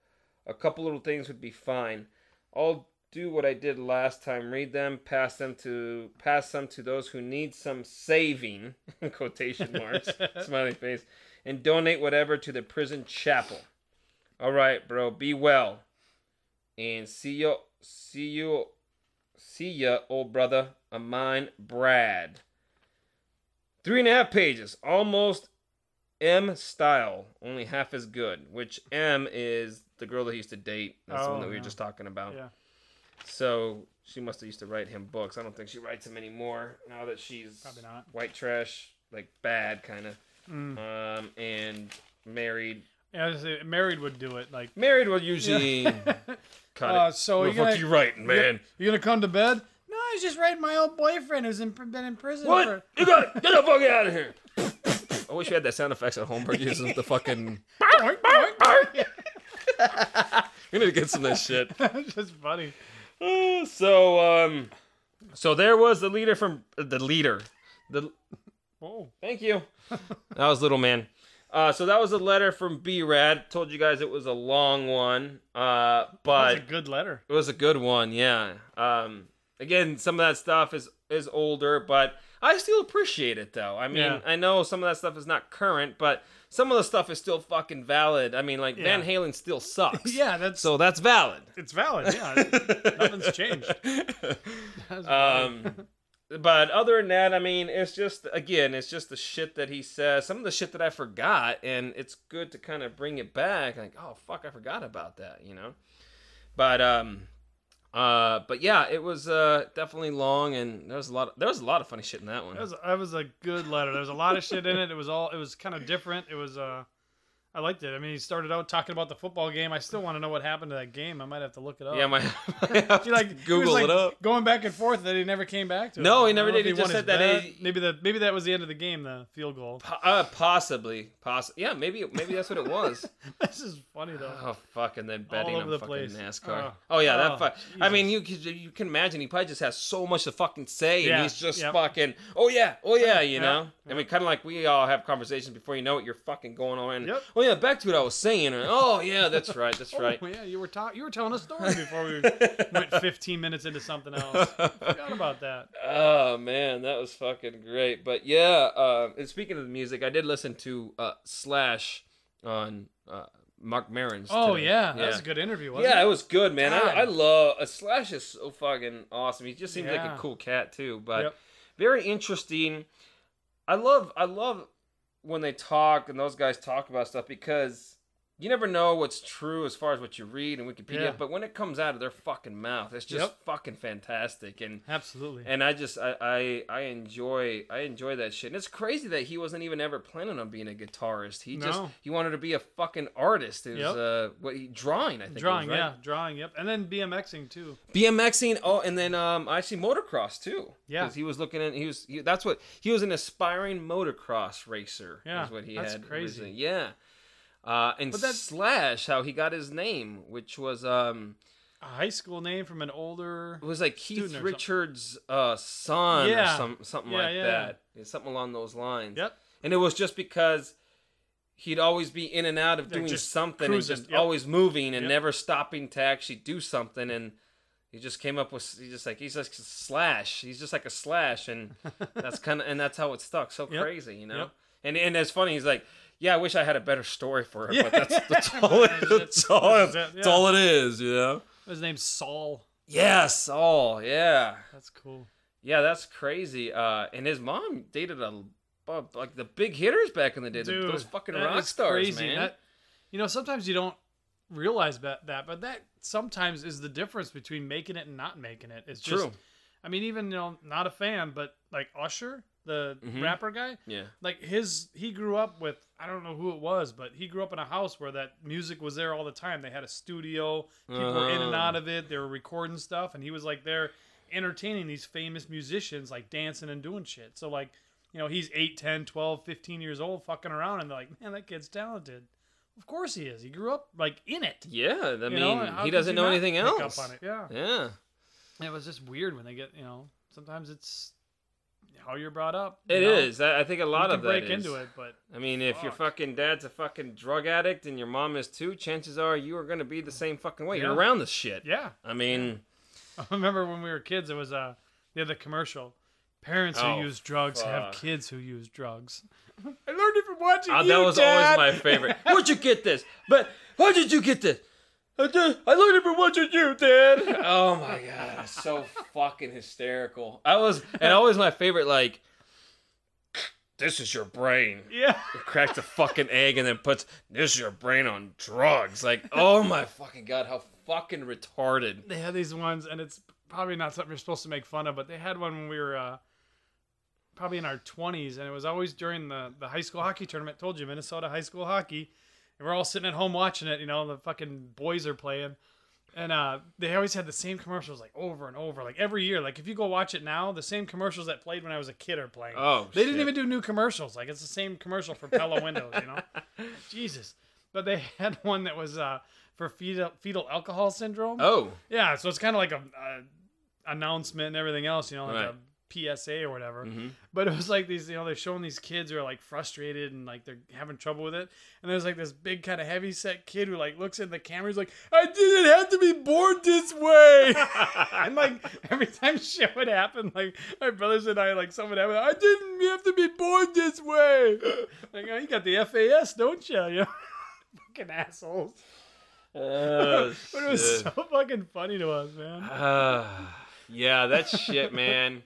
[0.47, 2.07] A couple little things would be fine.
[2.55, 4.51] I'll do what I did last time.
[4.51, 8.75] Read them, pass them to pass them to those who need some saving.
[9.13, 10.09] quotation marks,
[10.45, 11.05] smiley face,
[11.45, 13.59] and donate whatever to the prison chapel.
[14.39, 15.11] All right, bro.
[15.11, 15.79] Be well,
[16.77, 17.55] and see you.
[17.81, 18.65] See you.
[19.37, 22.41] See ya, old brother of mine, Brad.
[23.83, 25.49] Three and a half pages, almost
[26.19, 28.45] M style, only half as good.
[28.51, 30.97] Which M is the girl that he used to date.
[31.07, 32.33] That's the one that we were just talking about.
[32.35, 32.47] Yeah.
[33.25, 35.37] So she must have used to write him books.
[35.37, 38.05] I don't think she writes him anymore now that she's Probably not.
[38.11, 40.17] white trash, like bad kind of,
[40.51, 40.77] Mm.
[41.19, 41.89] um, and
[42.25, 42.81] married.
[43.13, 44.51] Yeah, I was say, married would do it.
[44.51, 45.83] Like, Married will usually
[46.73, 48.59] cut Uh, so what you the fuck gonna- you writing, man?
[48.79, 49.61] you gonna come to bed?
[49.89, 52.67] No, I was just writing my old boyfriend who's in, been in prison What?
[52.67, 52.83] for.
[52.97, 54.33] You got get the fuck out of here!
[55.29, 56.43] I wish we had that sound effects at home.
[56.43, 57.59] But uses the fucking.
[57.81, 58.57] Boink, boink, boink.
[60.71, 61.71] We need to get some of this shit.
[61.79, 62.71] It's just funny.
[63.19, 64.69] Uh, so um,
[65.33, 67.41] so there was the leader from the leader.
[67.89, 68.09] The
[68.79, 69.09] Whoa.
[69.21, 69.61] Thank you.
[69.89, 69.99] that
[70.47, 71.07] was little man.
[71.51, 73.51] Uh, so that was a letter from B Rad.
[73.51, 77.21] Told you guys it was a long one, uh, but That's a good letter.
[77.27, 78.13] it was a good one.
[78.13, 78.53] Yeah.
[78.77, 79.25] Um,
[79.59, 83.77] again, some of that stuff is is older, but I still appreciate it though.
[83.77, 84.19] I mean, Yeah.
[84.25, 86.23] I know some of that stuff is not current, but
[86.53, 88.35] some of the stuff is still fucking valid.
[88.35, 90.13] I mean, like Van Halen still sucks.
[90.13, 91.41] Yeah, that's So that's valid.
[91.55, 92.13] it's valid.
[92.13, 92.33] Yeah,
[92.99, 93.73] nothing's changed.
[95.07, 95.87] Um,
[96.29, 99.81] but other than that, I mean, it's just again, it's just the shit that he
[99.81, 100.25] says.
[100.25, 103.33] Some of the shit that I forgot, and it's good to kind of bring it
[103.33, 103.77] back.
[103.77, 105.73] Like, oh fuck, I forgot about that, you know.
[106.57, 107.27] But um,
[107.93, 111.29] uh, but yeah, it was uh definitely long, and there was a lot.
[111.29, 112.55] Of, there was a lot of funny shit in that one.
[112.55, 113.91] That was that was a good letter.
[113.91, 114.91] There was a lot of shit in it.
[114.91, 116.27] It was all it was kind of different.
[116.31, 116.85] It was uh
[117.53, 117.93] I liked it.
[117.93, 119.73] I mean, he started out talking about the football game.
[119.73, 121.21] I still want to know what happened to that game.
[121.21, 121.97] I might have to look it up.
[121.97, 122.19] Yeah, my,
[122.69, 124.21] might He like he Google like, it up.
[124.21, 125.99] going back and forth that he never came back to.
[125.99, 126.03] it.
[126.03, 126.65] No, he never did.
[126.65, 128.73] He won just said that he- maybe that maybe that was the end of the
[128.73, 129.79] game, the field goal.
[129.83, 131.63] Po- Uh, possibly, possibly.
[131.63, 133.05] Yeah, maybe, maybe that's what it was.
[133.41, 134.31] this is funny though.
[134.41, 134.95] Oh fuck!
[134.95, 136.13] And then betting over on the fucking place.
[136.13, 136.49] NASCAR.
[136.49, 136.73] Oh.
[136.89, 137.31] Oh, yeah, that.
[137.33, 140.31] Oh, Fu- I mean, you you can imagine he probably just has so much to
[140.31, 141.73] fucking say, and he's just yep.
[141.73, 142.13] fucking.
[142.35, 143.67] Oh yeah, oh yeah, you Yeah, know.
[143.85, 143.91] yeah.
[143.93, 146.55] I mean, kind of like we all have conversations before you know it, you're fucking
[146.55, 147.07] going on.
[147.07, 147.23] Yep.
[147.41, 148.53] Oh yeah, back to what I was saying.
[148.53, 150.19] Oh yeah, that's right, that's right.
[150.21, 152.21] Oh, yeah, you were ta- you were telling a story before we
[152.71, 154.49] went 15 minutes into something else.
[154.51, 155.69] Forgot about that.
[155.83, 158.03] Oh man, that was fucking great.
[158.05, 162.05] But yeah, uh, and speaking of the music, I did listen to uh, Slash
[162.43, 163.25] on uh,
[163.59, 164.27] Marc Maron's.
[164.31, 164.67] Oh today.
[164.67, 165.71] yeah, that was a good interview.
[165.73, 166.05] Wasn't Yeah, it?
[166.05, 166.73] it was good, man.
[166.73, 169.47] I, I love uh, Slash is so fucking awesome.
[169.47, 171.35] He just seems like a cool cat too, but Yep.
[171.79, 172.85] very interesting.
[173.67, 174.67] I love I love
[175.23, 177.90] when they talk and those guys talk about stuff because
[178.41, 181.13] you never know what's true as far as what you read in Wikipedia, Yeah.
[181.17, 183.37] but when it comes out of their fucking mouth, it's just Yep.
[183.45, 185.43] fucking fantastic and Absolutely.
[185.45, 188.47] and I just I, I I enjoy I enjoy that shit.
[188.47, 191.43] And it's crazy that he wasn't even ever planning on being a guitarist.
[191.43, 193.67] He just he wanted to be a fucking artist.
[193.67, 193.95] It was Yep.
[193.95, 195.31] uh what he drawing I think.
[195.31, 195.75] it was, drawing, right?
[195.77, 196.37] yeah, drawing.
[196.37, 197.77] Yep, and then BMXing too.
[197.93, 198.59] BMXing.
[198.63, 200.71] Oh, and then um, I see motocross too.
[200.87, 201.03] Yeah.
[201.03, 204.67] because he was looking at he was he, that's what he was an aspiring motocross
[204.67, 205.21] racer.
[205.25, 206.07] Yeah, is what he that's had.
[206.07, 206.41] crazy.
[206.41, 206.51] originally.
[206.51, 206.89] Yeah,
[207.63, 211.35] uh, and But that's- Slash, how he got his name, which was um,
[211.81, 213.59] A high school name from an older.
[213.61, 214.35] it was like Keith.
[214.41, 216.53] Richards' uh, son Yeah.
[216.53, 217.43] or some something Yeah, like yeah.
[217.45, 217.79] that.
[217.95, 219.17] Yeah, something along those lines.
[219.17, 219.37] Yep.
[219.63, 220.73] And it was just because.
[221.55, 224.19] He'd always be in and out of doing just something cruising, and just yep.
[224.19, 225.09] always moving and Yep.
[225.09, 227.11] never stopping to actually do something.
[227.11, 227.33] And
[227.91, 230.41] he just came up with he's just like he's like a slash.
[230.41, 231.75] He's just like a slash, and
[232.15, 233.51] that's kind of and that's how it stuck.
[233.51, 233.79] So Yep.
[233.83, 234.49] crazy, you know.
[234.83, 235.53] And and it's funny.
[235.53, 235.85] He's like,
[236.21, 237.81] yeah, I wish I had a better story for it, Yeah.
[237.83, 238.83] but that's that's all.
[238.83, 239.75] It, That's all.
[239.75, 240.31] It, it, that's yeah.
[240.31, 241.41] all it is, you know.
[241.67, 242.63] His name's Saul.
[242.87, 245.27] Yes, Saul, yeah, That's cool.
[245.63, 245.81] yeah.
[245.81, 246.71] That's crazy.
[246.73, 248.43] Uh, and his mom dated a.
[249.13, 252.25] Like the big hitters back in the day, Dude, those fucking rock stars, crazy.
[252.27, 252.35] man.
[252.39, 252.59] That-
[253.11, 253.95] you know, sometimes you don't
[254.49, 258.71] realize that, that, but that sometimes is the difference between making it and not making
[258.71, 258.83] it.
[258.87, 259.31] It's just, True.
[259.83, 263.21] I mean, even you know, not a fan, but like Usher, the Mhm.
[263.23, 264.03] rapper guy, Yeah.
[264.21, 267.43] like his, he grew up with I don't know who it was, but he grew
[267.43, 269.61] up in a house where that music was there all the time.
[269.61, 271.57] They had a studio, people were in and Oh.
[271.57, 272.09] out of it.
[272.09, 273.91] They were recording stuff, and he was like there
[274.31, 277.37] entertaining these famous musicians, like dancing and doing shit.
[277.37, 277.69] So like,
[278.13, 281.33] you know, he's 8, 10, 12, 15 years old fucking around and they're like, "Man,
[281.33, 282.23] that kid's talented."
[282.77, 283.41] Of course he is.
[283.41, 284.65] He grew up like in it.
[284.69, 285.81] Yeah, I you mean, know?
[285.83, 286.97] He doesn't know not anything pick else.
[286.97, 287.19] Up on it.
[287.21, 287.47] Yeah.
[287.51, 287.89] Yeah.
[288.59, 291.11] And it was just weird when they get, you know, sometimes it's
[292.05, 292.79] how you're brought up.
[292.89, 293.39] It you is.
[293.41, 294.65] I I think a lot you of can that break is.
[294.65, 298.07] into it, but I mean, if your fucking dad's a fucking drug addict and your
[298.07, 300.79] mom is too, chances are you are going to be the same fucking way.
[300.79, 301.63] You're around this shit.
[301.65, 301.89] yeah.
[302.03, 302.61] I mean,
[303.17, 304.75] I remember when we were kids, it was uh,
[305.13, 305.93] they had the commercial.
[306.41, 309.21] Parents Oh, who use drugs have kids who use drugs.
[309.63, 311.59] I learned it from watching uh, you, that was Dad.
[311.59, 312.17] always my favorite.
[312.25, 313.03] Where'd you get this?
[313.29, 313.47] But
[313.77, 314.57] how did you get this?
[315.23, 317.23] I, did, I learned it from watching you, Dad.
[317.45, 320.41] oh my god, it's so fucking hysterical.
[320.45, 321.87] I was, and always my favorite.
[321.87, 322.21] Like,
[323.77, 324.79] this is your brain.
[324.91, 325.13] Yeah.
[325.45, 329.03] cracks a fucking egg and then puts this is your brain on drugs.
[329.03, 332.07] Like, oh my fucking god, how fucking retarded.
[332.07, 334.95] They had these ones, and it's probably not something you're supposed to make fun of,
[334.95, 336.17] but they had one when we were uh,
[337.35, 340.59] probably in our 20s, and it was always during the, the high school hockey tournament.
[340.59, 342.11] Told you, Minnesota high school hockey.
[342.61, 345.55] And we're all sitting at home watching it, you know, the fucking boys are playing.
[346.13, 349.41] And uh, they always had the same commercials like over and over, like every year.
[349.41, 351.87] Like if you go watch it now, the same commercials that played when I was
[351.89, 352.53] a kid are playing.
[352.59, 354.15] Oh, They didn't even do new commercials.
[354.15, 356.19] Like it's the same commercial for Pella windows, you know.
[356.91, 357.33] Jesus.
[357.73, 359.19] But they had one that was uh,
[359.55, 361.37] for fetal fetal alcohol syndrome.
[361.41, 362.83] Oh, Yeah, so it's kind of like a,
[363.87, 365.45] a announcement and everything else, you know, like Right.
[365.45, 365.55] a
[365.91, 366.85] PSA or whatever.
[366.85, 367.11] Mhm.
[367.33, 370.11] But it was like these, you know, they're showing these kids who are like frustrated
[370.13, 371.49] and like they're having trouble with it.
[371.81, 374.39] And there's like this big kind of heavy set kid who like looks in the
[374.39, 374.69] camera.
[374.69, 377.53] He's like, "I didn't have to be born this way."
[378.13, 382.17] and like every time shit would happen, like my brothers and I, like something happened,
[382.17, 384.57] I didn't have to be born this way.
[385.13, 386.81] like, oh, you got the FAS, don't you?
[386.87, 387.07] You know,
[387.95, 388.71] fucking assholes.
[389.53, 391.03] Oh, But it was shit.
[391.03, 392.67] so fucking funny to us, man.
[392.71, 393.55] Ah,
[393.89, 395.43] yeah, that shit, man.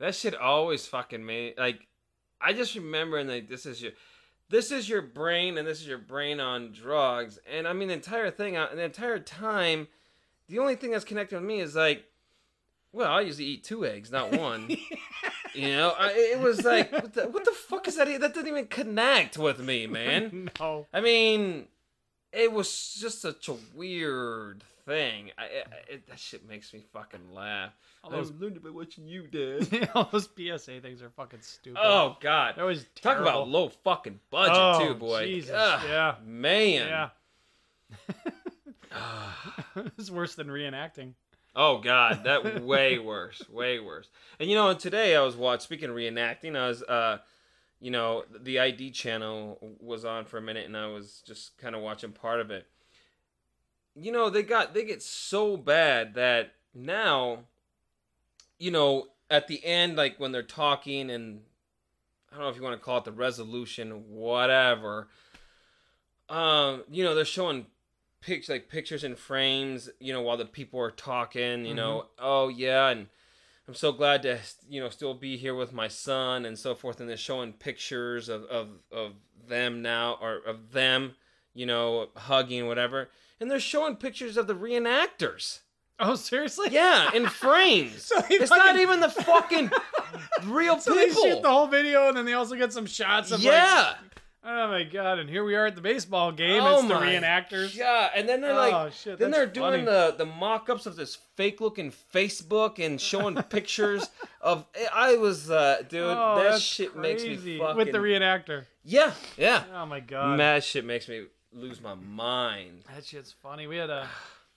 [0.00, 1.80] That shit always fucking made like.
[2.40, 3.92] I just remember and like this is your,
[4.48, 7.94] this is your brain and this is your brain on drugs and I mean the
[7.94, 9.88] entire thing uh, the entire time,
[10.48, 12.04] the only thing that's connected with me is like,
[12.92, 14.68] well I usually eat two eggs not one,
[15.54, 18.06] You know, I, it was like, what the, what the fuck is that?
[18.20, 20.50] That didn't even connect with me, man.
[20.60, 20.86] no.
[20.92, 21.66] I mean,
[22.32, 25.30] it was just such a weird thing.
[25.38, 27.72] I, I it, that shit makes me fucking laugh.
[28.04, 29.90] All those, I learned by watching you, Dad.
[29.94, 31.80] all those PSA things are fucking stupid.
[31.82, 35.26] oh God, that was talk about low fucking budget Oh, too, boy.
[35.26, 36.14] Jesus, Ugh, yeah.
[36.24, 36.86] man.
[36.88, 37.08] Yeah.
[39.98, 41.14] it's worse than reenacting.
[41.56, 44.08] Oh God, that way worse, way worse.
[44.38, 45.60] And you know, today I was watching.
[45.64, 47.18] Speaking of reenacting, I was, uh,
[47.80, 51.74] you know, the ID channel was on for a minute, and I was just kind
[51.74, 52.66] of watching part of it.
[54.00, 57.40] You know, they got they get so bad that now,
[58.58, 61.40] you know, at the end, like when they're talking, and
[62.30, 65.08] I don't know if you want to call it the resolution, whatever.
[66.28, 67.66] Um, you know, they're showing
[68.20, 72.48] pictures like pictures and frames, you know, while the people are talking, you know, oh
[72.48, 73.06] yeah, and
[73.66, 74.38] I'm so glad to
[74.68, 78.28] you know still be here with my son and so forth, and they're showing pictures
[78.28, 79.12] of of of
[79.46, 81.14] them now or of them,
[81.54, 83.10] you know, hugging whatever,
[83.40, 85.60] and they're showing pictures of the reenactors.
[86.00, 86.68] Oh, seriously?
[86.70, 88.04] Yeah, in frames.
[88.04, 89.70] So it's not even the fucking
[90.44, 93.40] real So they shoot the whole video, and then they also get some shots of
[93.42, 93.94] like, yeah.
[94.44, 95.18] oh my god!
[95.18, 96.62] And here we are at the baseball game.
[96.62, 97.74] Oh it's the reenactors.
[97.74, 101.18] Yeah, and then they're Oh, like, shit, then they're doing the the mock-ups of this
[101.36, 104.08] fake-looking Facebook and showing pictures
[104.40, 104.66] of.
[104.94, 107.76] I was, uh, dude, Oh, that shit makes me fucking.
[107.76, 108.66] with the reenactor.
[108.84, 109.64] yeah, yeah.
[109.74, 112.84] Oh my god, That shit makes me lose my mind.
[112.94, 113.66] that shit's funny.
[113.66, 114.08] We had a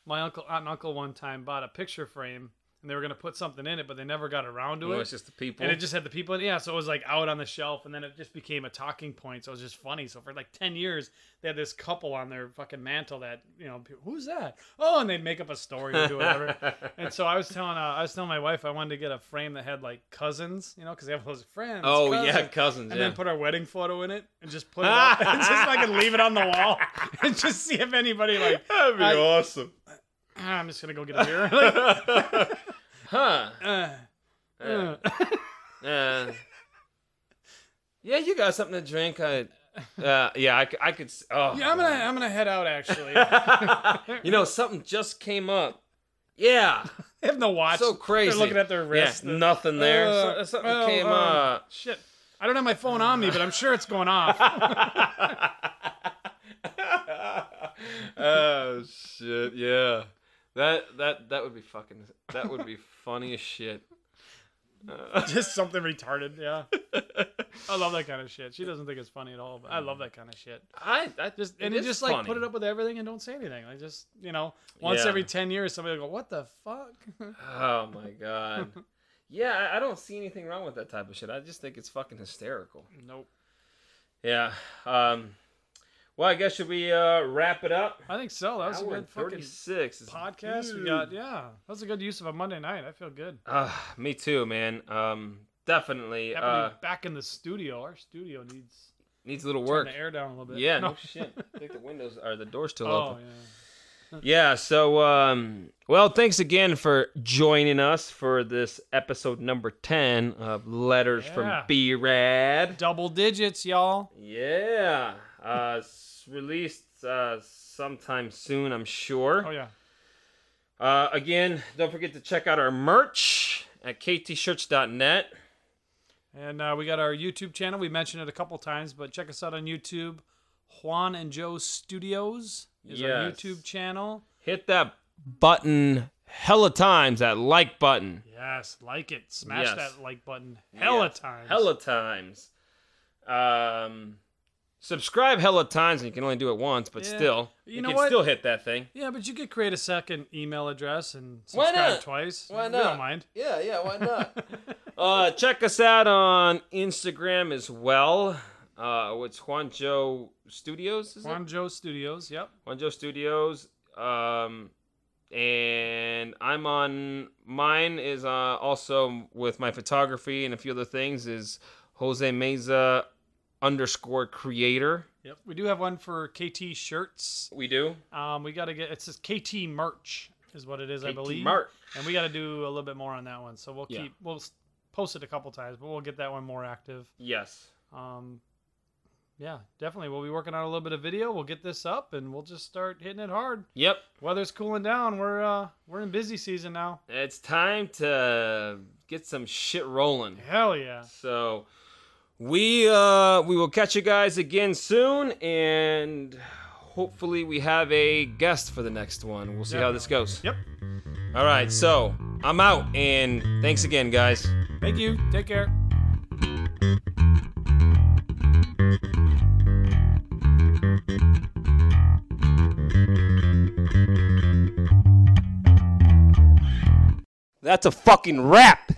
[0.05, 2.51] my uncle, aunt and uncle, one time bought a picture frame,
[2.81, 4.99] and they were gonna put something in it, but they never got around to Well,
[4.99, 5.01] it.
[5.01, 5.63] it's just the people.
[5.63, 6.41] And it just had the people in.
[6.41, 8.69] Yeah, so it was like out on the shelf, and then it just became a
[8.69, 9.45] talking point.
[9.45, 10.07] So it was just funny.
[10.07, 13.65] So for like 10 years, they had this couple on their fucking mantle that, you
[13.67, 14.57] know, people, who's that?
[14.79, 16.55] Oh, and they'd make up a story or do whatever.
[16.97, 19.11] and so I was telling, uh, I was telling my wife I wanted to get
[19.11, 21.81] a frame that had like cousins, you know, because they have those friends.
[21.85, 22.25] oh cousins.
[22.35, 22.91] yeah, cousins.
[22.91, 23.07] And yeah.
[23.07, 25.95] then put our wedding photo in it and just put it up and just fucking
[25.97, 26.77] leave it on the wall
[27.23, 29.71] and just see if anybody like, That'd be I- awesome.
[30.37, 31.49] "Ah, I'm just gonna go get a beer.
[31.51, 32.59] like,
[33.09, 33.49] huh?
[33.63, 33.89] uh,
[34.63, 34.95] Yeah.
[35.81, 35.87] uh.
[35.87, 36.31] Uh,
[38.03, 39.19] yeah, you got something to drink.
[39.19, 39.47] I,
[40.03, 41.11] uh, yeah, I could.
[41.31, 43.13] Oh, Yeah, I'm gonna I'm gonna head out actually.
[44.23, 45.81] you know, something just came up.
[46.37, 46.83] Yeah,
[47.21, 47.79] They have no watch.
[47.79, 48.29] so crazy.
[48.31, 49.23] They're looking at their wrist.
[49.23, 49.39] yeah, wrist.
[49.39, 50.07] nothing there.
[50.07, 51.65] Uh, So- something well, came up.
[51.69, 51.99] Shit.
[52.39, 54.35] I don't have my phone on me, but I'm sure it's going off.
[58.17, 59.53] oh shit!
[59.53, 60.03] Yeah,
[60.55, 61.97] that that that would be fucking.
[62.33, 63.81] That would be funny as shit.
[64.89, 66.63] Uh, Just something retarded, yeah.
[67.69, 68.55] I love that kind of shit.
[68.55, 70.63] She doesn't think it's funny at all, but I love that kind of shit.
[70.75, 73.21] I, I Just it and is just like put it up with everything and don't
[73.21, 73.63] say anything.
[73.63, 75.09] Like just you know, once Yeah.
[75.09, 76.93] every ten years, somebody will go, "What the fuck?"
[77.59, 78.71] Oh my god.
[79.29, 81.29] Yeah, I- I don't see anything wrong with that type of shit.
[81.29, 82.85] I just think it's fucking hysterical.
[83.05, 83.29] nope.
[84.23, 84.51] Yeah.
[84.87, 85.35] Um.
[86.21, 88.03] Well, I guess should we uh, wrap it up?
[88.07, 88.59] I think so.
[88.59, 90.71] That was a good fucking is podcast.
[90.75, 91.45] We got yeah.
[91.65, 92.85] That was a good use of a Monday night.
[92.85, 93.39] I feel good.
[93.43, 94.83] Uh, me too, man.
[94.87, 97.81] Um, definitely Happy uh, back in the studio.
[97.81, 98.91] Our studio needs
[99.25, 99.87] needs a little turn work.
[99.87, 100.59] the air down a little bit.
[100.59, 101.33] Yeah, no shit.
[101.55, 103.23] I think the windows are the doors still Oh open.
[103.23, 103.31] yeah.
[104.21, 110.67] Yeah, so um well, thanks again for joining us for this episode number 10 of
[110.67, 111.33] Letters Yeah.
[111.33, 112.77] from B-Rad.
[112.77, 114.11] Double digits, y'all.
[114.19, 115.13] Yeah.
[115.41, 115.81] Uh
[116.27, 119.43] released uh sometime soon, I'm sure.
[119.47, 119.67] Oh yeah.
[120.79, 125.33] Uh again, don't forget to check out our merch at ktshirts.net.
[126.33, 127.77] And uh, we got our YouTube channel.
[127.77, 130.19] We mentioned it a couple times, but check us out on YouTube.
[130.81, 134.23] Juan and Joe Studios is our YouTube channel.
[134.39, 134.93] Hit that
[135.41, 138.23] button hella times, that like button.
[138.31, 139.23] Yes, like it.
[139.27, 139.75] Smash Yes.
[139.75, 140.57] that like button.
[140.73, 141.49] Hella Yes, times.
[141.49, 142.49] Hella times.
[143.27, 144.15] Um,
[144.83, 147.15] subscribe hella times, and you can only do it once, but Yeah.
[147.15, 148.07] still, You you, know can what?
[148.07, 148.89] still hit that thing.
[148.93, 152.01] Yeah, but you could create a second email address and Why subscribe not?
[152.01, 152.45] twice.
[152.49, 152.83] Why We not?
[152.83, 153.25] don't mind.
[153.35, 154.45] Yeah, yeah, why not?
[154.97, 158.39] uh, check us out on Instagram as well.
[158.77, 161.15] Uh, what's Juanjo Studios?
[161.15, 161.69] Is Juan it?
[161.69, 162.31] Studios.
[162.31, 162.49] Yep.
[162.65, 163.67] Juanjo Studios.
[163.95, 164.71] Um,
[165.31, 171.27] and I'm on mine is uh, also with my photography and a few other things
[171.27, 171.59] is
[171.93, 173.03] Jose Meza
[173.61, 175.05] underscore creator.
[175.23, 175.37] Yep.
[175.45, 177.49] We do have one for KT shirts.
[177.53, 177.95] We do.
[178.11, 181.41] Um, we got to get it says KT merch is what it is, I believe.
[181.43, 181.69] KT merch.
[181.95, 183.55] And we got to do a little bit more on that one.
[183.57, 184.03] So we'll Yeah.
[184.03, 184.41] keep we'll
[184.93, 187.07] post it a couple times, but we'll get that one more active.
[187.17, 187.67] Yes.
[187.93, 188.41] Um,
[189.37, 190.09] yeah, definitely.
[190.09, 191.31] We'll be working on a little bit of video.
[191.31, 193.65] We'll get this up, and we'll just start hitting it hard.
[193.73, 193.97] Yep.
[194.21, 195.17] Weather's cooling down.
[195.17, 196.99] We're uh we're in busy season now.
[197.09, 200.37] It's time to get some shit rolling.
[200.37, 201.01] Hell yeah.
[201.01, 201.65] So
[202.41, 206.35] we uh we will catch you guys again soon and
[206.79, 209.55] hopefully we have a guest for the next one.
[209.55, 210.43] We'll see how this goes.
[210.43, 210.55] Yep.
[211.35, 214.47] All right, so I'm out and thanks again guys.
[214.79, 215.19] Thank you.
[215.31, 215.71] Take care.
[227.61, 228.91] That's a fucking wrap.